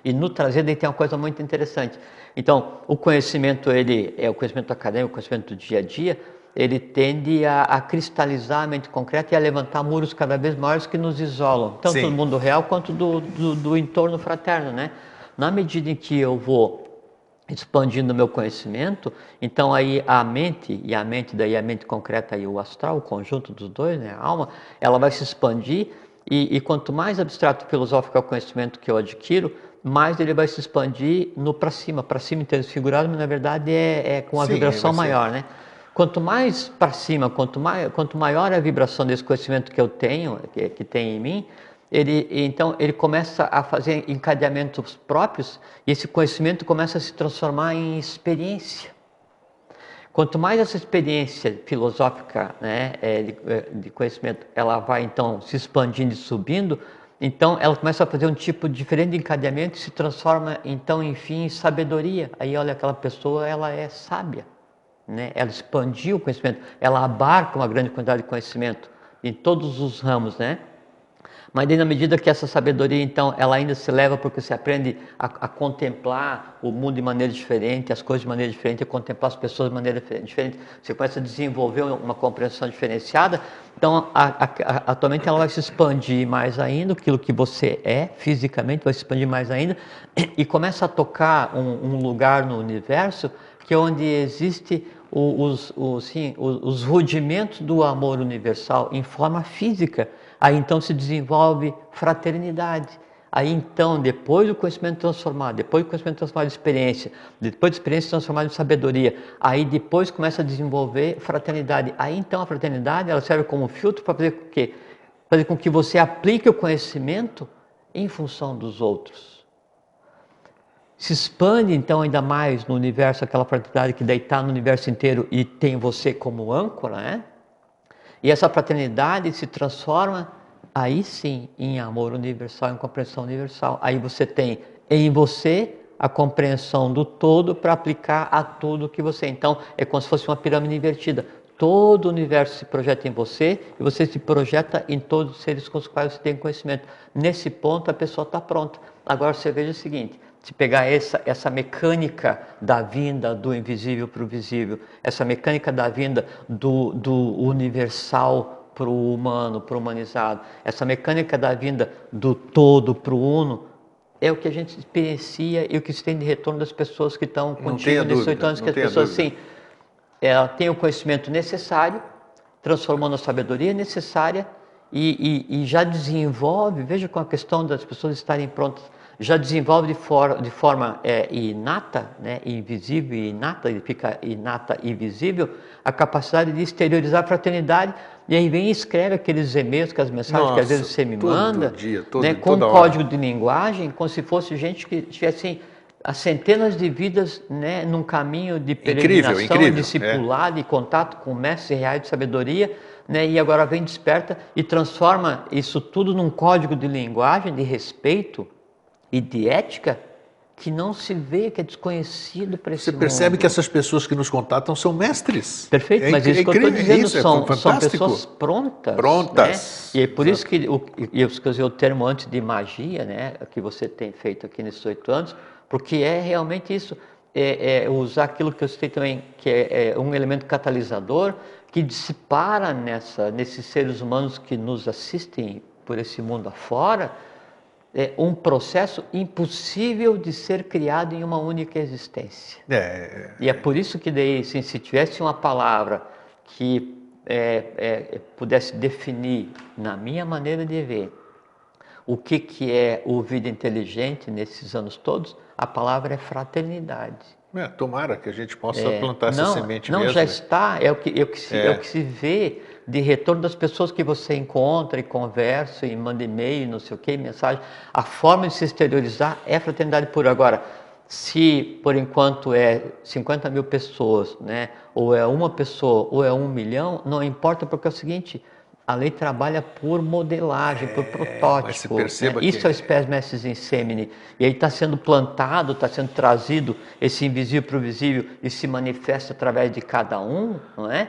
E 0.04 0.12
no 0.12 0.28
trazer 0.28 0.62
daí 0.62 0.76
tem 0.76 0.88
uma 0.88 0.94
coisa 0.94 1.16
muito 1.16 1.42
interessante. 1.42 1.98
Então, 2.36 2.78
o 2.86 2.96
conhecimento, 2.96 3.70
ele 3.70 4.14
é 4.16 4.28
o 4.28 4.34
conhecimento 4.34 4.72
acadêmico, 4.72 5.10
o 5.10 5.14
conhecimento 5.14 5.54
do 5.54 5.56
dia 5.56 5.78
a 5.78 5.82
dia, 5.82 6.18
ele 6.54 6.78
tende 6.78 7.44
a, 7.44 7.62
a 7.62 7.80
cristalizar 7.80 8.64
a 8.64 8.66
mente 8.66 8.88
concreta 8.88 9.34
e 9.34 9.36
a 9.36 9.40
levantar 9.40 9.82
muros 9.82 10.12
cada 10.12 10.36
vez 10.36 10.54
maiores 10.54 10.86
que 10.86 10.98
nos 10.98 11.20
isolam, 11.20 11.78
tanto 11.80 11.94
Sim. 11.94 12.02
do 12.02 12.10
mundo 12.10 12.36
real 12.36 12.64
quanto 12.64 12.92
do, 12.92 13.20
do, 13.20 13.54
do 13.54 13.76
entorno 13.76 14.18
fraterno, 14.18 14.70
né? 14.70 14.90
Na 15.36 15.50
medida 15.50 15.90
em 15.90 15.96
que 15.96 16.18
eu 16.18 16.36
vou 16.36 16.82
expandindo 17.48 18.12
o 18.12 18.16
meu 18.16 18.28
conhecimento, 18.28 19.12
então 19.40 19.74
aí 19.74 20.02
a 20.06 20.22
mente, 20.22 20.80
e 20.84 20.94
a 20.94 21.04
mente 21.04 21.34
daí 21.34 21.56
a 21.56 21.62
mente 21.62 21.84
concreta 21.84 22.36
e 22.36 22.46
o 22.46 22.58
astral, 22.58 22.98
o 22.98 23.00
conjunto 23.00 23.52
dos 23.52 23.68
dois, 23.68 23.98
né, 23.98 24.14
a 24.18 24.24
alma, 24.24 24.48
ela 24.80 24.98
vai 24.98 25.10
se 25.10 25.22
expandir 25.22 25.88
e, 26.30 26.56
e 26.56 26.60
quanto 26.60 26.92
mais 26.92 27.18
abstrato 27.18 27.64
e 27.66 27.68
filosófico 27.68 28.16
é 28.16 28.20
o 28.20 28.22
conhecimento 28.22 28.78
que 28.78 28.90
eu 28.90 28.96
adquiro, 28.96 29.54
mais 29.82 30.20
ele 30.20 30.32
vai 30.32 30.46
se 30.46 30.60
expandir 30.60 31.30
no 31.36 31.52
para 31.52 31.70
cima, 31.70 32.02
para 32.02 32.18
cima 32.18 32.42
em 32.42 32.44
termos 32.44 32.68
figurados, 32.68 33.10
mas 33.10 33.18
na 33.18 33.26
verdade 33.26 33.72
é, 33.72 34.18
é 34.18 34.22
com 34.22 34.40
a 34.40 34.46
Sim, 34.46 34.54
vibração 34.54 34.92
ser. 34.92 34.96
maior, 34.96 35.30
né? 35.30 35.44
Quanto 35.92 36.20
mais 36.20 36.68
para 36.68 36.92
cima, 36.92 37.28
quanto, 37.28 37.60
mais, 37.60 37.92
quanto 37.92 38.16
maior 38.16 38.52
é 38.52 38.56
a 38.56 38.60
vibração 38.60 39.04
desse 39.04 39.22
conhecimento 39.22 39.70
que 39.70 39.80
eu 39.80 39.88
tenho, 39.88 40.38
que, 40.52 40.68
que 40.70 40.84
tem 40.84 41.16
em 41.16 41.20
mim, 41.20 41.46
ele, 41.90 42.26
então 42.30 42.74
ele 42.78 42.94
começa 42.94 43.46
a 43.52 43.62
fazer 43.62 44.04
encadeamentos 44.08 44.98
próprios 45.06 45.60
e 45.86 45.92
esse 45.92 46.08
conhecimento 46.08 46.64
começa 46.64 46.96
a 46.96 47.00
se 47.00 47.12
transformar 47.12 47.74
em 47.74 47.98
experiência. 47.98 48.90
Quanto 50.12 50.38
mais 50.38 50.60
essa 50.60 50.76
experiência 50.76 51.60
filosófica 51.66 52.54
né, 52.60 52.94
é, 53.02 53.22
de, 53.22 53.36
é, 53.46 53.68
de 53.74 53.90
conhecimento, 53.90 54.46
ela 54.54 54.78
vai 54.78 55.02
então 55.02 55.40
se 55.42 55.56
expandindo 55.56 56.14
e 56.14 56.16
subindo, 56.16 56.78
então 57.24 57.56
ela 57.60 57.76
começa 57.76 58.02
a 58.02 58.06
fazer 58.06 58.26
um 58.26 58.34
tipo 58.34 58.68
diferente 58.68 59.10
de 59.10 59.18
encadeamento 59.18 59.78
e 59.78 59.80
se 59.80 59.92
transforma 59.92 60.58
então, 60.64 61.00
enfim, 61.00 61.44
em 61.44 61.48
sabedoria. 61.48 62.32
Aí 62.36 62.56
olha, 62.56 62.72
aquela 62.72 62.92
pessoa, 62.92 63.46
ela 63.46 63.70
é 63.70 63.88
sábia, 63.88 64.44
né? 65.06 65.30
ela 65.36 65.48
expandiu 65.48 66.16
o 66.16 66.20
conhecimento, 66.20 66.60
ela 66.80 67.04
abarca 67.04 67.56
uma 67.56 67.68
grande 67.68 67.90
quantidade 67.90 68.22
de 68.22 68.28
conhecimento 68.28 68.90
em 69.22 69.32
todos 69.32 69.78
os 69.78 70.00
ramos, 70.00 70.36
né? 70.36 70.58
Mas 71.52 71.68
na 71.76 71.84
medida 71.84 72.16
que 72.16 72.30
essa 72.30 72.46
sabedoria, 72.46 73.02
então, 73.02 73.34
ela 73.36 73.56
ainda 73.56 73.74
se 73.74 73.90
leva 73.90 74.16
porque 74.16 74.40
você 74.40 74.54
aprende 74.54 74.96
a, 75.18 75.26
a 75.26 75.48
contemplar 75.48 76.58
o 76.62 76.72
mundo 76.72 76.94
de 76.94 77.02
maneira 77.02 77.30
diferente, 77.30 77.92
as 77.92 78.00
coisas 78.00 78.22
de 78.22 78.28
maneira 78.28 78.50
diferente, 78.50 78.82
a 78.82 78.86
contemplar 78.86 79.28
as 79.28 79.36
pessoas 79.36 79.68
de 79.68 79.74
maneira 79.74 80.00
dife- 80.00 80.18
diferente. 80.20 80.58
Você 80.82 80.94
começa 80.94 81.20
a 81.20 81.22
desenvolver 81.22 81.82
uma 81.82 82.14
compreensão 82.14 82.66
diferenciada. 82.70 83.38
Então, 83.76 84.08
a- 84.14 84.44
a- 84.44 84.82
atualmente 84.92 85.28
ela 85.28 85.36
vai 85.38 85.48
se 85.50 85.60
expandir 85.60 86.26
mais 86.26 86.58
ainda, 86.58 86.94
aquilo 86.94 87.18
que 87.18 87.34
você 87.34 87.78
é 87.84 88.08
fisicamente 88.16 88.84
vai 88.84 88.94
se 88.94 89.00
expandir 89.00 89.28
mais 89.28 89.50
ainda 89.50 89.76
e 90.38 90.46
começa 90.46 90.86
a 90.86 90.88
tocar 90.88 91.54
um, 91.54 91.96
um 91.96 91.96
lugar 92.02 92.46
no 92.46 92.58
universo 92.58 93.30
que 93.66 93.74
é 93.74 93.76
onde 93.78 94.04
existe 94.04 94.86
os, 95.10 95.72
sim, 96.00 96.34
os, 96.38 96.62
os 96.62 96.82
rudimentos 96.84 97.60
do 97.60 97.82
amor 97.82 98.18
universal 98.20 98.88
em 98.90 99.02
forma 99.02 99.42
física. 99.42 100.08
Aí 100.42 100.56
então 100.56 100.80
se 100.80 100.92
desenvolve 100.92 101.72
fraternidade. 101.92 102.98
Aí 103.30 103.48
então, 103.48 104.02
depois 104.02 104.48
do 104.48 104.56
conhecimento 104.56 104.98
transformado, 104.98 105.54
depois 105.54 105.84
do 105.84 105.88
conhecimento 105.88 106.18
transformado 106.18 106.46
em 106.46 106.48
experiência, 106.48 107.12
depois 107.40 107.70
da 107.70 107.76
experiência 107.76 108.10
transformada 108.10 108.46
em 108.48 108.50
sabedoria, 108.50 109.16
aí 109.40 109.64
depois 109.64 110.10
começa 110.10 110.42
a 110.42 110.44
desenvolver 110.44 111.20
fraternidade. 111.20 111.94
Aí 111.96 112.18
então 112.18 112.42
a 112.42 112.46
fraternidade 112.46 113.08
ela 113.08 113.20
serve 113.20 113.44
como 113.44 113.68
filtro 113.68 114.02
para 114.02 114.14
fazer 114.14 114.32
com 114.32 114.48
que, 114.50 114.74
fazer 115.30 115.44
com 115.44 115.56
que 115.56 115.70
você 115.70 115.96
aplique 115.96 116.48
o 116.48 116.54
conhecimento 116.54 117.48
em 117.94 118.08
função 118.08 118.58
dos 118.58 118.80
outros 118.80 119.42
se 121.02 121.12
expande 121.12 121.74
então 121.74 122.00
ainda 122.00 122.22
mais 122.22 122.64
no 122.64 122.76
universo, 122.76 123.24
aquela 123.24 123.44
fraternidade 123.44 123.92
que 123.92 124.04
daí 124.04 124.18
está 124.18 124.40
no 124.40 124.48
universo 124.48 124.88
inteiro 124.88 125.26
e 125.32 125.44
tem 125.44 125.76
você 125.76 126.14
como 126.14 126.52
âncora, 126.52 126.96
né? 126.96 127.24
E 128.22 128.30
essa 128.30 128.48
fraternidade 128.48 129.32
se 129.32 129.46
transforma 129.46 130.32
aí 130.74 131.02
sim 131.02 131.48
em 131.58 131.80
amor 131.80 132.12
universal, 132.12 132.70
em 132.70 132.76
compreensão 132.76 133.24
universal. 133.24 133.78
Aí 133.82 133.98
você 133.98 134.24
tem 134.24 134.60
em 134.88 135.10
você 135.10 135.74
a 135.98 136.08
compreensão 136.08 136.92
do 136.92 137.04
todo 137.04 137.54
para 137.54 137.72
aplicar 137.72 138.28
a 138.30 138.42
tudo 138.42 138.88
que 138.88 139.02
você. 139.02 139.26
Então 139.26 139.58
é 139.76 139.84
como 139.84 140.00
se 140.00 140.08
fosse 140.08 140.28
uma 140.28 140.36
pirâmide 140.36 140.74
invertida. 140.74 141.26
Todo 141.58 142.06
o 142.06 142.08
universo 142.08 142.56
se 142.56 142.64
projeta 142.64 143.06
em 143.06 143.12
você 143.12 143.60
e 143.78 143.82
você 143.82 144.04
se 144.06 144.18
projeta 144.18 144.84
em 144.88 144.98
todos 144.98 145.36
os 145.36 145.42
seres 145.42 145.68
com 145.68 145.78
os 145.78 145.86
quais 145.86 146.12
você 146.12 146.18
tem 146.18 146.36
conhecimento. 146.36 146.88
Nesse 147.14 147.48
ponto 147.50 147.90
a 147.90 147.94
pessoa 147.94 148.24
está 148.24 148.40
pronta. 148.40 148.80
Agora 149.06 149.32
você 149.32 149.52
veja 149.52 149.70
o 149.70 149.74
seguinte: 149.74 150.18
se 150.42 150.52
pegar 150.52 150.84
essa, 150.86 151.22
essa 151.24 151.48
mecânica 151.48 152.40
da 152.60 152.82
vinda 152.82 153.34
do 153.34 153.54
invisível 153.54 154.08
para 154.08 154.22
o 154.24 154.26
visível, 154.26 154.80
essa 155.02 155.24
mecânica 155.24 155.70
da 155.70 155.88
vinda 155.88 156.26
do, 156.48 156.92
do 156.92 157.14
universal 157.40 158.70
para 158.74 158.88
o 158.88 159.14
humano, 159.14 159.60
para 159.60 159.76
o 159.76 159.78
humanizado, 159.78 160.40
essa 160.64 160.84
mecânica 160.84 161.38
da 161.38 161.54
vinda 161.54 161.92
do 162.12 162.34
todo 162.34 162.94
para 162.94 163.14
o 163.14 163.20
uno, 163.20 163.66
é 164.20 164.32
o 164.32 164.36
que 164.36 164.48
a 164.48 164.52
gente 164.52 164.76
experiencia 164.78 165.66
e 165.72 165.76
o 165.76 165.82
que 165.82 165.92
se 165.92 166.02
tem 166.02 166.18
de 166.18 166.24
retorno 166.24 166.58
das 166.58 166.72
pessoas 166.72 167.16
que 167.16 167.24
estão 167.24 167.54
contigo 167.54 168.04
nesses 168.04 168.26
oito 168.26 168.44
anos, 168.46 168.60
que 168.60 168.70
as 168.70 168.74
pessoas, 168.74 169.10
dúvida. 169.10 169.28
assim, 169.28 169.36
ela 170.20 170.48
tem 170.48 170.68
o 170.70 170.74
conhecimento 170.74 171.30
necessário, 171.30 172.02
transformando 172.62 173.14
a 173.14 173.18
sabedoria 173.18 173.72
necessária 173.74 174.46
e, 174.92 175.46
e- 175.50 175.62
e 175.62 175.66
já 175.66 175.84
desenvolve, 175.84 176.82
veja 176.82 177.08
com 177.08 177.18
a 177.18 177.24
questão 177.24 177.64
das 177.66 177.84
pessoas 177.84 178.14
estarem 178.14 178.48
prontas, 178.48 178.84
já 179.20 179.36
desenvolve 179.36 179.88
de, 179.88 179.94
for, 179.94 180.40
de 180.40 180.50
forma 180.50 180.98
é, 181.04 181.28
inata, 181.30 182.10
né, 182.20 182.40
invisível 182.44 183.16
e 183.16 183.28
inata, 183.28 183.70
ele 183.70 183.80
fica 183.80 184.18
inata 184.22 184.78
e 184.82 184.94
visível, 184.94 185.50
a 185.84 185.92
capacidade 185.92 186.52
de 186.52 186.62
exteriorizar 186.62 187.22
a 187.24 187.26
fraternidade, 187.26 187.94
e 188.28 188.36
aí 188.36 188.48
vem 188.48 188.68
e 188.68 188.70
escreve 188.70 189.14
aqueles 189.14 189.54
e-mails, 189.54 189.90
aquelas 189.90 190.10
mensagens 190.10 190.52
que 190.52 190.60
às 190.60 190.68
Nossa, 190.68 190.68
vezes 190.68 190.86
você 190.86 191.04
me 191.04 191.16
manda, 191.16 191.70
dia, 191.70 192.02
todo- 192.02 192.22
né, 192.22 192.34
com 192.34 192.50
um 192.50 192.62
hora. 192.62 192.72
código 192.72 193.04
de 193.04 193.16
linguagem, 193.16 193.90
como 193.90 194.08
se 194.08 194.22
fosse 194.22 194.56
gente 194.56 194.86
que 194.86 195.02
tivesse 195.02 195.60
há 196.04 196.12
centenas 196.14 196.76
de 196.76 196.88
vidas 196.90 197.42
né, 197.48 197.84
num 197.84 198.02
caminho 198.02 198.58
de 198.58 198.74
peregrinação, 198.74 199.40
incrível, 199.40 199.68
é. 199.68 199.70
discipulado 199.70 200.58
e 200.58 200.64
contato 200.64 201.18
com 201.22 201.34
mestres 201.34 201.78
reais 201.78 202.02
de 202.02 202.08
sabedoria, 202.08 202.76
né, 203.06 203.26
e 203.26 203.38
agora 203.38 203.66
vem 203.66 203.84
desperta 203.84 204.38
e 204.56 204.62
transforma 204.62 205.44
isso 205.52 205.80
tudo 205.80 206.14
num 206.14 206.30
código 206.30 206.74
de 206.74 206.88
linguagem, 206.88 207.54
de 207.54 207.62
respeito 207.62 208.46
e 209.12 209.20
de 209.20 209.48
ética 209.48 210.00
que 210.56 210.70
não 210.70 210.92
se 210.92 211.12
vê, 211.12 211.50
que 211.50 211.60
é 211.60 211.64
desconhecido 211.64 212.56
para 212.56 212.74
esse 212.74 212.84
Você 212.84 212.92
percebe 212.92 213.30
mundo. 213.30 213.40
que 213.40 213.46
essas 213.46 213.66
pessoas 213.66 214.06
que 214.06 214.14
nos 214.14 214.30
contatam 214.30 214.76
são 214.76 214.92
mestres. 214.92 215.66
Perfeito, 215.68 216.04
É 216.04 216.10
mas 216.10 216.24
isso 216.26 216.42
que 216.44 216.48
eu 216.50 216.54
estou 216.54 216.70
dizendo 216.70 217.06
isso, 217.06 217.18
é 217.18 217.22
são, 217.22 217.46
são 217.46 217.56
fantástico. 217.56 217.90
pessoas 217.90 218.24
prontas. 218.26 218.94
Prontas. 218.94 219.90
né? 219.94 220.00
E 220.00 220.04
é 220.04 220.06
por 220.06 220.26
isso 220.26 220.46
que 220.46 220.68
o, 220.68 220.80
e 221.12 221.20
eu 221.20 221.26
escolhi 221.28 221.62
o 221.62 221.70
termo 221.70 222.06
antes 222.06 222.26
de 222.26 222.40
magia, 222.40 223.04
né, 223.04 223.34
que 223.50 223.60
você 223.60 223.88
tem 223.88 224.12
feito 224.12 224.46
aqui 224.46 224.62
nesses 224.62 224.84
oito 224.86 225.10
anos, 225.10 225.34
porque 225.68 225.96
é 225.96 226.20
realmente 226.20 226.72
isso. 226.74 226.96
É, 227.34 227.84
é 227.84 227.90
usar 227.90 228.24
aquilo 228.24 228.52
que 228.52 228.62
eu 228.62 228.68
citei 228.68 228.90
também, 228.90 229.24
que 229.38 229.48
é, 229.48 229.92
é 229.94 229.98
um 229.98 230.14
elemento 230.14 230.44
catalisador 230.44 231.32
que 231.72 231.82
dispara 231.82 232.74
nessa, 232.74 233.30
nesses 233.30 233.64
seres 233.64 234.02
humanos 234.02 234.36
que 234.36 234.54
nos 234.54 234.86
assistem 234.86 235.62
por 235.86 235.98
esse 235.98 236.20
mundo 236.20 236.50
afora, 236.50 237.10
é 237.94 238.12
um 238.16 238.34
processo 238.34 239.04
impossível 239.12 240.16
de 240.16 240.32
ser 240.32 240.64
criado 240.64 241.14
em 241.14 241.22
uma 241.22 241.38
única 241.38 241.78
existência. 241.78 242.60
É, 242.68 243.32
E 243.38 243.48
é 243.48 243.52
por 243.52 243.76
isso 243.76 243.98
que 243.98 244.10
daí, 244.10 244.40
assim, 244.40 244.62
se 244.62 244.78
tivesse 244.78 245.20
uma 245.20 245.34
palavra 245.34 246.02
que 246.44 246.98
é, 247.26 247.64
é, 247.76 248.20
pudesse 248.36 248.74
definir, 248.74 249.50
na 249.76 249.96
minha 249.96 250.24
maneira 250.24 250.64
de 250.66 250.82
ver, 250.82 251.12
o 252.06 252.16
que, 252.16 252.38
que 252.38 252.72
é 252.72 253.02
o 253.04 253.22
vida 253.22 253.48
inteligente 253.48 254.30
nesses 254.30 254.74
anos 254.74 254.96
todos, 254.96 255.36
a 255.56 255.66
palavra 255.66 256.14
é 256.14 256.16
fraternidade. 256.18 257.24
é, 257.54 257.68
tomara 257.68 258.16
que 258.16 258.28
a 258.28 258.32
gente 258.32 258.56
possa 258.56 258.80
É, 258.80 258.98
plantar 258.98 259.28
essa 259.28 259.42
não, 259.42 259.52
semente 259.52 259.92
não, 259.92 260.00
mesmo. 260.00 260.14
já 260.14 260.20
né? 260.20 260.24
está, 260.26 260.78
é 260.80 260.90
o, 260.90 260.96
que, 260.96 261.10
é, 261.20 261.22
o 261.22 261.26
que 261.26 261.38
se, 261.38 261.54
É. 261.56 261.66
é 261.66 261.70
o 261.70 261.78
que 261.78 261.86
se 261.86 262.02
vê 262.02 262.62
de 262.86 263.00
retorno 263.00 263.40
das 263.42 263.54
pessoas 263.54 263.92
que 263.92 264.02
você 264.02 264.34
encontra 264.34 264.98
e 264.98 265.02
conversa 265.02 265.86
e 265.86 265.94
manda 265.96 266.24
e-mail, 266.24 266.68
não 266.68 266.78
sei 266.80 266.96
o 266.96 266.98
que, 266.98 267.16
mensagem. 267.16 267.62
A 267.92 268.02
forma 268.02 268.48
de 268.48 268.54
se 268.54 268.64
exteriorizar 268.64 269.38
é 269.46 269.58
fraternidade 269.60 270.06
pura. 270.06 270.30
Agora, 270.30 270.62
se 271.06 271.78
por 271.82 271.94
enquanto 271.94 272.54
é 272.54 272.82
50 273.04 273.50
mil 273.50 273.64
pessoas, 273.64 274.36
né, 274.40 274.70
ou 274.94 275.14
é 275.14 275.26
uma 275.26 275.50
pessoa, 275.50 276.08
ou 276.10 276.24
é 276.24 276.32
um 276.32 276.48
milhão, 276.48 277.02
não 277.04 277.22
importa, 277.22 277.66
porque 277.66 277.86
é 277.86 277.90
o 277.90 277.92
seguinte, 277.92 278.42
a 278.86 278.94
lei 278.96 279.10
trabalha 279.10 279.62
por 279.62 280.02
modelagem, 280.02 280.88
por 280.88 281.04
protótipo. 281.04 281.94
né? 282.26 282.32
Isso 282.48 282.58
que- 282.58 282.66
é 282.66 282.68
o 282.68 282.72
espécies 282.72 283.08
mestres 283.08 283.44
em 283.44 283.54
semine. 283.54 284.10
E 284.40 284.44
aí 284.44 284.50
está 284.52 284.68
sendo 284.68 284.96
plantado, 284.96 285.72
está 285.72 285.86
sendo 285.86 286.08
trazido 286.08 286.76
esse 287.00 287.24
invisível 287.24 287.62
para 287.62 287.76
o 287.76 287.80
visível 287.80 288.24
e 288.42 288.50
se 288.50 288.66
manifesta 288.66 289.32
através 289.32 289.70
de 289.70 289.80
cada 289.80 290.20
um, 290.20 290.56
não 290.76 290.90
é? 290.90 291.08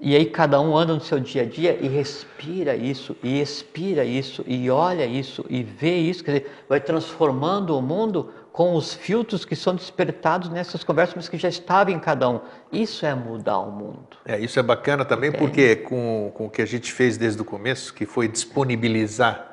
E 0.00 0.14
aí 0.14 0.26
cada 0.26 0.60
um 0.60 0.76
anda 0.76 0.94
no 0.94 1.00
seu 1.00 1.18
dia 1.18 1.42
a 1.42 1.44
dia 1.44 1.76
e 1.80 1.88
respira 1.88 2.76
isso, 2.76 3.16
e 3.22 3.40
expira 3.40 4.04
isso, 4.04 4.44
e 4.46 4.70
olha 4.70 5.04
isso, 5.04 5.44
e 5.50 5.62
vê 5.62 5.96
isso, 5.96 6.22
quer 6.22 6.38
dizer, 6.38 6.50
vai 6.68 6.80
transformando 6.80 7.76
o 7.76 7.82
mundo 7.82 8.30
com 8.52 8.74
os 8.74 8.94
filtros 8.94 9.44
que 9.44 9.56
são 9.56 9.74
despertados 9.74 10.50
nessas 10.50 10.84
conversas, 10.84 11.16
mas 11.16 11.28
que 11.28 11.36
já 11.36 11.48
estavam 11.48 11.94
em 11.94 11.98
cada 11.98 12.28
um. 12.28 12.40
Isso 12.72 13.04
é 13.06 13.14
mudar 13.14 13.58
o 13.58 13.70
mundo. 13.70 14.16
É, 14.24 14.38
isso 14.38 14.58
é 14.58 14.62
bacana 14.62 15.04
também, 15.04 15.32
porque 15.32 15.76
com, 15.76 16.30
com 16.34 16.46
o 16.46 16.50
que 16.50 16.62
a 16.62 16.66
gente 16.66 16.92
fez 16.92 17.16
desde 17.16 17.40
o 17.40 17.44
começo, 17.44 17.92
que 17.92 18.06
foi 18.06 18.28
disponibilizar 18.28 19.47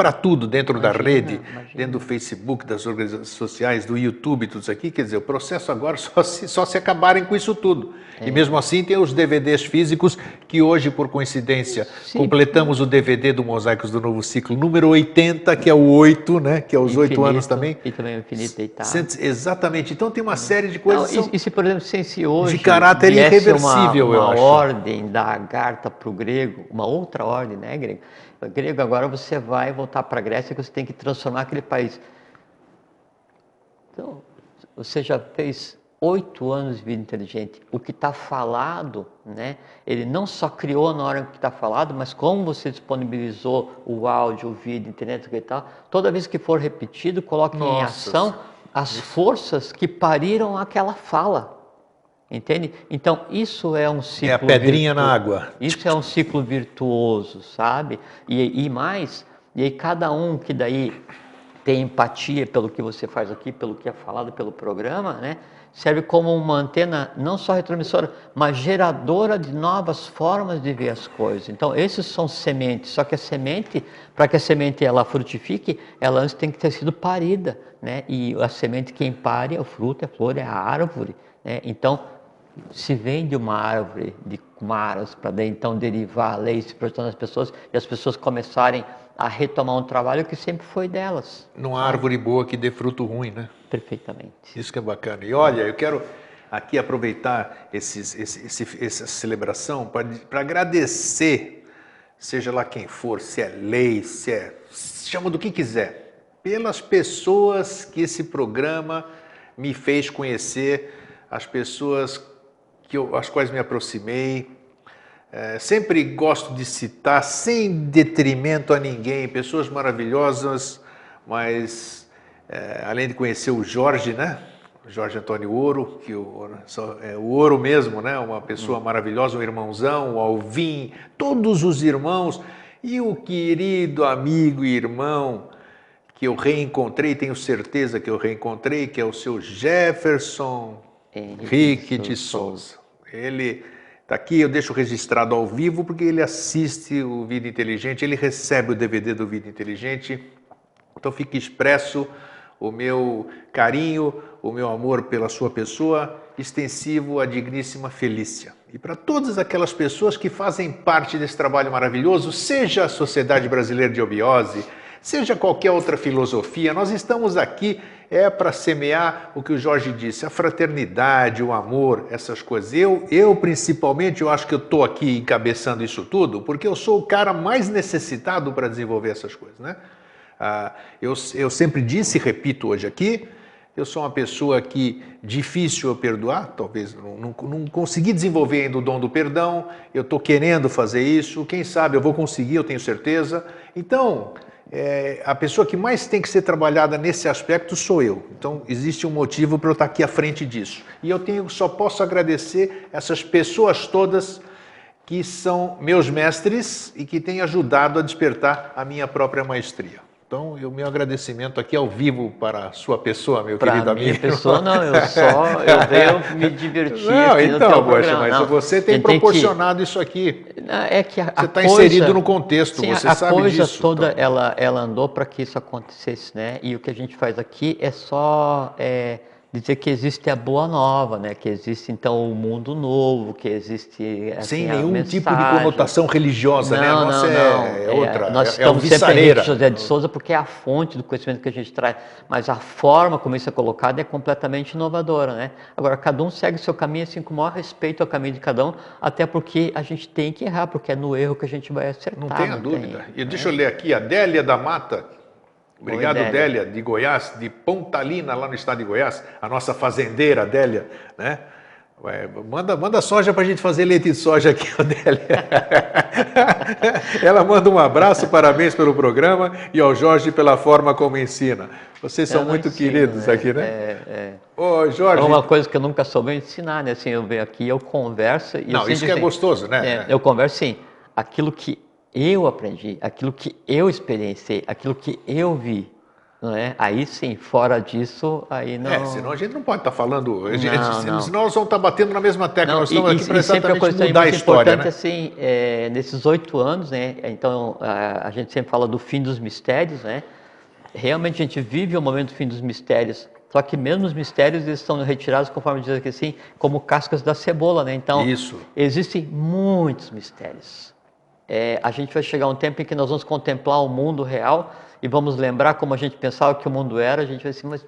para 0.00 0.12
tudo 0.12 0.46
dentro 0.46 0.80
da 0.80 0.88
Imagina, 0.94 1.10
rede, 1.10 1.34
imagina. 1.52 1.70
dentro 1.74 1.92
do 1.92 2.00
Facebook, 2.00 2.64
das 2.64 2.86
organizações 2.86 3.28
sociais, 3.28 3.84
do 3.84 3.98
YouTube, 3.98 4.46
tudo 4.46 4.62
isso 4.62 4.70
aqui, 4.70 4.90
quer 4.90 5.02
dizer, 5.04 5.18
o 5.18 5.20
processo 5.20 5.70
agora 5.70 5.94
só 6.00 6.22
se, 6.22 6.48
só 6.48 6.64
se 6.64 6.78
acabarem 6.78 7.22
com 7.24 7.36
isso 7.36 7.54
tudo. 7.54 7.92
É. 8.18 8.26
E 8.28 8.32
mesmo 8.32 8.56
assim 8.56 8.82
tem 8.82 8.96
os 8.96 9.12
DVDs 9.12 9.62
físicos, 9.62 10.16
que 10.48 10.62
hoje, 10.62 10.90
por 10.90 11.08
coincidência, 11.08 11.86
Sim. 12.02 12.18
completamos 12.18 12.80
o 12.80 12.86
DVD 12.86 13.30
do 13.32 13.44
Mosaicos 13.44 13.90
do 13.90 14.00
Novo 14.00 14.22
Ciclo, 14.22 14.56
número 14.56 14.88
80, 14.88 15.54
que 15.56 15.68
é 15.68 15.74
o 15.74 15.90
8, 15.90 16.40
né? 16.40 16.60
Que 16.62 16.74
é 16.74 16.78
os 16.78 16.96
oito 16.96 17.22
anos 17.24 17.46
também. 17.46 17.76
E 17.84 17.92
também 17.92 18.16
o 18.16 18.20
infinito 18.20 18.56
deitado. 18.56 18.86
Sente- 18.86 19.22
Exatamente. 19.22 19.92
Então 19.92 20.10
tem 20.10 20.22
uma 20.22 20.36
série 20.36 20.68
de 20.68 20.76
Não, 20.78 20.82
coisas. 20.84 21.08
que 21.10 21.18
e, 21.18 21.22
são- 21.22 21.30
e 21.34 21.38
se, 21.38 21.50
por 21.50 21.64
exemplo, 21.64 21.82
se 21.82 22.02
se 22.04 22.26
hoje 22.26 22.56
De 22.56 22.62
caráter 22.64 23.12
irreversível, 23.12 24.06
uma, 24.08 24.16
eu 24.16 24.22
uma 24.22 24.32
acho. 24.32 24.42
ordem 24.42 25.06
da 25.08 25.24
Agartha 25.24 25.90
para 25.90 26.08
o 26.08 26.12
grego, 26.12 26.64
uma 26.70 26.86
outra 26.86 27.24
ordem, 27.24 27.56
né, 27.58 27.76
grego? 27.76 28.00
Grego, 28.48 28.80
agora 28.80 29.06
você 29.06 29.38
vai 29.38 29.72
voltar 29.72 30.02
para 30.04 30.18
a 30.18 30.22
Grécia 30.22 30.54
que 30.54 30.62
você 30.62 30.72
tem 30.72 30.86
que 30.86 30.92
transformar 30.92 31.42
aquele 31.42 31.62
país. 31.62 32.00
Então, 33.92 34.22
você 34.74 35.02
já 35.02 35.18
fez 35.18 35.78
oito 36.00 36.50
anos 36.50 36.78
de 36.78 36.84
vida 36.84 37.02
inteligente. 37.02 37.60
O 37.70 37.78
que 37.78 37.90
está 37.90 38.12
falado, 38.12 39.06
né? 39.24 39.58
Ele 39.86 40.06
não 40.06 40.26
só 40.26 40.48
criou 40.48 40.94
na 40.94 41.04
hora 41.04 41.24
que 41.24 41.36
está 41.36 41.50
falado, 41.50 41.92
mas 41.92 42.14
como 42.14 42.44
você 42.44 42.70
disponibilizou 42.70 43.82
o 43.84 44.08
áudio, 44.08 44.48
o 44.48 44.54
vídeo, 44.54 44.88
internet 44.88 45.28
e 45.30 45.40
tal, 45.42 45.68
toda 45.90 46.10
vez 46.10 46.26
que 46.26 46.38
for 46.38 46.58
repetido, 46.58 47.20
coloque 47.20 47.56
em 47.56 47.60
Nossa 47.60 47.84
ação 47.84 48.34
as 48.72 48.96
forças 48.96 49.72
que 49.72 49.86
pariram 49.86 50.56
aquela 50.56 50.94
fala. 50.94 51.59
Entende? 52.30 52.72
Então, 52.88 53.22
isso 53.28 53.74
é 53.74 53.90
um 53.90 54.00
ciclo. 54.00 54.28
É 54.30 54.34
a 54.34 54.38
pedrinha 54.38 54.94
na 54.94 55.02
virtu- 55.02 55.14
água. 55.14 55.48
Isso 55.60 55.88
é 55.88 55.92
um 55.92 56.00
ciclo 56.02 56.42
virtuoso, 56.42 57.42
sabe? 57.42 57.98
E, 58.28 58.64
e 58.64 58.70
mais, 58.70 59.26
e 59.54 59.64
aí 59.64 59.70
cada 59.72 60.12
um 60.12 60.38
que 60.38 60.54
daí 60.54 60.92
tem 61.64 61.82
empatia 61.82 62.46
pelo 62.46 62.68
que 62.68 62.80
você 62.80 63.08
faz 63.08 63.32
aqui, 63.32 63.50
pelo 63.50 63.74
que 63.74 63.88
é 63.88 63.92
falado 63.92 64.30
pelo 64.32 64.52
programa, 64.52 65.14
né? 65.14 65.38
Serve 65.72 66.02
como 66.02 66.34
uma 66.34 66.54
antena 66.54 67.12
não 67.16 67.36
só 67.38 67.52
retransmissora, 67.52 68.12
mas 68.34 68.56
geradora 68.56 69.38
de 69.38 69.52
novas 69.52 70.06
formas 70.06 70.60
de 70.60 70.72
ver 70.72 70.90
as 70.90 71.06
coisas. 71.06 71.48
Então, 71.48 71.74
esses 71.76 72.06
são 72.06 72.26
sementes, 72.26 72.90
só 72.90 73.04
que 73.04 73.14
a 73.14 73.18
semente, 73.18 73.84
para 74.14 74.26
que 74.26 74.36
a 74.36 74.40
semente 74.40 74.84
ela 74.84 75.04
frutifique, 75.04 75.78
ela 76.00 76.20
antes 76.20 76.34
tem 76.34 76.50
que 76.50 76.58
ter 76.58 76.70
sido 76.72 76.92
parida, 76.92 77.58
né? 77.82 78.02
E 78.08 78.34
a 78.40 78.48
semente 78.48 78.92
quem 78.92 79.12
pare 79.12 79.54
é 79.56 79.60
o 79.60 79.64
fruto, 79.64 80.04
é 80.04 80.06
a 80.06 80.08
flor, 80.08 80.38
é 80.38 80.42
a 80.42 80.52
árvore, 80.52 81.14
né? 81.44 81.60
Então, 81.64 82.00
se 82.70 82.94
vende 82.94 83.36
uma 83.36 83.54
árvore 83.54 84.14
de 84.26 84.38
kumaras 84.38 85.14
para 85.14 85.44
então 85.44 85.76
derivar 85.78 86.38
leis 86.38 86.66
se 86.66 86.74
projetando 86.74 87.06
nas 87.06 87.14
pessoas 87.14 87.52
e 87.72 87.76
as 87.76 87.86
pessoas 87.86 88.16
começarem 88.16 88.84
a 89.16 89.28
retomar 89.28 89.76
um 89.76 89.82
trabalho 89.82 90.24
que 90.24 90.34
sempre 90.34 90.66
foi 90.66 90.88
delas. 90.88 91.48
Há 91.76 91.82
árvore 91.82 92.16
boa 92.16 92.44
que 92.44 92.56
dê 92.56 92.70
fruto 92.70 93.04
ruim, 93.04 93.30
né? 93.30 93.48
Perfeitamente. 93.68 94.32
Isso 94.56 94.72
que 94.72 94.78
é 94.78 94.82
bacana. 94.82 95.24
E 95.24 95.34
olha, 95.34 95.62
eu 95.62 95.74
quero 95.74 96.02
aqui 96.50 96.78
aproveitar 96.78 97.68
esses, 97.72 98.14
esse, 98.18 98.46
esse- 98.46 98.84
essa 98.84 99.06
celebração 99.06 99.86
para 99.86 100.40
agradecer, 100.40 101.64
seja 102.18 102.50
lá 102.50 102.64
quem 102.64 102.88
for, 102.88 103.20
se 103.20 103.40
é 103.42 103.48
lei, 103.48 104.02
se 104.02 104.32
é. 104.32 104.54
chama 104.70 105.30
do 105.30 105.38
que 105.38 105.50
quiser, 105.50 106.24
pelas 106.42 106.80
pessoas 106.80 107.84
que 107.84 108.00
esse 108.02 108.24
programa 108.24 109.04
me 109.56 109.74
fez 109.74 110.08
conhecer, 110.08 110.94
as 111.30 111.46
pessoas 111.46 112.16
que 112.90 112.98
eu, 112.98 113.14
às 113.14 113.30
quais 113.30 113.50
me 113.50 113.58
aproximei. 113.58 114.50
É, 115.32 115.60
sempre 115.60 116.02
gosto 116.02 116.52
de 116.54 116.64
citar, 116.64 117.22
sem 117.22 117.84
detrimento 117.84 118.74
a 118.74 118.80
ninguém, 118.80 119.28
pessoas 119.28 119.68
maravilhosas, 119.68 120.80
mas 121.24 122.10
é, 122.48 122.82
além 122.84 123.06
de 123.06 123.14
conhecer 123.14 123.52
o 123.52 123.62
Jorge, 123.62 124.12
né? 124.12 124.40
Jorge 124.88 125.18
Antônio 125.18 125.52
Ouro, 125.52 126.00
que 126.04 126.12
o, 126.12 126.50
é 127.00 127.16
o 127.16 127.22
Ouro 127.22 127.56
mesmo, 127.60 128.02
né? 128.02 128.18
Uma 128.18 128.40
pessoa 128.40 128.80
maravilhosa, 128.80 129.38
um 129.38 129.42
irmãozão, 129.42 130.16
o 130.16 130.18
Alvim, 130.18 130.92
todos 131.16 131.62
os 131.62 131.84
irmãos 131.84 132.42
e 132.82 133.00
o 133.00 133.14
querido 133.14 134.04
amigo 134.04 134.64
e 134.64 134.74
irmão 134.74 135.48
que 136.16 136.26
eu 136.26 136.34
reencontrei, 136.34 137.14
tenho 137.14 137.36
certeza 137.36 138.00
que 138.00 138.10
eu 138.10 138.16
reencontrei, 138.16 138.88
que 138.88 139.00
é 139.00 139.04
o 139.04 139.12
seu 139.12 139.40
Jefferson 139.40 140.82
Henrique 141.14 141.54
Henrique 141.54 141.98
de 141.98 142.08
de 142.10 142.16
Souza. 142.16 142.79
Ele 143.12 143.64
Tá 144.10 144.16
aqui, 144.16 144.40
eu 144.40 144.48
deixo 144.48 144.72
registrado 144.72 145.36
ao 145.36 145.46
vivo 145.46 145.84
porque 145.84 146.02
ele 146.02 146.20
assiste 146.20 147.00
o 147.00 147.24
Vida 147.24 147.46
Inteligente, 147.46 148.04
ele 148.04 148.16
recebe 148.16 148.72
o 148.72 148.74
DVD 148.74 149.14
do 149.14 149.24
Vida 149.24 149.48
Inteligente. 149.48 150.20
Então 150.98 151.12
fica 151.12 151.36
expresso 151.36 152.08
o 152.58 152.72
meu 152.72 153.28
carinho, 153.52 154.12
o 154.42 154.50
meu 154.50 154.68
amor 154.68 155.04
pela 155.04 155.28
sua 155.28 155.48
pessoa, 155.48 156.20
extensivo 156.36 157.20
à 157.20 157.24
digníssima 157.24 157.88
Felícia. 157.88 158.52
E 158.74 158.78
para 158.80 158.96
todas 158.96 159.38
aquelas 159.38 159.72
pessoas 159.72 160.16
que 160.16 160.28
fazem 160.28 160.72
parte 160.72 161.16
desse 161.16 161.36
trabalho 161.36 161.70
maravilhoso, 161.70 162.32
seja 162.32 162.86
a 162.86 162.88
Sociedade 162.88 163.48
Brasileira 163.48 163.92
de 163.92 164.02
Obiose, 164.02 164.64
seja 165.00 165.36
qualquer 165.36 165.70
outra 165.70 165.96
filosofia, 165.96 166.74
nós 166.74 166.90
estamos 166.90 167.36
aqui 167.36 167.80
é 168.10 168.28
para 168.28 168.50
semear 168.50 169.30
o 169.36 169.42
que 169.42 169.52
o 169.52 169.58
Jorge 169.58 169.92
disse, 169.92 170.26
a 170.26 170.30
fraternidade, 170.30 171.42
o 171.42 171.52
amor, 171.52 172.06
essas 172.10 172.42
coisas. 172.42 172.74
Eu, 172.74 173.06
eu 173.08 173.36
principalmente, 173.36 174.20
eu 174.20 174.28
acho 174.28 174.48
que 174.48 174.54
eu 174.54 174.58
estou 174.58 174.82
aqui 174.82 175.18
encabeçando 175.18 175.84
isso 175.84 176.04
tudo, 176.04 176.42
porque 176.42 176.66
eu 176.66 176.74
sou 176.74 176.98
o 176.98 177.06
cara 177.06 177.32
mais 177.32 177.68
necessitado 177.68 178.52
para 178.52 178.66
desenvolver 178.66 179.10
essas 179.10 179.36
coisas, 179.36 179.60
né? 179.60 179.76
Ah, 180.40 180.72
eu, 181.00 181.14
eu 181.34 181.50
sempre 181.50 181.82
disse 181.82 182.18
e 182.18 182.20
repito 182.20 182.68
hoje 182.68 182.86
aqui, 182.86 183.28
eu 183.76 183.84
sou 183.84 184.02
uma 184.02 184.10
pessoa 184.10 184.60
que 184.60 185.02
difícil 185.22 185.90
eu 185.90 185.96
perdoar, 185.96 186.54
talvez 186.56 186.94
não, 186.94 187.16
não, 187.16 187.34
não 187.42 187.66
consegui 187.66 188.12
desenvolver 188.12 188.62
ainda 188.62 188.78
o 188.78 188.82
dom 188.82 188.98
do 188.98 189.08
perdão, 189.08 189.68
eu 189.94 190.02
estou 190.02 190.18
querendo 190.18 190.68
fazer 190.68 191.02
isso, 191.02 191.44
quem 191.44 191.62
sabe 191.62 191.96
eu 191.96 192.00
vou 192.00 192.12
conseguir, 192.12 192.56
eu 192.56 192.64
tenho 192.64 192.80
certeza. 192.80 193.46
Então, 193.76 194.34
é, 194.72 195.20
a 195.24 195.34
pessoa 195.34 195.66
que 195.66 195.76
mais 195.76 196.06
tem 196.06 196.22
que 196.22 196.28
ser 196.28 196.42
trabalhada 196.42 196.96
nesse 196.96 197.28
aspecto 197.28 197.74
sou 197.74 198.02
eu. 198.02 198.24
Então, 198.30 198.62
existe 198.68 199.06
um 199.06 199.10
motivo 199.10 199.58
para 199.58 199.70
eu 199.70 199.72
estar 199.72 199.84
aqui 199.84 200.02
à 200.02 200.08
frente 200.08 200.46
disso. 200.46 200.84
E 201.02 201.10
eu 201.10 201.18
tenho, 201.18 201.48
só 201.48 201.68
posso 201.68 202.02
agradecer 202.02 202.88
essas 202.92 203.22
pessoas 203.22 203.86
todas 203.86 204.40
que 205.04 205.24
são 205.24 205.76
meus 205.80 206.08
mestres 206.08 206.92
e 206.94 207.04
que 207.04 207.18
têm 207.18 207.40
ajudado 207.40 207.98
a 207.98 208.02
despertar 208.02 208.72
a 208.76 208.84
minha 208.84 209.08
própria 209.08 209.42
maestria. 209.42 210.09
Então, 210.30 210.52
o 210.52 210.70
meu 210.70 210.86
agradecimento 210.86 211.58
aqui 211.58 211.74
ao 211.74 211.88
vivo 211.88 212.30
para 212.38 212.68
a 212.68 212.72
sua 212.72 212.96
pessoa, 212.96 213.42
meu 213.42 213.58
pra 213.58 213.72
querido 213.72 213.92
minha 213.96 214.10
amigo. 214.10 214.20
pessoa, 214.20 214.60
não, 214.62 214.80
eu 214.80 214.94
só, 215.08 215.44
eu 215.64 215.80
venho 215.90 216.38
me 216.38 216.50
divertir 216.50 217.10
Não, 217.10 217.40
então, 217.40 217.82
poxa, 217.84 218.16
mas 218.16 218.32
não. 218.34 218.46
você 218.46 218.80
tem 218.80 218.94
gente 218.94 219.04
que- 219.06 219.10
proporcionado 219.18 219.82
isso 219.82 219.98
aqui. 219.98 220.46
É 220.88 221.02
que 221.02 221.20
a, 221.20 221.32
Você 221.36 221.46
está 221.46 221.64
inserido 221.64 222.14
no 222.14 222.22
contexto, 222.22 222.76
sim, 222.80 222.94
você 222.94 223.08
a 223.08 223.14
sabe 223.16 223.32
coisa 223.32 223.64
disso. 223.64 223.82
toda 223.82 224.10
então. 224.12 224.22
ela, 224.22 224.54
ela 224.56 224.80
andou 224.82 225.08
para 225.08 225.26
que 225.26 225.42
isso 225.42 225.58
acontecesse, 225.58 226.30
né? 226.36 226.60
E 226.62 226.76
o 226.76 226.78
que 226.78 226.90
a 226.90 226.94
gente 226.94 227.16
faz 227.16 227.36
aqui 227.36 227.76
é 227.80 227.90
só 227.90 228.72
é, 228.78 229.18
dizer 229.52 229.76
que 229.76 229.90
existe 229.90 230.30
a 230.30 230.36
boa 230.36 230.68
nova, 230.68 231.18
né? 231.18 231.34
Que 231.34 231.48
existe 231.48 231.90
então 231.90 232.30
o 232.30 232.34
mundo 232.34 232.74
novo, 232.74 233.34
que 233.34 233.48
existe 233.48 234.32
assim, 234.38 234.56
Sem 234.56 234.70
a 234.70 234.74
nenhum 234.74 234.92
mensagem. 234.92 235.20
tipo 235.20 235.30
de 235.34 235.58
conotação 235.58 236.06
religiosa, 236.06 236.80
né? 236.80 236.88
A 236.88 236.92
Não, 236.92 237.04
nossa 237.06 237.26
não, 237.26 237.32
é- 237.32 237.50
não. 237.50 237.66
é, 237.66 237.90
outra. 237.90 238.30
nós 238.30 238.46
é, 238.48 238.50
é 238.50 238.52
estamos 238.52 238.82
sempre 238.82 238.96
em 238.96 239.02
alvissareira. 239.04 239.42
José 239.42 239.70
de 239.70 239.80
Souza 239.80 240.08
porque 240.08 240.32
é 240.32 240.36
a 240.36 240.44
fonte 240.44 240.96
do 240.96 241.02
conhecimento 241.02 241.40
que 241.40 241.48
a 241.48 241.52
gente 241.52 241.72
traz, 241.72 241.96
mas 242.28 242.48
a 242.48 242.54
forma 242.54 243.18
como 243.18 243.34
isso 243.34 243.48
é 243.48 243.52
colocado 243.52 243.98
é 243.98 244.04
completamente 244.04 244.72
inovadora, 244.72 245.34
né? 245.34 245.50
Agora, 245.76 245.96
cada 245.96 246.22
um 246.22 246.30
segue 246.30 246.56
o 246.56 246.60
seu 246.60 246.72
caminho 246.72 247.02
assim 247.02 247.20
com 247.20 247.34
o 247.34 247.36
maior 247.36 247.52
respeito 247.52 248.02
ao 248.02 248.06
caminho 248.06 248.34
de 248.34 248.40
cada 248.40 248.64
um, 248.66 248.72
até 249.00 249.26
porque 249.26 249.72
a 249.74 249.82
gente 249.82 250.08
tem 250.08 250.32
que 250.32 250.44
errar, 250.44 250.68
porque 250.68 250.92
é 250.92 250.96
no 250.96 251.16
erro 251.16 251.34
que 251.34 251.44
a 251.44 251.48
gente 251.48 251.72
vai 251.72 251.88
acertar. 251.88 252.20
Não 252.20 252.28
tenha 252.28 252.52
tem, 252.52 252.62
dúvida. 252.62 253.04
E 253.16 253.24
né? 253.24 253.24
deixa 253.24 253.48
eu 253.48 253.52
ler 253.52 253.66
aqui, 253.66 253.92
a 253.92 253.98
Délia 253.98 254.42
da 254.44 254.56
Mata. 254.56 255.04
Obrigado, 255.80 256.16
Oi, 256.18 256.24
Délia. 256.24 256.60
Délia. 256.60 256.66
de 256.66 256.82
Goiás, 256.82 257.32
de 257.38 257.48
Pontalina, 257.48 258.34
lá 258.34 258.46
no 258.46 258.54
estado 258.54 258.78
de 258.78 258.84
Goiás. 258.84 259.24
A 259.40 259.48
nossa 259.48 259.72
fazendeira, 259.72 260.44
Délia, 260.44 260.86
né? 261.16 261.38
Ué, 262.02 262.26
Manda, 262.48 262.76
manda 262.76 263.00
soja 263.02 263.32
para 263.32 263.42
a 263.42 263.46
gente 263.46 263.60
fazer 263.60 263.84
leite 263.84 264.04
de 264.04 264.14
soja 264.14 264.50
aqui, 264.50 264.68
ó, 264.78 264.82
Délia. 264.82 265.20
Ela 267.22 267.44
manda 267.44 267.68
um 267.68 267.78
abraço, 267.78 268.26
parabéns 268.28 268.74
pelo 268.74 268.94
programa 268.94 269.52
e 269.72 269.80
ao 269.80 269.94
Jorge 269.94 270.32
pela 270.32 270.56
forma 270.56 270.94
como 270.94 271.18
ensina. 271.18 271.68
Vocês 272.00 272.28
são 272.28 272.42
Eu 272.42 272.48
muito 272.48 272.68
ensino, 272.68 272.90
queridos 272.90 273.26
né? 273.26 273.32
aqui, 273.34 273.52
né? 273.52 273.62
É, 273.62 273.96
é. 274.08 274.32
Ô, 274.56 274.90
Jorge. 274.90 275.22
É 275.22 275.26
uma 275.26 275.42
coisa 275.42 275.68
que 275.68 275.76
eu 275.76 275.80
nunca 275.80 276.02
soube 276.04 276.34
ensinar, 276.34 276.82
né? 276.82 276.92
Assim, 276.92 277.10
eu 277.10 277.22
venho 277.22 277.42
aqui, 277.42 277.68
eu 277.68 277.78
converso 277.78 278.56
e 278.56 278.72
Não, 278.72 278.84
eu 278.84 278.90
isso 278.90 279.04
que 279.04 279.10
é 279.10 279.14
assim, 279.14 279.22
gostoso, 279.22 279.68
né? 279.68 279.86
é, 279.86 280.06
eu 280.08 280.18
converso 280.18 280.56
sim, 280.56 280.76
aquilo 281.14 281.52
que 281.52 281.78
eu 282.14 282.46
aprendi, 282.46 282.98
aquilo 283.00 283.32
que 283.32 283.54
eu 283.68 283.88
experienciei, 283.88 284.64
aquilo 284.66 284.94
que 284.94 285.18
eu 285.26 285.54
vi, 285.54 285.90
não 286.42 286.56
é? 286.56 286.74
Aí 286.78 287.04
sim, 287.06 287.36
fora 287.36 287.78
disso, 287.78 288.46
aí 288.48 288.78
não. 288.78 288.90
É, 288.90 289.04
senão 289.06 289.30
a 289.30 289.36
gente 289.36 289.52
não 289.52 289.62
pode 289.62 289.80
estar 289.82 289.90
falando. 289.90 290.46
a 290.46 290.56
gente- 290.56 290.74
Não, 290.74 291.02
não. 291.04 291.20
Senão 291.20 291.42
nós 291.42 291.54
vamos 291.54 291.66
estar 291.66 291.78
batendo 291.78 292.12
na 292.14 292.20
mesma 292.20 292.48
tecla. 292.48 292.72
Não, 292.72 292.80
nós 292.80 292.90
estamos 292.90 293.12
e, 293.12 293.16
aqui 293.16 293.24
para 293.26 293.38
e 293.38 293.42
sempre 293.42 293.54
a 293.56 293.76
exatamente 293.76 293.80
coisa 293.80 294.06
mudar 294.06 294.20
a 294.22 294.28
história. 294.28 294.70
importante 294.72 294.82
Né? 294.84 294.88
assim, 294.88 295.32
é, 295.38 295.90
nesses 295.90 296.24
oito 296.26 296.58
anos, 296.58 296.90
né? 296.90 297.16
Então 297.24 297.76
a, 297.80 298.28
a 298.28 298.30
gente 298.30 298.52
sempre 298.52 298.70
fala 298.70 298.88
do 298.88 298.98
fim 298.98 299.22
dos 299.22 299.38
mistérios, 299.38 300.02
né? 300.02 300.22
Realmente 300.94 301.34
a 301.42 301.44
gente 301.44 301.60
vive 301.60 301.96
o 301.96 302.02
momento 302.02 302.28
do 302.30 302.34
fim 302.34 302.48
dos 302.48 302.60
mistérios. 302.60 303.28
Só 303.50 303.60
que 303.62 303.76
mesmo 303.76 304.06
os 304.06 304.12
mistérios 304.14 304.66
eles 304.66 304.80
estão 304.80 305.02
retirados, 305.02 305.50
conforme 305.50 305.80
diz 305.80 305.90
aqui 305.90 306.08
assim, 306.08 306.34
como 306.58 306.80
cascas 306.80 307.20
da 307.20 307.34
cebola, 307.34 307.84
né? 307.84 307.94
Então 307.94 308.26
Isso. 308.28 308.56
existem 308.76 309.22
muitos 309.22 310.10
mistérios. 310.10 310.94
É, 311.52 311.80
a 311.82 311.90
gente 311.90 312.14
vai 312.14 312.22
chegar 312.22 312.46
um 312.46 312.54
tempo 312.54 312.80
em 312.80 312.84
que 312.84 312.94
nós 312.94 313.08
vamos 313.08 313.24
contemplar 313.24 313.84
o 313.84 313.88
mundo 313.88 314.22
real 314.22 314.72
e 315.02 315.08
vamos 315.08 315.34
lembrar 315.36 315.74
como 315.74 315.92
a 315.92 315.96
gente 315.96 316.16
pensava 316.16 316.54
que 316.54 316.68
o 316.68 316.70
mundo 316.70 316.96
era. 316.96 317.22
A 317.22 317.26
gente 317.26 317.42
vai 317.42 317.50
assim, 317.50 317.66
mas 317.66 317.84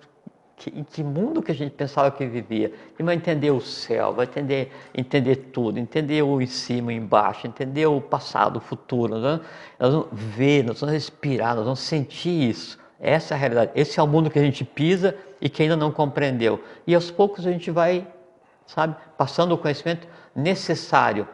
que, 0.57 0.71
em 0.77 0.83
que 0.83 1.05
mundo 1.05 1.41
que 1.41 1.53
a 1.53 1.55
gente 1.55 1.71
pensava 1.71 2.11
que 2.11 2.27
vivia? 2.27 2.73
E 2.99 3.03
vai 3.05 3.15
entender 3.15 3.53
o 3.53 3.61
céu, 3.61 4.13
vai 4.13 4.27
entender, 4.27 4.73
entender 4.93 5.37
tudo, 5.53 5.79
entender 5.79 6.23
o 6.23 6.43
em 6.43 6.47
cima, 6.47 6.93
embaixo, 6.93 7.47
entender 7.47 7.87
o 7.87 8.01
passado, 8.01 8.57
o 8.57 8.61
futuro. 8.61 9.13
Nós 9.13 9.23
vamos, 9.23 9.47
nós 9.79 9.95
vamos 9.95 10.09
ver, 10.11 10.65
nós 10.65 10.81
vamos 10.81 10.93
respirar, 10.93 11.55
nós 11.55 11.65
vamos 11.65 11.79
sentir 11.79 12.51
isso. 12.51 12.77
Essa 12.99 13.35
é 13.35 13.37
a 13.37 13.39
realidade. 13.39 13.71
Esse 13.77 14.01
é 14.01 14.03
o 14.03 14.09
mundo 14.09 14.29
que 14.29 14.41
a 14.41 14.43
gente 14.43 14.65
pisa 14.65 15.15
e 15.41 15.49
que 15.49 15.63
ainda 15.63 15.77
não 15.77 15.93
compreendeu. 15.93 16.61
E 16.85 16.97
aos 16.97 17.13
poucos 17.13 17.47
a 17.47 17.53
gente 17.53 17.71
vai, 17.71 18.05
sabe, 18.67 18.97
passando 19.17 19.53
o 19.53 19.59
conhecimento 19.59 20.09
necessário 20.35 21.29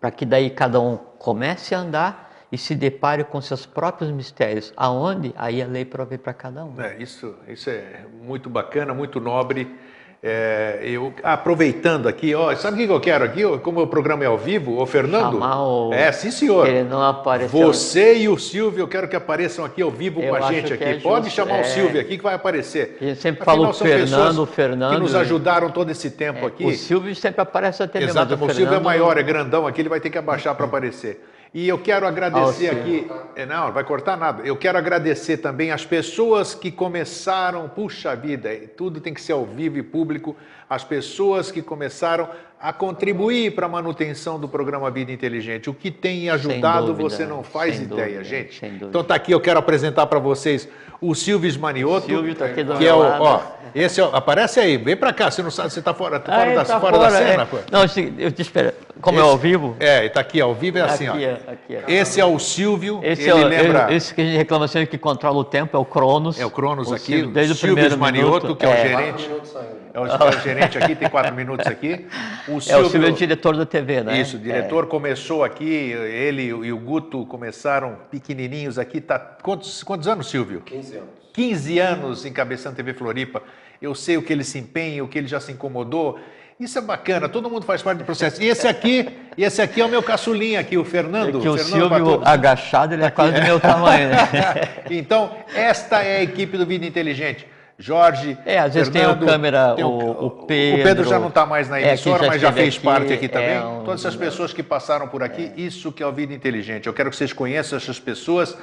para 0.00 0.10
que 0.10 0.24
daí 0.24 0.48
cada 0.48 0.80
um 0.80 1.09
comece 1.20 1.74
a 1.74 1.78
andar 1.78 2.30
e 2.50 2.56
se 2.56 2.74
depare 2.74 3.22
com 3.22 3.40
seus 3.40 3.66
próprios 3.66 4.10
mistérios. 4.10 4.72
Aonde? 4.74 5.32
Aí 5.36 5.62
a 5.62 5.66
lei 5.66 5.84
provê 5.84 6.16
para 6.16 6.32
cada 6.32 6.64
um. 6.64 6.80
É, 6.80 7.00
isso, 7.00 7.36
isso 7.46 7.68
é 7.68 8.06
muito 8.22 8.48
bacana, 8.48 8.94
muito 8.94 9.20
nobre. 9.20 9.78
É, 10.22 10.80
eu 10.82 11.14
aproveitando 11.22 12.06
aqui, 12.06 12.34
ó, 12.34 12.54
sabe 12.54 12.84
o 12.84 12.86
que 12.86 12.92
eu 12.92 13.00
quero 13.00 13.24
aqui? 13.24 13.42
ó, 13.42 13.56
Como 13.56 13.80
o 13.80 13.86
programa 13.86 14.22
é 14.22 14.26
ao 14.26 14.36
vivo, 14.36 14.76
ô 14.78 14.84
Fernando? 14.84 15.32
Chamar 15.32 15.62
o- 15.64 15.94
É, 15.94 16.12
sim, 16.12 16.30
senhor. 16.30 16.68
Ele 16.68 16.86
não 16.86 17.02
apareceu. 17.02 17.58
Você 17.58 18.18
e 18.18 18.28
o 18.28 18.36
Silvio, 18.38 18.82
eu 18.82 18.88
quero 18.88 19.08
que 19.08 19.16
apareçam 19.16 19.64
aqui 19.64 19.80
ao 19.80 19.90
vivo 19.90 20.20
Eu 20.20 20.28
com 20.28 20.44
a 20.44 20.52
gente 20.52 20.74
aqui. 20.74 20.84
é 20.84 20.94
Pode 20.98 21.24
justo, 21.24 21.36
chamar 21.36 21.56
é. 21.56 21.60
o 21.62 21.64
Silvio 21.64 21.98
aqui 22.02 22.18
que 22.18 22.22
vai 22.22 22.34
aparecer. 22.34 22.98
A 23.00 23.04
gente 23.04 23.18
sempre 23.22 23.40
Afinal, 23.40 23.56
fala 23.56 23.68
o 23.70 23.72
Fernando, 23.74 24.46
Fernando. 24.46 24.94
Que 24.94 25.00
nos 25.00 25.14
ajudaram 25.14 25.70
todo 25.70 25.90
esse 25.90 26.10
tempo 26.10 26.46
aqui. 26.46 26.66
O 26.66 26.72
Silvio 26.72 27.14
sempre 27.16 27.40
aparece 27.40 27.82
até 27.82 27.98
mesmo. 28.00 28.10
Exato, 28.12 28.34
o 28.34 28.36
Silvio 28.38 28.52
é 28.52 28.54
Fernando- 28.66 28.84
maior, 28.84 29.16
é 29.16 29.22
grandão 29.22 29.66
aqui, 29.66 29.80
ele 29.80 29.88
vai 29.88 30.00
ter 30.00 30.10
que 30.10 30.18
abaixar 30.18 30.54
para 30.54 30.66
aparecer. 30.66 31.24
E 31.52 31.68
eu 31.68 31.78
quero 31.78 32.06
agradecer 32.06 32.68
Ah, 32.68 32.72
aqui. 32.72 33.10
é, 33.34 33.44
Não, 33.44 33.66
não 33.66 33.72
vai 33.72 33.82
cortar 33.82 34.16
nada. 34.16 34.42
Eu 34.44 34.56
quero 34.56 34.78
agradecer 34.78 35.38
também 35.38 35.72
as 35.72 35.84
pessoas 35.84 36.54
que 36.54 36.70
começaram, 36.70 37.68
puxa 37.68 38.14
vida, 38.14 38.50
tudo 38.76 39.00
tem 39.00 39.12
que 39.12 39.20
ser 39.20 39.32
ao 39.32 39.44
vivo 39.44 39.76
e 39.76 39.82
público. 39.82 40.36
As 40.70 40.84
pessoas 40.84 41.50
que 41.50 41.60
começaram 41.62 42.28
a 42.60 42.72
contribuir 42.72 43.56
para 43.56 43.66
a 43.66 43.68
manutenção 43.68 44.38
do 44.38 44.46
programa 44.46 44.88
Vida 44.88 45.10
Inteligente. 45.10 45.68
O 45.68 45.74
que 45.74 45.90
tem 45.90 46.30
ajudado, 46.30 46.86
dúvida, 46.86 47.10
você 47.10 47.26
não 47.26 47.42
faz 47.42 47.80
ideia, 47.80 48.18
dúvida, 48.18 48.22
gente. 48.24 48.64
Então 48.80 49.02
tá 49.02 49.16
aqui, 49.16 49.32
eu 49.32 49.40
quero 49.40 49.58
apresentar 49.58 50.06
para 50.06 50.20
vocês 50.20 50.68
o 51.00 51.12
Silvio 51.12 51.48
Ismanioto. 51.48 52.06
Silvio 52.06 52.36
tá 52.36 52.44
aqui 52.44 52.62
do 52.62 52.74
que 52.76 52.86
é 52.86 52.94
o, 52.94 52.98
ó, 53.00 53.40
esse 53.74 54.00
é, 54.00 54.04
o- 54.04 54.14
aparece 54.14 54.60
aí, 54.60 54.76
vem 54.76 54.96
para 54.96 55.12
cá, 55.12 55.28
você 55.28 55.42
não 55.42 55.50
sabe, 55.50 55.70
você 55.72 55.82
tá 55.82 55.92
fora, 55.92 56.20
tá 56.20 56.32
Ah, 56.32 56.36
fora, 56.36 56.46
ele 56.46 56.54
da, 56.56 56.64
tá 56.64 56.80
fora 56.80 56.98
da 56.98 57.10
fora, 57.10 57.26
cena, 57.26 57.42
é. 57.42 57.64
Não, 57.72 57.80
eu 58.24 58.30
te 58.30 58.42
espero. 58.42 58.72
Como 59.00 59.18
é 59.18 59.22
Esse- 59.22 59.30
ao 59.30 59.36
vivo? 59.38 59.76
É, 59.80 60.06
está 60.06 60.20
aqui 60.20 60.40
ao 60.40 60.54
vivo, 60.54 60.78
é 60.78 60.82
assim, 60.82 61.08
aqui, 61.08 61.26
ó. 61.26 61.50
aqui, 61.52 61.78
ó. 61.84 61.90
Esse 61.90 62.20
é 62.20 62.24
o 62.24 62.38
Silvio, 62.38 63.00
Esse 63.02 63.22
ele 63.22 63.30
é 63.30 63.34
o, 63.34 63.48
lembra... 63.48 63.92
esse 63.92 64.14
que 64.14 64.20
a 64.20 64.24
gente 64.24 64.36
reclama 64.36 64.68
sempre 64.68 64.86
que 64.86 64.98
controla 64.98 65.38
o 65.38 65.44
tempo, 65.44 65.76
é 65.76 65.80
o 65.80 65.84
Cronos. 65.84 66.38
É 66.38 66.46
o 66.46 66.50
Cronos 66.50 66.92
aqui, 66.92 67.06
Silvio, 67.06 67.30
desde 67.32 67.54
o 67.54 67.56
Silvio 67.56 67.74
primeiro 67.74 67.98
Manioto, 67.98 68.42
minuto. 68.46 68.56
que 68.56 68.64
é 68.66 68.68
o 68.68 68.72
é, 68.72 68.86
gerente. 68.86 69.30
É 69.92 70.00
o, 70.00 70.06
é 70.06 70.28
o 70.28 70.40
gerente 70.40 70.78
aqui, 70.78 70.94
tem 70.94 71.08
quatro 71.08 71.34
minutos 71.34 71.66
aqui. 71.66 72.06
O 72.46 72.52
É 72.52 72.54
o 72.54 72.60
Silvio 72.60 73.08
é 73.08 73.10
o 73.10 73.12
diretor 73.12 73.56
da 73.56 73.66
TV, 73.66 74.02
né? 74.02 74.20
Isso, 74.20 74.36
o 74.36 74.40
diretor 74.40 74.86
começou 74.86 75.42
aqui, 75.42 75.64
ele 75.64 76.44
e 76.44 76.72
o 76.72 76.78
Guto 76.78 77.26
começaram 77.26 77.96
pequenininhos 78.10 78.78
aqui. 78.78 79.00
Tá, 79.00 79.18
quantos, 79.18 79.82
quantos 79.82 80.06
anos, 80.06 80.30
Silvio? 80.30 80.60
15 80.62 80.96
anos. 80.96 81.08
15 81.32 81.78
anos 81.78 82.26
encabeçando 82.26 82.76
TV 82.76 82.92
Floripa. 82.92 83.42
Eu 83.80 83.94
sei 83.94 84.16
o 84.16 84.22
que 84.22 84.32
ele 84.32 84.44
se 84.44 84.58
empenha, 84.58 85.02
o 85.02 85.08
que 85.08 85.18
ele 85.18 85.26
já 85.26 85.40
se 85.40 85.52
incomodou. 85.52 86.20
Isso 86.60 86.78
é 86.78 86.82
bacana, 86.82 87.26
todo 87.26 87.48
mundo 87.48 87.64
faz 87.64 87.80
parte 87.82 87.98
do 87.98 88.04
processo. 88.04 88.42
E 88.42 88.46
esse 88.46 88.68
aqui, 88.68 89.08
e 89.34 89.42
esse 89.42 89.62
aqui 89.62 89.80
é 89.80 89.84
o 89.84 89.88
meu 89.88 90.02
caçulinha 90.02 90.60
aqui, 90.60 90.76
o 90.76 90.82
É 90.82 90.84
Fernando. 90.84 91.40
que 91.40 91.48
o 91.48 91.56
Fernando 91.56 91.88
Silvio 91.88 92.22
agachado, 92.22 92.92
ele 92.92 93.02
é 93.02 93.10
quase 93.10 93.32
do 93.32 93.40
meu 93.40 93.58
tamanho, 93.58 94.10
né? 94.10 94.28
então, 94.90 95.34
esta 95.54 96.02
é 96.02 96.18
a 96.18 96.22
equipe 96.22 96.58
do 96.58 96.66
Vida 96.66 96.84
Inteligente. 96.84 97.46
Jorge. 97.80 98.36
É, 98.44 98.58
às 98.58 98.74
vezes 98.74 98.90
tem 98.90 99.00
o 99.00 99.06
Fernando, 99.06 99.26
câmera, 99.26 99.74
tem 99.74 99.84
o- 99.84 99.88
o 99.88 100.26
O 100.26 100.30
Pedro 100.46 100.82
Pedro. 100.84 101.04
já 101.08 101.18
não 101.18 101.28
está 101.28 101.46
mais 101.46 101.68
na 101.68 101.80
É, 101.80 101.88
emissora, 101.88 102.24
já 102.24 102.30
mas 102.30 102.40
já 102.42 102.52
fez 102.52 102.74
aqui, 102.76 102.84
parte 102.84 103.12
aqui 103.14 103.24
é 103.24 103.28
também. 103.28 103.58
um- 103.58 103.84
Todas 103.84 104.00
essas 104.04 104.14
pessoas 104.14 104.52
que 104.52 104.62
passaram 104.62 105.08
por 105.08 105.22
aqui, 105.22 105.50
isso 105.56 105.90
que 105.90 106.02
é 106.02 106.06
o 106.06 106.12
Vida 106.12 106.34
Inteligente. 106.34 106.86
Eu 106.86 106.92
quero 106.92 107.08
que 107.08 107.16
vocês 107.16 107.32
conheçam 107.32 107.78
essas 107.78 107.98
pessoas 107.98 108.54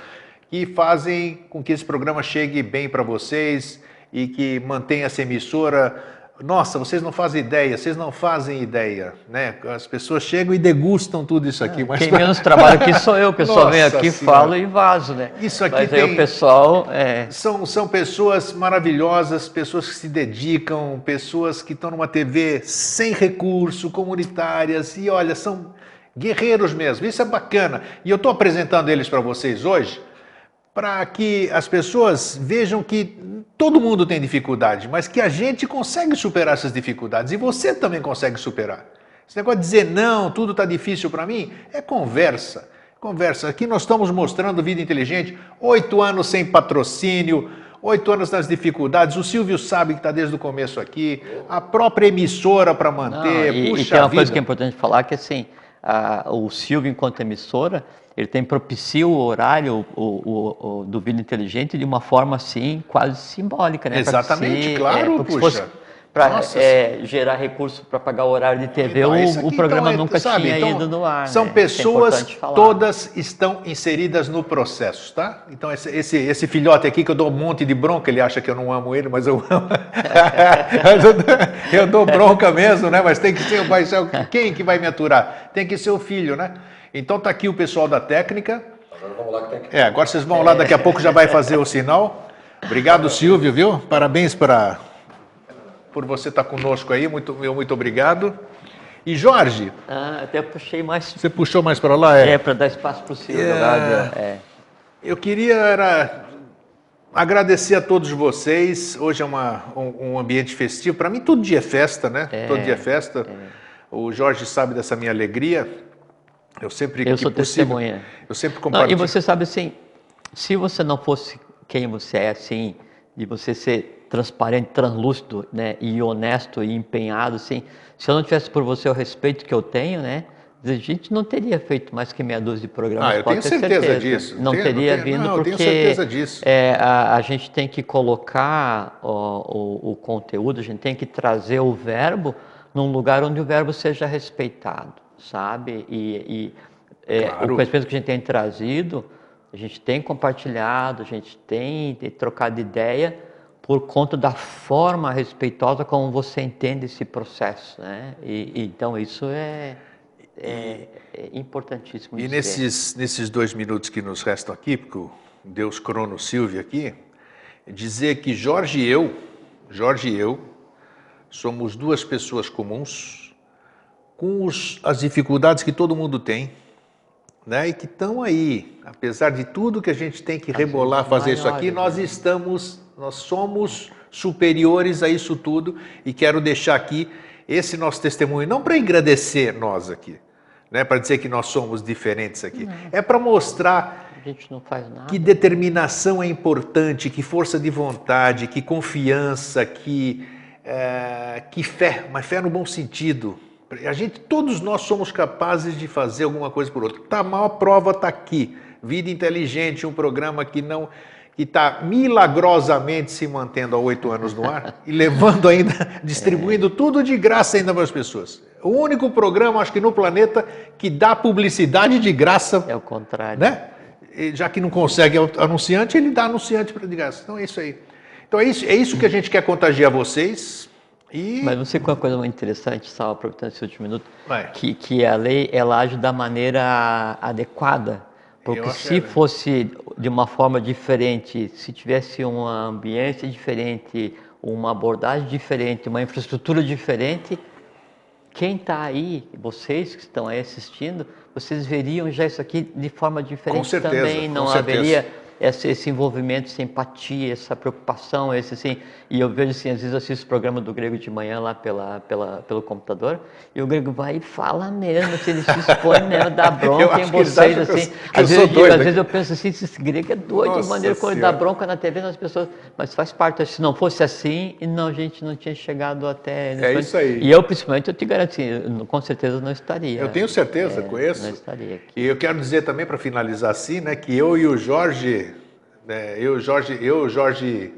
que 0.51 0.67
fazem 0.67 1.39
com 1.49 1.63
que 1.63 1.73
esse 1.73 1.83
programa 1.83 2.21
chegue 2.21 2.61
bem 2.61 2.87
para 2.87 3.01
vocês 3.01 3.83
e 4.13 4.27
que 4.27 4.59
mantenha 4.59 5.07
essa 5.07 5.23
emissora. 5.23 5.95
Nossa, 6.43 6.77
vocês 6.77 7.01
não 7.01 7.11
fazem 7.11 7.41
ideia, 7.41 7.75
vocês 7.77 7.97
não 7.97 8.11
fazem 8.11 8.61
ideia, 8.61 9.13
né? 9.27 9.55
As 9.73 9.87
pessoas 9.87 10.21
chegam 10.21 10.53
e 10.53 10.59
degustam 10.59 11.25
tudo 11.25 11.47
isso 11.49 11.63
aqui. 11.63 11.83
mas 11.83 11.97
Quem 11.99 12.11
menos 12.11 12.39
trabalha 12.39 12.75
aqui 12.75 12.93
sou 12.99 13.17
eu, 13.17 13.33
que 13.33 13.43
só 13.45 13.69
venho 13.71 13.85
Nossa 13.85 13.97
aqui, 13.97 14.11
Senhora. 14.11 14.37
falo 14.39 14.55
e 14.55 14.65
vazo, 14.65 15.13
né? 15.15 15.31
Isso 15.41 15.65
aqui 15.65 15.75
Mas 15.75 15.93
aí 15.93 16.01
tem- 16.03 16.13
o 16.13 16.15
pessoal, 16.15 16.87
é, 16.91 17.25
São, 17.31 17.65
são 17.65 17.87
pessoas 17.87 18.53
maravilhosas, 18.53 19.49
pessoas 19.49 19.87
que 19.89 19.95
se 19.95 20.07
dedicam, 20.07 21.01
pessoas 21.03 21.61
que 21.63 21.73
estão 21.73 21.89
numa 21.89 22.07
TV 22.07 22.61
sem 22.63 23.13
recurso, 23.13 23.89
comunitárias, 23.89 24.95
e 24.95 25.09
olha, 25.09 25.33
são 25.33 25.73
guerreiros 26.15 26.73
mesmo. 26.73 27.05
Isso 27.05 27.21
é 27.21 27.25
bacana. 27.25 27.81
E 28.05 28.09
eu 28.11 28.15
estou 28.15 28.31
apresentando 28.31 28.89
eles 28.89 29.09
para 29.09 29.19
vocês 29.21 29.65
hoje 29.65 30.01
para 30.77 31.03
que 31.07 31.49
as 31.51 31.67
pessoas 31.67 32.39
vejam 32.39 32.83
que 32.83 33.17
todo 33.57 33.81
mundo 33.81 34.05
tem 34.05 34.21
dificuldade, 34.21 34.87
mas 34.87 35.07
que 35.07 35.19
a 35.19 35.27
gente 35.27 35.65
consegue 35.65 36.15
superar 36.15 36.53
essas 36.53 36.71
dificuldades 36.71 37.31
e 37.31 37.35
você 37.35 37.73
também 37.73 37.99
consegue 37.99 38.39
superar. 38.39 38.85
Esse 39.27 39.35
negócio 39.37 39.57
de 39.59 39.65
dizer 39.65 39.85
não, 39.85 40.29
tudo 40.29 40.51
está 40.51 40.65
difícil 40.65 41.09
para 41.09 41.25
mim, 41.25 41.51
é 41.73 41.81
conversa. 41.81 42.69
Conversa. 42.99 43.49
Aqui 43.49 43.65
nós 43.65 43.81
estamos 43.81 44.11
mostrando 44.11 44.61
vida 44.61 44.79
inteligente, 44.79 45.35
oito 45.59 45.99
anos 45.99 46.27
sem 46.27 46.45
patrocínio, 46.45 47.49
oito 47.81 48.11
anos 48.11 48.29
nas 48.29 48.47
dificuldades. 48.47 49.17
O 49.17 49.23
Silvio 49.23 49.57
sabe 49.57 49.95
que 49.95 49.99
está 50.01 50.11
desde 50.11 50.35
o 50.35 50.37
começo 50.37 50.79
aqui, 50.79 51.23
a 51.49 51.59
própria 51.59 52.05
emissora 52.05 52.75
para 52.75 52.91
Não, 52.91 52.97
manter. 52.99 53.51
e, 53.51 53.65
e 53.65 53.69
Puxa 53.71 53.89
tem 53.95 53.99
uma 53.99 54.09
vida. 54.09 54.19
coisa 54.19 54.31
que 54.31 54.37
é 54.37 54.41
importante 54.41 54.75
falar, 54.75 55.01
que 55.05 55.15
assim, 55.15 55.47
a- 55.81 56.25
o 56.31 56.51
Silvio, 56.51 56.91
enquanto 56.91 57.19
emissora, 57.19 57.83
ele 58.17 58.27
tem 58.27 58.43
propicia 58.43 59.07
o 59.07 59.15
horário 59.15 59.85
o, 59.95 60.03
o- 60.03 60.79
o- 60.81 60.85
do 60.85 60.99
Vida 60.99 61.21
Inteligente 61.21 61.77
de 61.77 61.85
uma 61.85 62.01
forma 62.01 62.35
assim, 62.35 62.83
quase 62.87 63.21
simbólica, 63.21 63.89
né? 63.89 63.99
Exatamente, 63.99 64.69
se- 64.69 64.75
claro, 64.75 65.17
se 65.29 65.39
puxa. 65.39 65.65
Para 66.13 66.29
Nossa. 66.29 66.59
gerar 67.03 67.35
recurso 67.35 67.85
para 67.85 67.99
pagar 67.99 68.25
o 68.25 68.29
horário 68.29 68.59
de 68.59 68.69
TV, 68.69 69.01
Então, 69.01 69.45
o, 69.47 69.55
programa 69.55 69.89
então, 69.89 69.93
é- 69.93 69.97
nunca 69.97 70.19
sabe, 70.19 70.45
tinha 70.45 70.57
então, 70.57 70.71
ido 70.71 70.87
no 70.89 71.05
ar. 71.05 71.27
São 71.27 71.43
né? 71.43 71.51
É 71.51 71.53
pessoas, 71.53 72.21
falar. 72.31 72.55
todas 72.55 73.15
estão 73.15 73.61
inseridas 73.65 74.27
no 74.27 74.43
processo, 74.43 75.13
tá? 75.13 75.43
Então, 75.51 75.71
esse, 75.71 75.95
esse, 75.95 76.17
esse 76.17 76.47
filhote 76.47 76.87
aqui 76.87 77.03
que 77.03 77.11
eu 77.11 77.15
dou 77.15 77.27
um 77.27 77.31
monte 77.35 77.63
de 77.65 77.75
bronca, 77.75 78.09
ele 78.09 78.19
acha 78.19 78.41
que 78.41 78.49
eu 78.49 78.55
não 78.55 78.73
amo 78.73 78.95
ele, 78.95 79.07
mas 79.09 79.27
eu 79.27 79.43
amo. 79.47 79.67
Eu, 81.71 81.85
dou, 81.85 82.05
bronca 82.05 82.51
mesmo, 82.51 82.89
né? 82.89 83.01
Mas 83.03 83.19
tem 83.19 83.33
que 83.33 83.43
ser, 83.43 83.61
o- 83.93 84.09
quem 84.31 84.53
que 84.53 84.63
vai 84.63 84.79
me 84.79 84.87
aturar? 84.87 85.51
Tem 85.53 85.67
que 85.67 85.77
ser 85.77 85.91
o 85.91 85.99
filho, 85.99 86.35
né? 86.35 86.53
Então 86.93 87.19
tá 87.19 87.29
aqui 87.29 87.47
o 87.49 87.53
pessoal 87.53 87.87
da 87.87 87.99
técnica. 87.99 88.63
Agora 88.91 89.13
vamos 89.17 89.33
lá 89.33 89.41
que 89.43 89.49
tem 89.49 89.59
que. 89.61 89.75
É, 89.75 89.83
agora 89.83 90.07
vocês 90.07 90.23
vão 90.23 90.41
lá, 90.41 90.53
daqui 90.53 90.73
a 90.73 90.79
pouco 90.79 90.99
já 90.99 91.11
vai 91.11 91.27
fazer 91.27 91.57
o 91.57 91.65
sinal. 91.65 92.27
Obrigado, 92.63 93.09
Silvio, 93.09 93.51
viu? 93.53 93.79
Parabéns 93.89 94.33
para 94.33 94.79
por 95.91 96.05
você 96.05 96.29
estar 96.29 96.43
conosco 96.43 96.93
aí, 96.93 97.07
muito, 97.07 97.33
meu 97.33 97.55
muito 97.55 97.73
obrigado. 97.73 98.37
E 99.05 99.15
Jorge, 99.15 99.71
Ah, 99.87 100.21
até 100.23 100.41
puxei 100.41 100.83
mais. 100.83 101.05
você 101.05 101.29
puxou 101.29 101.63
mais 101.63 101.79
para 101.79 101.95
lá, 101.95 102.19
é? 102.19 102.31
É, 102.31 102.37
para 102.37 102.53
dar 102.53 102.67
espaço 102.67 103.03
para 103.03 103.13
o 103.13 103.15
Silvio. 103.15 103.45
É. 103.45 104.19
é. 104.19 104.37
Eu 105.01 105.15
queria 105.15 105.55
era 105.55 106.25
agradecer 107.13 107.75
a 107.75 107.81
todos 107.81 108.11
vocês. 108.11 108.97
Hoje 108.99 109.21
é 109.21 109.25
uma, 109.25 109.63
um, 109.75 110.11
um 110.11 110.19
ambiente 110.19 110.53
festivo. 110.55 110.97
Para 110.97 111.09
mim, 111.09 111.19
todo 111.19 111.41
dia 111.41 111.59
é 111.59 111.61
festa, 111.61 112.09
né? 112.09 112.27
É, 112.31 112.47
todo 112.47 112.61
dia 112.61 112.73
é 112.73 112.77
festa. 112.77 113.25
O 113.89 114.11
Jorge 114.11 114.45
sabe 114.45 114.73
dessa 114.73 114.95
minha 114.95 115.11
alegria. 115.11 115.67
Eu 116.61 116.69
sempre 116.69 117.07
Eu 117.07 117.17
sou 117.17 117.31
possível, 117.31 117.65
testemunha. 117.65 118.01
Eu 118.27 118.35
sempre 118.35 118.55
Não, 118.57 118.61
compartilho. 118.63 118.93
e 118.93 118.95
você 118.95 119.21
sabe 119.21 119.43
assim, 119.43 119.73
se 120.33 120.55
você 120.55 120.83
não 120.83 120.97
fosse 120.97 121.39
quem 121.67 121.87
você 121.87 122.17
é, 122.17 122.29
assim, 122.31 122.75
de 123.15 123.25
você 123.25 123.53
ser 123.53 124.05
transparente, 124.09 124.67
translúcido, 124.73 125.45
né, 125.51 125.75
e 125.81 126.01
honesto 126.01 126.63
e 126.63 126.73
empenhado, 126.73 127.35
assim, 127.35 127.63
se 127.97 128.09
eu 128.09 128.15
não 128.15 128.23
tivesse 128.23 128.49
por 128.49 128.63
você 128.63 128.87
o 128.89 128.93
respeito 128.93 129.45
que 129.45 129.53
eu 129.53 129.61
tenho, 129.61 130.01
né, 130.01 130.23
a 130.65 130.73
gente 130.73 131.13
não 131.13 131.23
teria 131.23 131.59
feito 131.59 131.93
mais 131.93 132.11
que 132.11 132.23
meia 132.23 132.41
dúzia 132.41 132.61
de 132.61 132.67
programas. 132.67 133.09
Ah, 133.09 133.15
eu 133.17 133.23
tenho 133.23 133.41
ter 133.41 133.49
certeza 133.49 133.99
disso. 133.99 134.35
Não 134.39 134.51
Tenho- 134.51 134.63
teria 134.63 134.93
tenho- 134.93 135.03
vindo 135.05 135.17
não, 135.23 135.37
eu 135.37 135.43
porque 135.43 135.55
tenho 135.55 135.57
certeza 135.69 136.05
disso. 136.05 136.41
é, 136.45 136.75
a, 136.79 137.15
a 137.15 137.21
gente 137.21 137.51
tem 137.51 137.67
que 137.67 137.83
colocar 137.83 138.99
ó, 139.03 139.41
o, 139.55 139.91
o 139.91 139.95
conteúdo, 139.95 140.59
a 140.59 140.63
gente 140.63 140.79
tem 140.79 140.95
que 140.95 141.05
trazer 141.05 141.59
o 141.59 141.71
verbo 141.73 142.33
num 142.73 142.91
lugar 142.91 143.23
onde 143.23 143.39
o 143.39 143.45
verbo 143.45 143.71
seja 143.71 144.05
respeitado, 144.05 144.93
sabe? 145.17 145.85
E, 145.89 146.25
e, 146.27 146.53
é, 147.05 147.29
Claro. 147.29 147.53
o 147.53 147.55
conhecimento 147.55 147.87
que 147.87 147.95
a 147.95 147.97
gente 147.99 148.05
tem 148.05 148.19
trazido, 148.19 149.05
a 149.51 149.57
gente 149.57 149.79
tem 149.79 150.01
compartilhado, 150.01 151.01
a 151.01 151.05
gente 151.05 151.37
tem 151.37 151.95
trocado 152.17 152.59
ideia 152.59 153.17
por 153.61 153.81
conta 153.81 154.15
da 154.15 154.31
forma 154.31 155.11
respeitosa 155.11 155.83
como 155.83 156.11
você 156.11 156.41
entende 156.41 156.85
esse 156.85 157.03
processo, 157.03 157.81
né? 157.81 158.15
E, 158.23 158.51
e 158.55 158.65
então 158.65 158.97
isso 158.97 159.25
é, 159.25 159.77
é, 160.37 160.87
é 161.13 161.29
importantíssimo. 161.33 162.17
E 162.17 162.23
dizer. 162.23 162.35
nesses, 162.35 162.95
nesses 162.95 163.29
dois 163.29 163.53
minutos 163.53 163.89
que 163.89 164.01
nos 164.01 164.21
restam 164.21 164.53
aqui, 164.53 164.77
porque 164.77 165.09
Deus 165.43 165.79
Crono 165.79 166.17
Silvio 166.17 166.59
aqui, 166.59 166.93
dizer 167.65 168.21
que 168.21 168.33
Jorge 168.33 168.79
e 168.79 168.87
eu, 168.87 169.13
Jorge 169.69 170.09
e 170.09 170.17
eu, 170.17 170.39
somos 171.29 171.75
duas 171.75 172.03
pessoas 172.03 172.47
comuns, 172.49 173.26
com 174.17 174.43
os- 174.43 174.79
as 174.83 174.99
dificuldades 174.99 175.63
que 175.63 175.71
todo 175.71 175.95
mundo 175.95 176.17
tem, 176.19 176.51
né? 177.45 177.67
E 177.69 177.73
que 177.73 177.85
estão 177.85 178.23
aí, 178.23 178.77
apesar 178.83 179.29
de 179.29 179.45
tudo 179.45 179.81
que 179.81 179.89
a 179.91 179.93
gente 179.93 180.21
tem 180.23 180.39
que 180.39 180.51
rebolar, 180.51 181.03
vezes 181.03 181.09
fazer 181.09 181.33
isso 181.33 181.47
aqui, 181.47 181.71
nós 181.71 181.97
né? 181.97 182.03
estamos, 182.03 182.81
nós 182.97 183.15
somos 183.15 183.91
superiores 184.09 185.03
a 185.03 185.07
isso 185.09 185.35
tudo 185.35 185.75
e 186.03 186.11
quero 186.13 186.41
deixar 186.41 186.75
aqui 186.75 187.07
esse 187.47 187.77
nosso 187.77 188.01
testemunho, 188.01 188.47
não 188.47 188.61
para 188.61 188.77
engrandecer 188.77 189.57
nós 189.57 189.89
aqui, 189.89 190.17
né? 190.71 190.83
Para 190.83 190.97
dizer 190.97 191.19
que 191.19 191.29
nós 191.29 191.45
somos 191.45 191.81
diferentes 191.83 192.43
aqui, 192.43 192.67
é 192.91 193.01
para 193.01 193.19
mostrar 193.19 194.05
A 194.15 194.19
não 194.89 195.05
que 195.05 195.17
determinação 195.19 196.21
é 196.21 196.27
importante, 196.27 197.09
que 197.09 197.21
força 197.21 197.57
de 197.59 197.69
vontade, 197.69 198.47
que 198.47 198.61
confiança, 198.61 199.65
que, 199.65 200.27
eh, 200.65 201.43
que 201.51 201.63
fé, 201.63 202.05
mas 202.11 202.25
fé 202.25 202.41
no 202.41 202.49
bom 202.49 202.65
sentido. 202.65 203.39
A 203.85 203.93
gente, 203.93 204.19
todos 204.19 204.61
nós 204.61 204.81
somos 204.81 205.11
capazes 205.11 205.77
de 205.77 205.87
fazer 205.87 206.23
alguma 206.23 206.49
coisa 206.49 206.71
por 206.71 206.83
outro. 206.83 207.01
Tá, 207.01 207.19
a 207.19 207.23
maior 207.23 207.49
prova 207.49 207.91
está 207.91 208.07
aqui. 208.07 208.57
Vida 208.81 209.09
Inteligente, 209.09 209.85
um 209.85 209.91
programa 209.91 210.45
que 210.45 210.61
não 210.61 210.87
que 211.35 211.43
está 211.43 211.81
milagrosamente 211.83 213.11
se 213.11 213.27
mantendo 213.27 213.75
há 213.75 213.79
oito 213.79 214.11
anos 214.11 214.33
no 214.33 214.49
ar 214.49 214.81
e 214.87 214.91
levando 214.91 215.47
ainda, 215.47 215.87
distribuindo 216.03 216.67
tudo 216.67 217.03
de 217.03 217.15
graça 217.15 217.57
ainda 217.57 217.71
para 217.75 217.83
as 217.83 217.91
pessoas. 217.91 218.41
O 218.63 218.69
único 218.69 219.11
programa, 219.11 219.61
acho 219.61 219.71
que 219.71 219.79
no 219.79 219.91
planeta, 219.91 220.43
que 220.79 220.89
dá 220.89 221.15
publicidade 221.15 221.99
de 221.99 222.11
graça 222.11 222.65
É 222.67 222.75
o 222.75 222.81
contrário. 222.81 223.39
né? 223.39 223.69
Já 224.33 224.49
que 224.49 224.59
não 224.59 224.71
consegue 224.71 225.15
anunciante, 225.37 225.95
ele 225.95 226.09
dá 226.09 226.23
anunciante 226.23 226.73
para 226.73 226.87
de 226.87 226.95
graça. 226.95 227.21
Então 227.23 227.37
é 227.37 227.43
isso 227.43 227.59
aí. 227.59 227.77
Então 228.27 228.39
é 228.39 228.43
isso, 228.45 228.65
é 228.65 228.73
isso 228.75 228.97
que 228.97 229.05
a 229.05 229.09
gente 229.09 229.29
quer 229.29 229.43
contagiar 229.43 229.91
vocês. 229.91 230.67
E 231.11 231.41
Mas 231.41 231.57
você 231.57 231.79
com 231.79 231.89
uma 231.91 231.97
coisa 231.97 232.17
muito 232.17 232.33
interessante, 232.33 232.89
só 232.89 233.11
aproveitando 233.11 233.51
esse 233.51 233.63
último 233.63 233.87
minuto, 233.87 234.05
Vai. 234.27 234.51
que, 234.51 234.73
que 234.73 235.05
a 235.05 235.15
lei 235.15 235.49
ela 235.53 235.79
age 235.79 235.95
da 235.97 236.11
maneira 236.11 237.17
adequada. 237.21 238.05
Porque 238.43 238.69
se 238.71 238.97
é. 238.97 239.01
fosse 239.01 239.71
de 239.97 240.07
uma 240.07 240.25
forma 240.25 240.59
diferente, 240.61 241.49
se 241.49 241.73
tivesse 241.73 242.23
uma 242.23 242.67
ambiência 242.67 243.27
diferente, 243.27 244.13
uma 244.41 244.71
abordagem 244.71 245.27
diferente, 245.27 245.89
uma 245.89 246.01
infraestrutura 246.01 246.63
diferente, 246.63 247.37
quem 248.31 248.55
está 248.55 248.83
aí, 248.83 249.27
vocês 249.37 249.95
que 249.95 250.01
estão 250.01 250.27
aí 250.27 250.39
assistindo, 250.39 251.05
vocês 251.33 251.65
veriam 251.65 252.09
já 252.11 252.25
isso 252.25 252.39
aqui 252.39 252.71
de 252.75 252.87
forma 252.87 253.21
diferente 253.21 253.67
certeza, 253.67 253.95
também. 253.95 254.27
com 254.27 254.33
Não 254.33 254.47
certeza. 254.47 255.05
Esse, 255.39 255.67
esse 255.67 255.89
envolvimento, 255.89 256.47
essa 256.47 256.61
empatia, 256.61 257.33
essa 257.33 257.55
preocupação, 257.55 258.33
esse 258.33 258.53
assim. 258.53 258.77
E 259.09 259.19
eu 259.19 259.29
vejo 259.29 259.51
assim, 259.51 259.69
às 259.69 259.77
vezes 259.77 259.91
eu 259.91 259.97
assisto 259.97 260.25
o 260.25 260.27
programa 260.27 260.59
do 260.59 260.73
Grego 260.73 260.97
de 260.97 261.09
manhã 261.09 261.39
lá 261.39 261.53
pela, 261.53 262.01
pela, 262.01 262.43
pelo 262.47 262.61
computador, 262.61 263.19
e 263.55 263.61
o 263.61 263.67
Grego 263.67 263.91
vai 263.91 264.17
e 264.17 264.19
fala 264.19 264.69
mesmo, 264.69 265.13
assim, 265.13 265.31
ele 265.31 265.41
se 265.43 265.59
expõe 265.59 266.01
mesmo, 266.01 266.31
dá 266.31 266.51
bronca 266.51 266.99
em 266.99 267.05
vocês, 267.05 267.57
assim. 267.57 267.91
eu 268.15 268.23
Às 268.23 268.29
vezes, 268.29 268.55
eu 268.55 268.65
às 268.65 268.77
vezes 268.77 268.97
eu 268.97 269.05
penso 269.05 269.33
assim, 269.33 269.49
esse 269.49 269.81
Grego 269.81 270.11
é 270.11 270.15
doido, 270.15 270.51
de 270.51 270.57
Nossa 270.57 270.69
maneira 270.69 270.95
como 270.95 271.11
ele 271.11 271.21
dá 271.21 271.31
bronca 271.31 271.65
na 271.65 271.77
TV 271.77 272.01
nas 272.01 272.17
pessoas, 272.17 272.49
mas 272.77 272.93
faz 272.93 273.11
parte. 273.11 273.45
Se 273.45 273.61
não 273.61 273.73
fosse 273.73 274.03
assim, 274.03 274.55
não, 274.61 274.87
a 274.87 274.93
gente 274.93 275.23
não 275.23 275.35
tinha 275.35 275.55
chegado 275.55 276.07
até. 276.07 276.53
É 276.53 276.79
isso 276.79 276.97
aí. 276.97 277.19
E 277.21 277.31
eu, 277.31 277.41
principalmente, 277.43 277.87
eu 277.87 277.93
te 277.93 278.05
garanto, 278.05 278.31
assim, 278.31 278.85
com 278.85 279.01
certeza 279.01 279.39
não 279.39 279.51
estaria. 279.51 280.01
eu 280.01 280.09
tenho 280.09 280.27
certeza, 280.27 280.81
É, 280.81 280.83
conheço. 280.83 281.23
Não 281.23 281.29
estaria 281.29 281.75
aqui. 281.75 281.87
E 281.95 282.05
eu 282.05 282.15
quero 282.17 282.39
dizer 282.39 282.63
também, 282.63 282.85
para 282.85 282.97
finalizar 282.97 283.51
assim, 283.51 283.79
né, 283.79 283.95
que 283.95 284.15
eu 284.15 284.37
e 284.37 284.45
o 284.45 284.57
Jorge, 284.57 285.26
né, 285.87 286.19
eu, 286.19 286.37
Jorge, 286.37 286.77
eu, 286.81 287.07
Jorge 287.07 287.73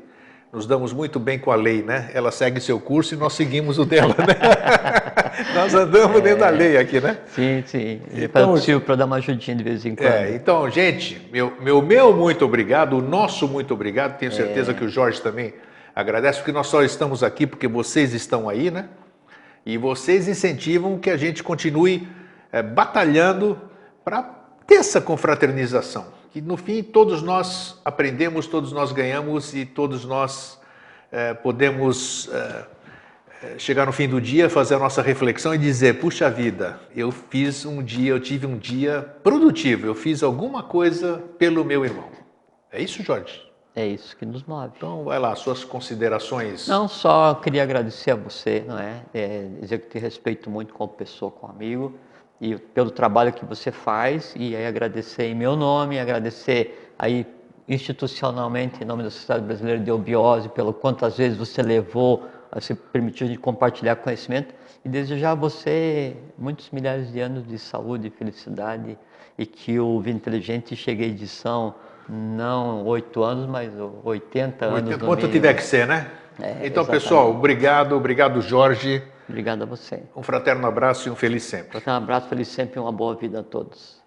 nos 0.51 0.65
damos 0.65 0.91
muito 0.91 1.19
bem 1.19 1.37
com 1.37 1.51
a 1.51 1.55
lei, 1.55 1.83
né? 1.83 2.09
Ela 2.11 2.31
segue 2.31 2.59
seu 2.59 2.79
curso 2.79 3.13
e 3.13 3.17
nós 3.17 3.33
seguimos 3.33 3.77
o 3.77 3.85
dela, 3.85 4.15
né? 4.17 5.53
nós 5.53 5.75
andamos 5.75 6.17
é, 6.17 6.21
dentro 6.21 6.39
da 6.39 6.49
lei 6.49 6.75
aqui, 6.75 6.99
né? 6.99 7.19
Sim, 7.27 7.63
sim. 7.67 8.01
Então, 8.11 8.53
possível 8.53 8.81
para 8.81 8.95
dar 8.95 9.05
uma 9.05 9.17
ajudinha 9.17 9.55
de 9.55 9.63
vez 9.63 9.85
em 9.85 9.93
quando. 9.93 10.07
É, 10.07 10.33
então, 10.33 10.67
gente, 10.71 11.21
meu, 11.31 11.53
meu, 11.61 11.83
meu 11.83 12.11
muito 12.15 12.43
obrigado, 12.43 12.97
o 12.97 13.01
nosso 13.01 13.47
muito 13.47 13.75
obrigado, 13.75 14.17
tenho 14.17 14.31
certeza 14.31 14.71
é. 14.71 14.73
que 14.73 14.83
o 14.83 14.89
Jorge 14.89 15.21
também 15.21 15.53
agradece, 15.95 16.39
porque 16.39 16.51
nós 16.51 16.65
só 16.65 16.81
estamos 16.81 17.21
aqui 17.21 17.45
porque 17.45 17.67
vocês 17.67 18.15
estão 18.15 18.49
aí, 18.49 18.71
né? 18.71 18.89
E 19.63 19.77
vocês 19.77 20.27
incentivam 20.27 20.97
que 20.97 21.11
a 21.11 21.17
gente 21.17 21.43
continue 21.43 22.07
é, 22.51 22.63
batalhando 22.63 23.55
para 24.03 24.23
ter 24.65 24.75
essa 24.75 24.99
confraternização 24.99 26.18
que 26.31 26.41
no 26.41 26.57
fim 26.57 26.83
todos 26.83 27.21
nós 27.21 27.79
aprendemos, 27.83 28.47
todos 28.47 28.71
nós 28.71 28.91
ganhamos 28.91 29.53
e 29.53 29.65
todos 29.65 30.05
nós 30.05 30.59
é, 31.11 31.33
podemos 31.33 32.29
é, 32.31 32.65
chegar 33.57 33.85
no 33.85 33.91
fim 33.91 34.07
do 34.07 34.21
dia, 34.21 34.49
fazer 34.49 34.75
a 34.75 34.79
nossa 34.79 35.01
reflexão 35.01 35.53
e 35.53 35.57
dizer: 35.57 35.99
puxa 35.99 36.29
vida, 36.29 36.79
eu 36.95 37.11
fiz 37.11 37.65
um 37.65 37.81
dia, 37.83 38.11
eu 38.11 38.19
tive 38.19 38.45
um 38.45 38.57
dia 38.57 39.01
produtivo, 39.23 39.87
eu 39.87 39.95
fiz 39.95 40.21
alguma 40.21 40.61
coisa 40.61 41.23
pelo 41.37 41.65
meu 41.65 41.83
irmão. 41.83 42.09
É 42.71 42.81
isso, 42.81 43.01
Jorge? 43.01 43.47
É 43.75 43.87
isso 43.87 44.15
que 44.17 44.25
nos 44.25 44.43
move. 44.43 44.73
Então, 44.75 45.05
vai 45.05 45.17
lá, 45.17 45.35
suas 45.35 45.63
considerações. 45.63 46.67
Não, 46.67 46.87
só 46.87 47.35
queria 47.35 47.63
agradecer 47.63 48.11
a 48.11 48.15
você, 48.15 48.63
não 48.67 48.77
é? 48.77 49.01
é 49.13 49.47
dizer 49.61 49.79
que 49.79 49.89
te 49.89 49.99
respeito 49.99 50.49
muito 50.49 50.73
como 50.73 50.91
pessoa, 50.91 51.31
como 51.31 51.53
amigo 51.53 51.97
e 52.41 52.55
pelo 52.55 52.89
trabalho 52.91 53.33
que 53.33 53.45
você 53.45 53.71
faz 53.71 54.33
e 54.35 54.55
aí 54.55 54.65
agradecer 54.65 55.25
em 55.25 55.35
meu 55.35 55.55
nome, 55.55 55.99
agradecer 55.99 56.93
aí 56.97 57.25
institucionalmente 57.67 58.81
em 58.81 58.85
nome 58.85 59.03
da 59.03 59.09
Sociedade 59.09 59.45
Brasileira 59.45 59.79
de 59.79 59.91
Obiose 59.91 60.49
pelo 60.49 60.73
quantas 60.73 61.17
vezes 61.17 61.37
você 61.37 61.61
levou, 61.61 62.25
se 62.59 62.73
permitiu 62.73 63.27
de 63.27 63.37
compartilhar 63.37 63.97
conhecimento 63.97 64.53
e 64.83 64.89
desejar 64.89 65.31
a 65.31 65.35
você 65.35 66.15
muitos 66.37 66.71
milhares 66.71 67.11
de 67.11 67.19
anos 67.19 67.45
de 67.45 67.59
saúde 67.59 68.07
e 68.07 68.09
felicidade 68.09 68.97
e 69.37 69.45
que 69.45 69.79
o 69.79 69.99
Vida 69.99 70.17
Inteligente 70.17 70.75
chegue 70.75 71.03
à 71.03 71.07
edição 71.07 71.75
não 72.07 72.85
oito 72.85 73.23
anos, 73.23 73.45
mas 73.47 73.71
80 74.03 74.65
anos. 74.65 74.89
80, 74.89 75.05
quanto 75.05 75.27
tiver 75.27 75.53
que 75.53 75.63
ser, 75.63 75.85
né? 75.85 76.09
É, 76.41 76.51
então, 76.65 76.83
exatamente. 76.83 76.89
pessoal, 76.89 77.29
obrigado, 77.29 77.95
obrigado, 77.95 78.41
Jorge. 78.41 79.03
Obrigado 79.29 79.61
a 79.61 79.65
você. 79.65 80.01
Um 80.15 80.23
fraterno 80.23 80.65
abraço 80.65 81.07
e 81.07 81.11
um 81.11 81.15
feliz 81.15 81.43
sempre. 81.43 81.67
Um 81.67 81.71
fraterno 81.73 82.03
abraço, 82.03 82.27
feliz 82.27 82.47
sempre 82.47 82.79
e 82.79 82.81
uma 82.81 82.91
boa 82.91 83.15
vida 83.15 83.41
a 83.41 83.43
todos. 83.43 83.98